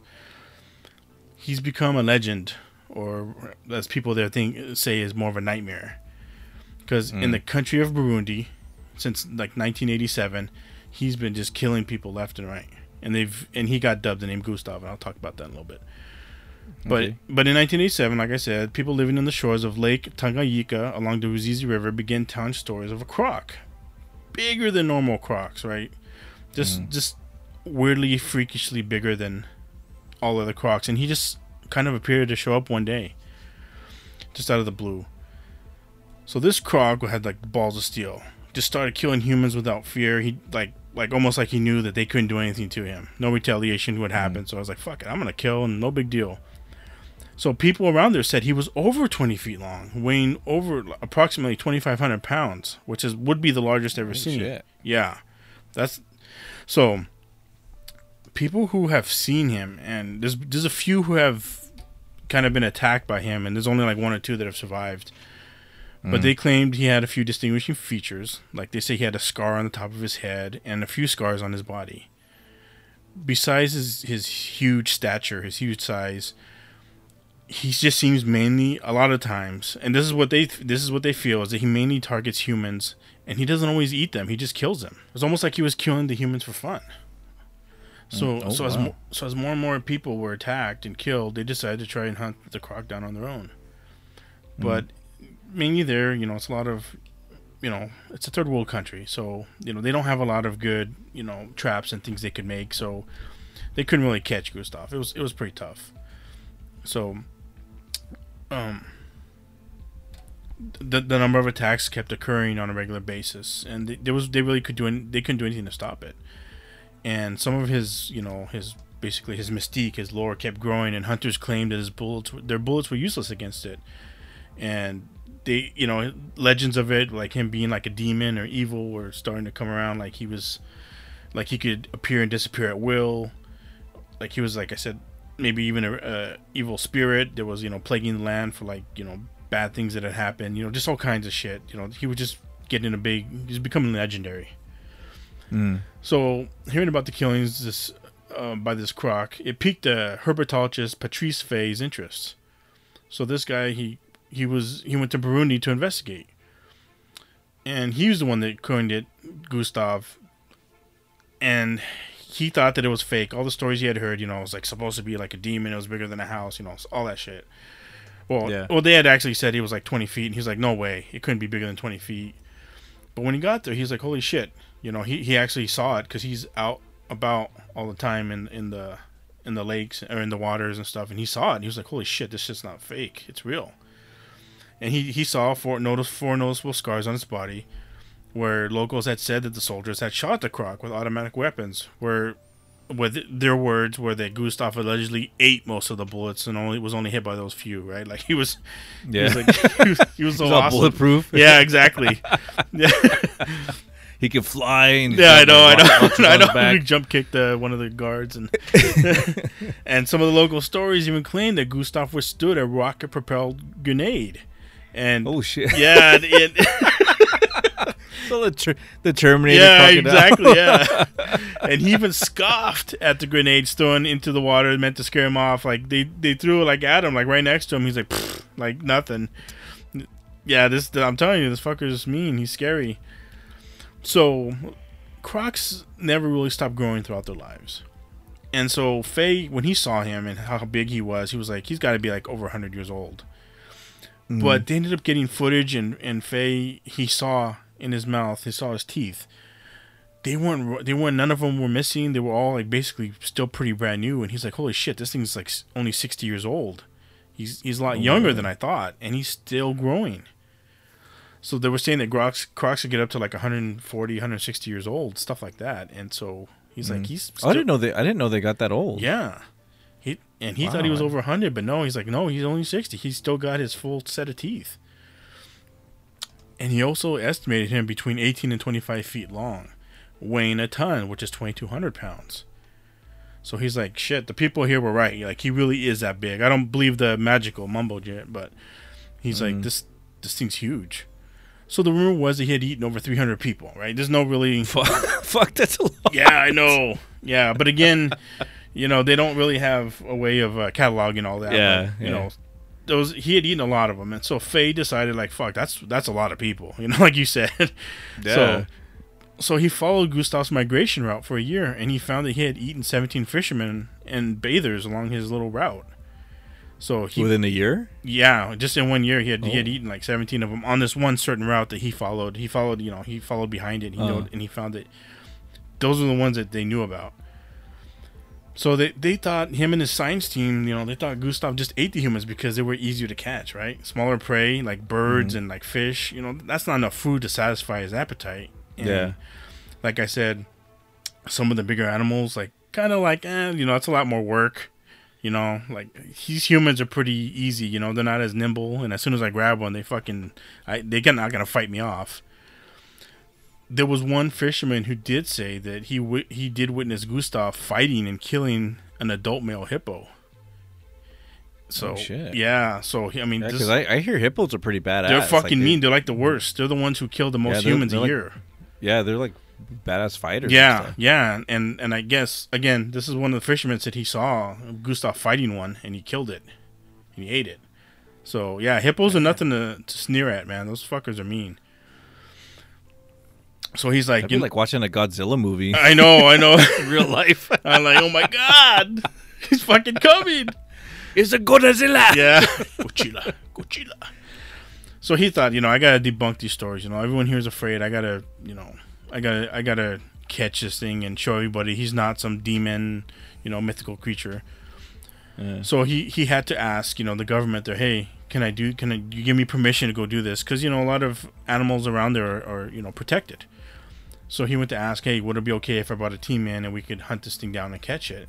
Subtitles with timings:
[1.36, 2.54] he's become a legend,
[2.88, 6.00] or as people there think say is more of a nightmare.
[6.80, 7.32] Because in Mm.
[7.32, 8.46] the country of Burundi,
[8.96, 10.50] since like 1987,
[10.90, 12.68] he's been just killing people left and right,
[13.02, 15.50] and they've and he got dubbed the name Gustav, and I'll talk about that in
[15.50, 15.82] a little bit.
[16.84, 17.16] But Okay.
[17.28, 21.20] but in 1987, like I said, people living on the shores of Lake Tanganyika along
[21.20, 23.56] the Ruzizi River began telling stories of a croc,
[24.32, 25.90] bigger than normal crocs, right?
[26.54, 26.90] Just Mm.
[26.90, 27.16] just
[27.64, 29.46] weirdly, freakishly bigger than
[30.22, 31.38] all other crocs, and he just
[31.70, 33.14] kind of appeared to show up one day,
[34.34, 35.06] just out of the blue.
[36.24, 38.22] So this croc had like balls of steel.
[38.52, 40.20] Just started killing humans without fear.
[40.20, 43.08] He like like almost like he knew that they couldn't do anything to him.
[43.18, 44.46] No retaliation would happen.
[44.46, 46.38] So I was like, fuck it, I'm gonna kill and no big deal.
[47.36, 52.22] So people around there said he was over 20 feet long, weighing over approximately 2,500
[52.22, 54.40] pounds, which is would be the largest ever Holy seen.
[54.40, 54.64] shit.
[54.82, 55.18] Yeah,
[55.74, 56.00] that's
[56.64, 57.04] so.
[58.32, 61.70] People who have seen him, and there's there's a few who have
[62.28, 64.56] kind of been attacked by him, and there's only like one or two that have
[64.56, 65.12] survived.
[66.08, 66.38] But they mm.
[66.38, 69.64] claimed he had a few distinguishing features, like they say he had a scar on
[69.64, 72.08] the top of his head and a few scars on his body.
[73.24, 76.32] Besides his his huge stature, his huge size,
[77.48, 80.90] he just seems mainly a lot of times, and this is what they this is
[80.90, 84.28] what they feel is that he mainly targets humans, and he doesn't always eat them.
[84.28, 84.96] He just kills them.
[85.14, 86.80] It's almost like he was killing the humans for fun.
[88.08, 88.84] So mm, Oh, so as wow.
[88.84, 92.06] mo- so as more and more people were attacked and killed, they decided to try
[92.06, 93.50] and hunt the croc down on their own.
[94.58, 94.62] Mm.
[94.62, 94.84] But
[95.52, 96.96] mainly there, you know, it's a lot of
[97.62, 100.44] you know, it's a third world country, so you know they don't have a lot
[100.46, 103.04] of good you know traps and things they could make, so
[103.74, 104.92] they couldn't really catch Gustav.
[104.92, 105.92] It was it was pretty tough.
[106.84, 107.18] So,
[108.50, 108.84] um,
[110.58, 114.30] the the number of attacks kept occurring on a regular basis, and they, there was
[114.30, 116.16] they really could do any, they couldn't do anything to stop it.
[117.04, 121.06] And some of his you know his basically his mystique, his lore kept growing, and
[121.06, 123.80] hunters claimed that his bullets their bullets were useless against it,
[124.56, 125.08] and
[125.46, 129.12] they you know legends of it like him being like a demon or evil were
[129.12, 130.58] starting to come around like he was
[131.32, 133.30] like he could appear and disappear at will
[134.20, 134.98] like he was like i said
[135.38, 138.84] maybe even a, a evil spirit that was you know plaguing the land for like
[138.96, 139.20] you know
[139.50, 141.86] bad things that had happened you know just all kinds of shit you know.
[141.86, 144.50] He was just getting a big he's becoming legendary.
[145.52, 145.82] Mm.
[146.02, 147.92] so hearing about the killings this
[148.36, 152.34] uh, by this croc it piqued uh, herpetologist Patrice Faye's interest.
[153.08, 153.98] So this guy he
[154.30, 156.26] he was he went to burundi to investigate.
[157.64, 159.06] And he was the one that coined it
[159.48, 160.18] gustav.
[161.40, 161.82] And
[162.38, 163.32] he thought that it was fake.
[163.34, 165.34] All the stories he had heard you know it was like supposed to be like
[165.34, 167.46] a demon it was bigger than a house you know all that shit.
[168.28, 168.66] Well Yeah.
[168.70, 171.06] well they had actually said he was like 20 feet and he's like no way.
[171.12, 172.34] It couldn't be bigger than 20 feet.
[173.14, 174.52] But when he got there he's like holy shit.
[174.82, 178.48] You know he, he actually saw it because he's out about all the time in
[178.48, 178.98] in the
[179.44, 181.68] in the lakes or in the waters and stuff and he saw it and he
[181.68, 183.24] was like holy shit this shit's not fake.
[183.28, 183.72] It's real.
[184.80, 187.64] And he, he saw four notice four noticeable scars on his body
[188.36, 192.34] where locals had said that the soldiers had shot the croc with automatic weapons where
[192.94, 196.94] with their words were that Gustav allegedly ate most of the bullets and only was
[196.94, 198.58] only hit by those few right like he was
[199.10, 199.24] he Yeah.
[199.24, 200.78] was like he was, he was so awesome.
[200.78, 201.30] bulletproof.
[201.32, 202.20] yeah exactly
[202.72, 202.90] yeah
[204.18, 204.86] He can fly.
[205.04, 206.46] And yeah, I know, I know, I know.
[206.54, 206.72] back.
[206.72, 208.48] We jump kicked uh, one of the guards, and
[209.84, 214.40] and some of the local stories even claim that Gustav withstood a rocket-propelled grenade,
[214.94, 215.76] and Oh shit!
[215.76, 216.52] yeah, it,
[218.28, 219.60] so the ter- the Terminator.
[219.60, 221.06] yeah, exactly, yeah.
[221.62, 225.36] and he even scoffed at the grenades thrown into the water, meant to scare him
[225.36, 225.64] off.
[225.64, 227.84] Like they they threw it like at him, like right next to him.
[227.84, 228.12] He's like,
[228.56, 229.28] like nothing.
[230.44, 232.38] Yeah, this I'm telling you, this fucker's mean.
[232.38, 232.98] He's scary.
[234.02, 234.52] So,
[235.22, 237.82] crocs never really stopped growing throughout their lives.
[238.52, 241.66] And so Faye, when he saw him and how big he was, he was like,
[241.66, 243.24] he's got to be like over 100 years old.
[244.30, 244.40] Mm-hmm.
[244.40, 248.50] But they ended up getting footage, and and Faye he saw in his mouth, he
[248.50, 249.26] saw his teeth.
[250.22, 252.12] They weren't, they weren't, none of them were missing.
[252.12, 254.22] They were all like basically still pretty brand new.
[254.22, 256.84] And he's like, holy shit, this thing's like only 60 years old.
[257.32, 260.22] He's he's a lot oh, younger than I thought, and he's still growing.
[261.42, 264.86] So they were saying that Crocs, Crocs could get up to like 140, 160 years
[264.86, 265.90] old, stuff like that.
[265.92, 267.06] And so he's like, mm.
[267.06, 267.30] he's.
[267.42, 267.92] Oh, I didn't know they.
[267.92, 269.00] I didn't know they got that old.
[269.02, 269.42] Yeah.
[270.00, 271.06] He and he thought he was Wow.
[271.06, 272.96] over 100, but no, he's like, no, he's only 60.
[272.96, 274.78] He's still got his full set of teeth.
[276.58, 279.68] And he also estimated him between 18 and 25 feet long,
[280.20, 282.44] weighing a ton, which is 2,200 pounds.
[283.42, 285.20] So he's like, shit, the people here were right.
[285.20, 286.40] Like, he really is that big.
[286.40, 288.52] I don't believe the magical mumbo jet, but
[289.20, 289.84] he's like, this
[290.22, 291.06] this thing's huge.
[291.68, 293.94] So the rumor was that he had eaten over 300 people, right?
[293.94, 294.64] There's no really.
[294.64, 294.86] Fuck,
[295.22, 296.12] fuck, that's a lot.
[296.12, 296.98] Yeah, I know.
[297.22, 298.10] Yeah, but again,
[298.74, 301.52] you know, they don't really have a way of uh, cataloging all that.
[301.52, 302.10] Yeah, you yeah.
[302.10, 302.28] know,
[302.86, 305.80] those he had eaten a lot of them, and so Faye decided like, fuck, that's
[305.80, 306.74] that's a lot of people.
[306.78, 307.50] You know, like you said.
[308.22, 308.34] Yeah.
[308.34, 308.66] So,
[309.38, 312.56] so he followed Gustav's migration route for a year, and he found that he had
[312.56, 315.84] eaten 17 fishermen and bathers along his little route.
[316.78, 317.88] So he, Within a year.
[318.02, 319.70] yeah, just in one year, he had he had Oh.
[319.70, 322.36] eaten like 17 of them on this one certain route that he followed.
[322.36, 324.26] He followed, you know, he followed behind it, and he Uh-huh.
[324.32, 324.86] and he found that
[325.80, 327.12] those were the ones that they knew about.
[328.56, 331.74] So they they thought him and his science team, you know, they thought Gustav just
[331.76, 333.84] ate the humans because they were easier to catch, right?
[333.86, 335.38] Smaller prey like birds Mm-hmm.
[335.38, 338.50] and like fish, you know, that's not enough food to satisfy his appetite.
[338.78, 339.12] And Yeah.
[339.82, 340.46] Like I said,
[341.28, 344.06] some of the bigger animals, like kind of like, eh, you know, it's a lot
[344.06, 344.70] more work.
[345.22, 345.88] You know, like
[346.26, 347.66] these humans are pretty easy.
[347.66, 350.30] You know, they're not as nimble, and as soon as I grab one, they fucking,
[350.66, 352.22] I they are not gonna fight me off.
[353.68, 358.06] There was one fisherman who did say that he wi- he did witness Gustav fighting
[358.06, 360.06] and killing an adult male hippo.
[361.68, 362.34] So Oh, shit.
[362.34, 365.08] yeah, so I mean, Yeah, because I, I hear hippos are pretty badass.
[365.08, 365.80] they're Like, fucking they- mean.
[365.80, 366.56] They're like the worst.
[366.56, 368.32] They're the ones who kill the most they're- humans a like- year.
[368.80, 369.32] Yeah, they're like
[369.84, 370.52] badass fighters.
[370.52, 370.94] Yeah, stuff.
[370.96, 374.54] yeah, and and I guess again, this is one of the fishermen said he saw
[374.82, 376.42] Gustav fighting one and he killed it,
[377.16, 377.58] and he ate it.
[378.22, 380.66] So yeah, hippos are nothing to, to sneer at, man.
[380.68, 381.58] Those fuckers are mean.
[383.76, 386.56] So he's like, you- like watching a Godzilla movie I know, I know.
[386.86, 387.50] real life.
[387.64, 389.02] I'm like, oh my god,
[389.50, 390.48] he's fucking coming.
[391.14, 392.14] it's a Godzilla.
[392.14, 394.08] Yeah, Godzilla, Godzilla.
[395.00, 396.84] So he thought, you know, I gotta debunk these stories.
[396.84, 397.80] You know, everyone here is afraid.
[397.82, 398.74] I gotta, you know,
[399.12, 403.04] I gotta, I gotta catch this thing and show everybody he's not some demon,
[403.44, 404.42] you know, mythical creature.
[405.38, 405.62] Yeah.
[405.62, 408.72] So he he had to ask, you know, the government there, hey, can I do?
[408.72, 410.42] Can I, you give me permission to go do this?
[410.42, 413.44] Because you know, a lot of animals around there are, are, you know, protected.
[414.28, 416.48] So he went to ask, hey, would it be okay if I brought a team
[416.48, 418.28] in and we could hunt this thing down and catch it?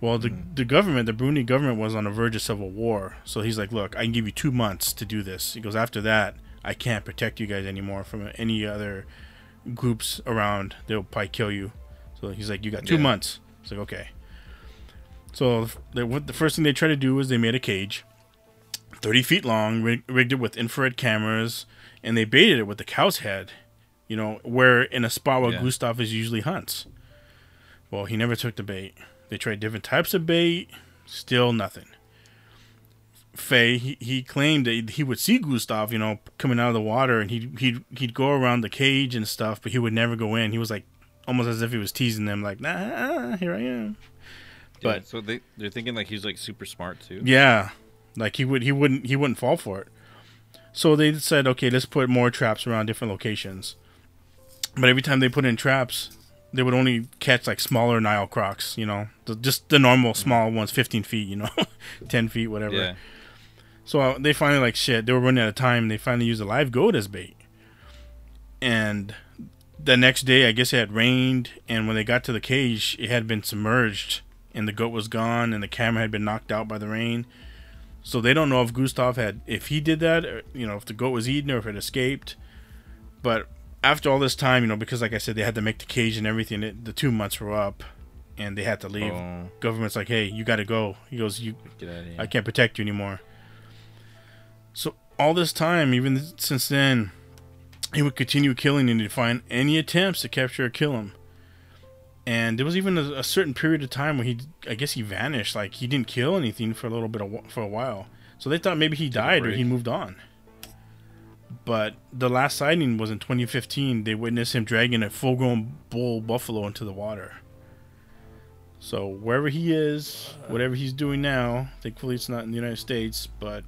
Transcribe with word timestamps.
Well, 0.00 0.18
the 0.18 0.28
hmm. 0.28 0.54
the 0.54 0.64
government, 0.64 1.06
the 1.06 1.12
Burundi 1.12 1.46
government, 1.46 1.78
was 1.78 1.94
on 1.94 2.04
the 2.04 2.10
verge 2.10 2.34
of 2.36 2.42
civil 2.42 2.70
war. 2.70 3.16
So 3.24 3.40
he's 3.42 3.56
like, 3.58 3.72
look, 3.72 3.96
I 3.96 4.02
can 4.02 4.12
give 4.12 4.26
you 4.26 4.32
two 4.32 4.52
months 4.52 4.92
to 4.94 5.04
do 5.04 5.22
this. 5.22 5.54
He 5.54 5.60
goes, 5.60 5.76
after 5.76 6.00
that, 6.02 6.36
I 6.64 6.74
can't 6.74 7.04
protect 7.04 7.40
you 7.40 7.46
guys 7.46 7.64
anymore 7.66 8.04
from 8.04 8.30
any 8.36 8.66
other 8.66 9.06
groups 9.74 10.20
around. 10.26 10.74
They'll 10.86 11.04
probably 11.04 11.28
kill 11.28 11.52
you. 11.52 11.72
So 12.20 12.30
he's 12.30 12.50
like, 12.50 12.64
you 12.64 12.70
got 12.70 12.86
two 12.86 12.94
Yeah. 12.94 13.00
months. 13.00 13.38
It's 13.62 13.70
like, 13.70 13.80
okay. 13.80 14.08
So 15.32 15.68
the, 15.92 16.06
what 16.06 16.26
the 16.26 16.32
first 16.32 16.56
thing 16.56 16.64
they 16.64 16.72
tried 16.72 16.88
to 16.88 16.96
do 16.96 17.14
was 17.14 17.28
they 17.28 17.38
made 17.38 17.54
a 17.54 17.60
cage, 17.60 18.04
30 19.00 19.22
feet 19.22 19.44
long, 19.44 19.82
rig, 19.82 20.02
rigged 20.08 20.32
it 20.32 20.36
with 20.36 20.56
infrared 20.56 20.96
cameras, 20.96 21.66
and 22.02 22.16
they 22.16 22.24
baited 22.24 22.58
it 22.58 22.66
with 22.66 22.78
the 22.78 22.84
cow's 22.84 23.18
head, 23.18 23.52
you 24.08 24.16
know, 24.16 24.40
where 24.42 24.82
in 24.82 25.04
a 25.04 25.10
spot 25.10 25.42
where 25.42 25.52
Yeah. 25.52 25.62
Gustav 25.62 26.00
is 26.00 26.12
usually 26.12 26.40
hunts. 26.40 26.86
Well, 27.90 28.04
he 28.06 28.16
never 28.16 28.36
took 28.36 28.56
the 28.56 28.62
bait. 28.62 28.94
They 29.28 29.38
tried 29.38 29.60
different 29.60 29.84
types 29.84 30.14
of 30.14 30.26
bait, 30.26 30.68
still 31.06 31.52
nothing. 31.52 31.86
Faye, 33.34 33.78
he, 33.78 33.96
he 34.00 34.22
claimed 34.22 34.66
that 34.66 34.90
he 34.90 35.02
would 35.02 35.18
see 35.18 35.38
Gustav, 35.38 35.92
you 35.92 35.98
know, 35.98 36.20
coming 36.38 36.60
out 36.60 36.68
of 36.68 36.74
the 36.74 36.80
water, 36.80 37.20
and 37.20 37.30
he'd 37.30 37.58
he'd 37.58 37.84
he'd 37.98 38.14
go 38.14 38.30
around 38.30 38.60
the 38.60 38.68
cage 38.68 39.16
and 39.16 39.26
stuff, 39.26 39.60
but 39.60 39.72
he 39.72 39.78
would 39.78 39.92
never 39.92 40.14
go 40.14 40.36
in. 40.36 40.52
He 40.52 40.58
was 40.58 40.70
like, 40.70 40.84
almost 41.26 41.48
as 41.48 41.60
if 41.60 41.72
he 41.72 41.76
was 41.78 41.90
teasing 41.90 42.26
them, 42.26 42.42
like, 42.42 42.60
nah, 42.60 43.36
here 43.36 43.52
I 43.54 43.60
am. 43.60 43.96
But 44.80 45.00
But- 45.00 45.06
so 45.08 45.20
they 45.20 45.40
they're 45.56 45.70
thinking 45.70 45.96
like 45.96 46.06
he's 46.06 46.24
like 46.24 46.38
super 46.38 46.64
smart 46.64 47.00
too. 47.00 47.22
Yeah, 47.24 47.70
like 48.16 48.36
he 48.36 48.44
would 48.44 48.62
he 48.62 48.70
wouldn't 48.70 49.06
he 49.06 49.16
wouldn't 49.16 49.38
fall 49.38 49.56
for 49.56 49.80
it. 49.80 49.88
So 50.72 50.94
they 50.94 51.12
said, 51.14 51.46
okay, 51.48 51.70
let's 51.70 51.86
put 51.86 52.08
more 52.08 52.30
traps 52.30 52.66
around 52.68 52.86
different 52.86 53.10
locations. 53.10 53.74
But 54.76 54.88
every 54.88 55.02
time 55.02 55.20
they 55.20 55.28
put 55.28 55.44
in 55.44 55.56
traps, 55.56 56.16
they 56.52 56.62
would 56.62 56.74
only 56.74 57.08
catch 57.20 57.46
like 57.46 57.60
smaller 57.60 58.00
Nile 58.00 58.26
crocs, 58.26 58.78
you 58.78 58.86
know, 58.86 59.08
the, 59.24 59.34
just 59.34 59.68
the 59.68 59.78
normal 59.78 60.14
small 60.14 60.50
ones, 60.50 60.70
15 60.70 61.02
feet, 61.02 61.28
you 61.28 61.36
know, 61.36 61.48
10 62.08 62.28
feet, 62.28 62.48
whatever. 62.48 62.74
Yeah. 62.74 62.94
So 63.84 64.00
uh, 64.00 64.18
they 64.18 64.32
finally 64.32 64.60
like 64.60 64.76
shit. 64.76 65.06
They 65.06 65.12
were 65.12 65.20
running 65.20 65.42
out 65.42 65.48
of 65.48 65.54
time. 65.54 65.88
They 65.88 65.98
finally 65.98 66.26
used 66.26 66.40
a 66.40 66.44
live 66.44 66.72
goat 66.72 66.94
as 66.94 67.08
bait. 67.08 67.36
And 68.60 69.14
the 69.82 69.96
next 69.96 70.22
day, 70.22 70.48
I 70.48 70.52
guess 70.52 70.72
it 70.72 70.78
had 70.78 70.92
rained, 70.92 71.50
and 71.68 71.86
when 71.86 71.96
they 71.96 72.04
got 72.04 72.24
to 72.24 72.32
the 72.32 72.40
cage, 72.40 72.96
it 72.98 73.10
had 73.10 73.26
been 73.26 73.42
submerged, 73.42 74.22
and 74.54 74.66
the 74.66 74.72
goat 74.72 74.88
was 74.88 75.08
gone, 75.08 75.52
and 75.52 75.62
the 75.62 75.68
camera 75.68 76.02
had 76.02 76.10
been 76.10 76.24
knocked 76.24 76.50
out 76.50 76.66
by 76.66 76.78
the 76.78 76.88
rain. 76.88 77.26
So 78.02 78.20
they 78.20 78.32
don't 78.32 78.48
know 78.48 78.62
if 78.62 78.72
Gustav 78.72 79.16
had, 79.16 79.40
if 79.46 79.66
he 79.68 79.80
did 79.80 80.00
that, 80.00 80.24
or, 80.24 80.42
you 80.54 80.66
know, 80.66 80.76
if 80.76 80.84
the 80.86 80.94
goat 80.94 81.10
was 81.10 81.28
eaten 81.28 81.50
or 81.50 81.58
if 81.58 81.66
it 81.66 81.76
escaped. 81.76 82.36
But 83.22 83.48
after 83.84 84.10
all 84.10 84.18
this 84.18 84.34
time, 84.34 84.62
you 84.62 84.66
know, 84.66 84.76
because 84.76 85.02
like 85.02 85.12
I 85.12 85.18
said, 85.18 85.36
they 85.36 85.42
had 85.42 85.54
to 85.54 85.60
make 85.60 85.78
the 85.78 85.84
cage 85.84 86.16
and 86.16 86.26
everything. 86.26 86.62
It, 86.62 86.84
the 86.84 86.92
two 86.92 87.12
months 87.12 87.38
were 87.40 87.52
up, 87.52 87.84
and 88.38 88.56
they 88.56 88.64
had 88.64 88.80
to 88.80 88.88
leave. 88.88 89.12
Oh, 89.12 89.50
Government's 89.60 89.94
like, 89.94 90.08
hey, 90.08 90.24
you 90.24 90.42
got 90.42 90.56
to 90.56 90.64
go. 90.64 90.96
He 91.10 91.18
goes, 91.18 91.40
you 91.40 91.54
get 91.78 91.88
out 91.90 91.98
of 91.98 92.06
here. 92.06 92.16
I 92.18 92.26
can't 92.26 92.44
protect 92.44 92.78
you 92.78 92.82
anymore. 92.82 93.20
So 94.72 94.94
all 95.18 95.34
this 95.34 95.52
time, 95.52 95.94
even 95.94 96.20
since 96.38 96.68
then, 96.68 97.12
he 97.92 98.02
would 98.02 98.16
continue 98.16 98.54
killing 98.54 98.88
and 98.88 99.12
find 99.12 99.42
any 99.50 99.78
attempts 99.78 100.22
to 100.22 100.28
capture 100.28 100.64
or 100.64 100.70
kill 100.70 100.92
him. 100.92 101.12
And 102.26 102.58
there 102.58 102.64
was 102.64 102.76
even 102.76 102.96
a, 102.96 103.12
a 103.12 103.22
certain 103.22 103.52
period 103.52 103.82
of 103.82 103.90
time 103.90 104.16
where 104.16 104.24
he, 104.24 104.38
I 104.68 104.74
guess, 104.74 104.92
he 104.92 105.02
vanished. 105.02 105.54
Like 105.54 105.74
he 105.74 105.86
didn't 105.86 106.06
kill 106.06 106.36
anything 106.36 106.72
for 106.72 106.86
a 106.86 106.90
little 106.90 107.08
bit 107.08 107.20
of, 107.20 107.52
for 107.52 107.60
a 107.60 107.68
while. 107.68 108.06
So 108.38 108.48
they 108.48 108.58
thought 108.58 108.78
maybe 108.78 108.96
he 108.96 109.10
died 109.10 109.44
or 109.44 109.50
he 109.50 109.62
moved 109.62 109.86
on. 109.88 110.16
But 111.64 111.94
the 112.12 112.28
last 112.28 112.56
sighting 112.56 112.98
was 112.98 113.10
in 113.10 113.18
2015. 113.18 114.04
They 114.04 114.14
witnessed 114.14 114.54
him 114.54 114.64
dragging 114.64 115.02
a 115.02 115.10
full-grown 115.10 115.78
bull 115.90 116.20
buffalo 116.20 116.66
into 116.66 116.84
the 116.84 116.92
water. 116.92 117.36
So 118.80 119.06
wherever 119.06 119.48
he 119.48 119.72
is, 119.72 120.34
whatever 120.48 120.74
he's 120.74 120.92
doing 120.92 121.22
now, 121.22 121.68
thankfully 121.80 122.16
it's 122.16 122.28
not 122.28 122.44
in 122.44 122.50
the 122.50 122.56
United 122.56 122.76
States, 122.76 123.26
but 123.26 123.64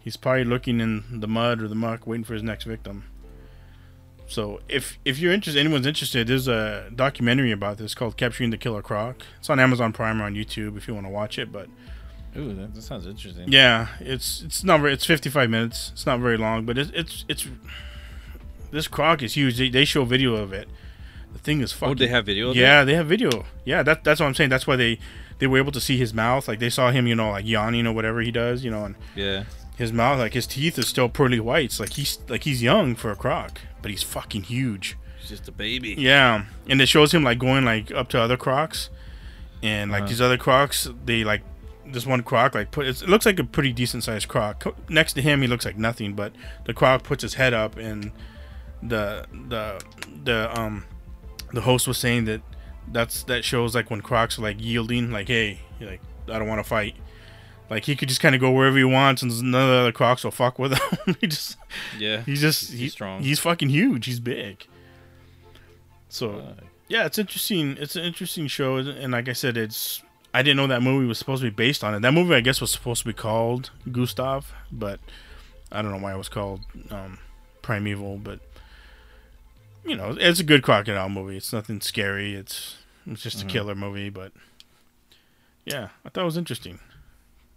he's 0.00 0.16
probably 0.16 0.44
looking 0.44 0.80
in 0.80 1.20
the 1.20 1.28
mud 1.28 1.60
or 1.60 1.68
the 1.68 1.74
muck, 1.74 2.06
waiting 2.06 2.24
for 2.24 2.32
his 2.32 2.42
next 2.42 2.64
victim. 2.64 3.04
So 4.26 4.60
if 4.68 4.98
if 5.04 5.18
you're 5.18 5.34
interested, 5.34 5.60
anyone's 5.60 5.86
interested, 5.86 6.28
there's 6.28 6.48
a 6.48 6.90
documentary 6.94 7.52
about 7.52 7.76
this 7.76 7.94
called 7.94 8.16
"Capturing 8.16 8.48
the 8.48 8.56
Killer 8.56 8.80
Croc." 8.80 9.22
It's 9.38 9.50
on 9.50 9.60
Amazon 9.60 9.92
Prime 9.92 10.22
or 10.22 10.24
on 10.24 10.34
YouTube 10.34 10.78
if 10.78 10.88
you 10.88 10.94
want 10.94 11.04
to 11.04 11.10
watch 11.12 11.38
it. 11.38 11.52
But 11.52 11.68
Ooh, 12.36 12.54
that, 12.54 12.74
that 12.74 12.82
sounds 12.82 13.06
interesting. 13.06 13.52
yeah, 13.52 13.88
it's 14.00 14.42
it's 14.42 14.64
not 14.64 14.80
very, 14.80 14.92
it's 14.94 15.04
55 15.04 15.50
minutes. 15.50 15.90
It's 15.92 16.06
not 16.06 16.20
very 16.20 16.36
long, 16.38 16.64
but 16.64 16.78
it's 16.78 16.90
it's 16.94 17.24
it's 17.28 17.46
this 18.70 18.88
croc 18.88 19.22
is 19.22 19.34
huge. 19.34 19.58
They, 19.58 19.68
they 19.68 19.84
show 19.84 20.04
video 20.04 20.34
of 20.36 20.52
it. 20.52 20.68
The 21.32 21.38
thing 21.38 21.60
is 21.60 21.72
fucking. 21.72 21.92
Oh, 21.92 21.94
they 21.94 22.08
have 22.08 22.26
video. 22.26 22.50
Of 22.50 22.56
Yeah, 22.56 22.84
they 22.84 22.94
have 22.94 23.06
video. 23.06 23.44
Yeah, 23.64 23.82
that 23.82 24.04
that's 24.04 24.20
what 24.20 24.26
I'm 24.26 24.34
saying. 24.34 24.50
That's 24.50 24.66
why 24.66 24.76
they 24.76 24.98
they 25.38 25.46
were 25.46 25.58
able 25.58 25.72
to 25.72 25.80
see 25.80 25.96
his 25.98 26.14
mouth. 26.14 26.48
Like 26.48 26.58
they 26.58 26.70
saw 26.70 26.90
him, 26.90 27.06
you 27.06 27.14
know, 27.14 27.30
like 27.30 27.46
yawning 27.46 27.86
or 27.86 27.92
whatever 27.92 28.20
he 28.20 28.30
does, 28.30 28.64
you 28.64 28.70
know, 28.70 28.84
and 28.86 28.94
Yeah. 29.14 29.44
his 29.76 29.92
mouth, 29.92 30.18
like 30.18 30.32
his 30.34 30.46
teeth 30.46 30.78
is 30.78 30.88
still 30.88 31.08
pearly 31.08 31.40
whites. 31.40 31.80
Like 31.80 31.94
he's 31.94 32.18
like 32.28 32.44
he's 32.44 32.62
young 32.62 32.94
for 32.94 33.10
a 33.10 33.16
croc, 33.16 33.60
but 33.82 33.90
he's 33.90 34.02
fucking 34.02 34.44
huge. 34.44 34.96
He's 35.20 35.28
just 35.30 35.48
a 35.48 35.52
baby. 35.52 35.94
Yeah, 35.98 36.44
and 36.68 36.80
it 36.80 36.86
shows 36.86 37.12
him 37.12 37.24
like 37.24 37.38
going 37.38 37.64
like 37.64 37.90
up 37.92 38.08
to 38.10 38.20
other 38.20 38.36
crocs, 38.38 38.88
and 39.62 39.90
like 39.90 40.02
Uh-huh. 40.02 40.08
these 40.08 40.20
other 40.20 40.38
crocs, 40.38 40.88
they 41.04 41.24
like 41.24 41.42
this 41.86 42.06
one 42.06 42.22
croc 42.22 42.54
like 42.54 42.70
put 42.70 42.86
it 42.86 43.02
looks 43.08 43.26
like 43.26 43.38
a 43.38 43.44
pretty 43.44 43.72
decent 43.72 44.04
sized 44.04 44.28
croc. 44.28 44.64
Next 44.88 45.12
to 45.14 45.22
him, 45.22 45.42
he 45.42 45.48
looks 45.48 45.64
like 45.64 45.76
nothing, 45.76 46.14
but 46.14 46.32
the 46.64 46.74
croc 46.74 47.02
puts 47.02 47.22
his 47.22 47.34
head 47.34 47.52
up, 47.54 47.76
and 47.76 48.12
the 48.82 49.26
the 49.48 49.80
the 50.24 50.58
um 50.58 50.84
the 51.52 51.60
host 51.62 51.86
was 51.86 51.98
saying 51.98 52.24
that 52.26 52.40
that's 52.88 53.22
that 53.24 53.44
shows 53.44 53.74
like 53.74 53.90
when 53.90 54.00
crocs 54.00 54.38
are 54.38 54.42
like 54.42 54.56
yielding, 54.60 55.10
like 55.10 55.28
hey, 55.28 55.60
like 55.80 56.00
I 56.28 56.38
don't 56.38 56.48
want 56.48 56.60
to 56.60 56.68
fight. 56.68 56.96
Like 57.70 57.84
he 57.86 57.96
could 57.96 58.08
just 58.08 58.20
kind 58.20 58.34
of 58.34 58.40
go 58.40 58.50
wherever 58.50 58.76
he 58.76 58.84
wants, 58.84 59.22
and 59.22 59.30
none 59.50 59.62
of 59.62 59.68
the 59.68 59.74
other 59.76 59.92
crocs 59.92 60.24
will 60.24 60.30
fuck 60.30 60.58
with 60.58 60.72
him. 61.06 61.16
he 61.20 61.26
just 61.26 61.56
Yeah. 61.98 62.22
He's 62.22 62.40
just 62.40 62.70
He's 62.70 62.78
he's 62.80 62.92
strong. 62.92 63.22
He's 63.22 63.38
fucking 63.38 63.70
huge. 63.70 64.06
He's 64.06 64.20
big. 64.20 64.66
So 66.08 66.32
Uh, 66.38 66.54
yeah, 66.88 67.06
it's 67.06 67.18
interesting. 67.18 67.76
It's 67.80 67.96
an 67.96 68.04
interesting 68.04 68.46
show, 68.46 68.76
and 68.76 69.12
like 69.12 69.28
I 69.28 69.32
said, 69.32 69.56
it's 69.56 70.02
I 70.34 70.42
didn't 70.42 70.56
know 70.56 70.66
that 70.68 70.82
movie 70.82 71.06
was 71.06 71.18
supposed 71.18 71.42
to 71.42 71.50
be 71.50 71.54
based 71.54 71.84
on 71.84 71.94
it. 71.94 72.00
That 72.00 72.12
movie, 72.12 72.34
I 72.34 72.40
guess, 72.40 72.60
was 72.60 72.70
supposed 72.70 73.02
to 73.02 73.08
be 73.08 73.12
called 73.12 73.70
Gustav, 73.90 74.52
but 74.70 74.98
I 75.70 75.82
don't 75.82 75.90
know 75.92 75.98
why 75.98 76.14
it 76.14 76.18
was 76.18 76.28
called 76.30 76.60
um, 76.90 77.18
Primeval. 77.60 78.16
But 78.18 78.40
you 79.84 79.94
know, 79.96 80.16
it's 80.18 80.40
a 80.40 80.44
good 80.44 80.62
crocodile 80.62 81.08
movie. 81.08 81.36
It's 81.36 81.52
nothing 81.52 81.80
scary. 81.80 82.34
It's 82.34 82.76
it's 83.06 83.22
just 83.22 83.38
Mhm. 83.38 83.44
a 83.44 83.46
killer 83.46 83.74
movie, 83.74 84.08
but 84.10 84.32
yeah, 85.66 85.88
I 86.04 86.08
thought 86.08 86.22
it 86.22 86.24
was 86.24 86.36
interesting. 86.36 86.78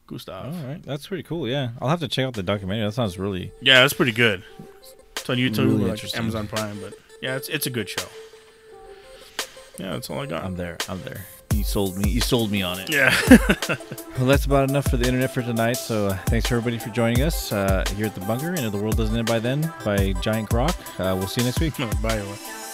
Gustav. 0.08 0.54
all 0.54 0.68
right, 0.68 0.84
that's 0.84 1.08
pretty 1.08 1.24
cool. 1.24 1.48
Yeah, 1.48 1.70
I'll 1.82 1.90
have 1.90 2.00
to 2.02 2.08
check 2.08 2.26
out 2.26 2.34
the 2.36 2.44
documentary. 2.44 2.86
That 2.86 2.92
sounds 2.92 3.18
really. 3.18 3.52
Yeah, 3.62 3.82
that's 3.82 3.94
pretty 3.94 4.12
good. 4.12 4.44
It's 5.16 5.28
on 5.30 5.38
YouTube 5.38 5.66
Really 5.80 5.90
like. 5.92 6.16
Amazon 6.18 6.48
Prime, 6.48 6.80
but 6.82 6.94
yeah, 7.22 7.36
it's 7.38 7.48
it's 7.50 7.66
a 7.66 7.70
good 7.72 7.90
show. 7.90 8.06
Yeah, 9.80 9.92
that's 9.94 10.10
all 10.10 10.20
I 10.20 10.26
got. 10.28 10.44
I'm 10.44 10.58
there. 10.58 10.78
I'm 10.88 11.02
there. 11.04 11.26
You 11.56 11.64
sold 11.64 11.98
me. 11.98 12.10
You 12.10 12.22
sold 12.22 12.52
me 12.52 12.62
on 12.62 12.80
it. 12.80 12.90
yeah. 12.90 13.16
Well, 14.18 14.28
that's 14.28 14.46
about 14.46 14.70
enough 14.70 14.90
for 14.90 14.96
the 14.96 15.06
internet 15.06 15.34
for 15.34 15.42
tonight. 15.42 15.74
So 15.74 16.08
uh, 16.08 16.18
thanks 16.28 16.50
everybody 16.50 16.80
for 16.80 16.90
joining 16.90 17.22
us 17.22 17.52
uh, 17.52 17.84
here 17.98 18.06
at 18.06 18.16
the 18.16 18.22
bunker. 18.22 18.48
And 18.48 18.60
if 18.60 18.72
the 18.72 18.78
world 18.78 18.96
doesn't 18.96 19.16
end 19.16 19.28
by 19.28 19.40
then, 19.40 19.74
by 19.84 20.14
Giant 20.22 20.50
Croc. 20.50 20.74
Uh, 20.98 21.16
we'll 21.18 21.28
see 21.28 21.42
you 21.42 21.46
next 21.48 21.60
week. 21.60 21.78
Bye. 22.02 22.14
everyone. 22.16 22.65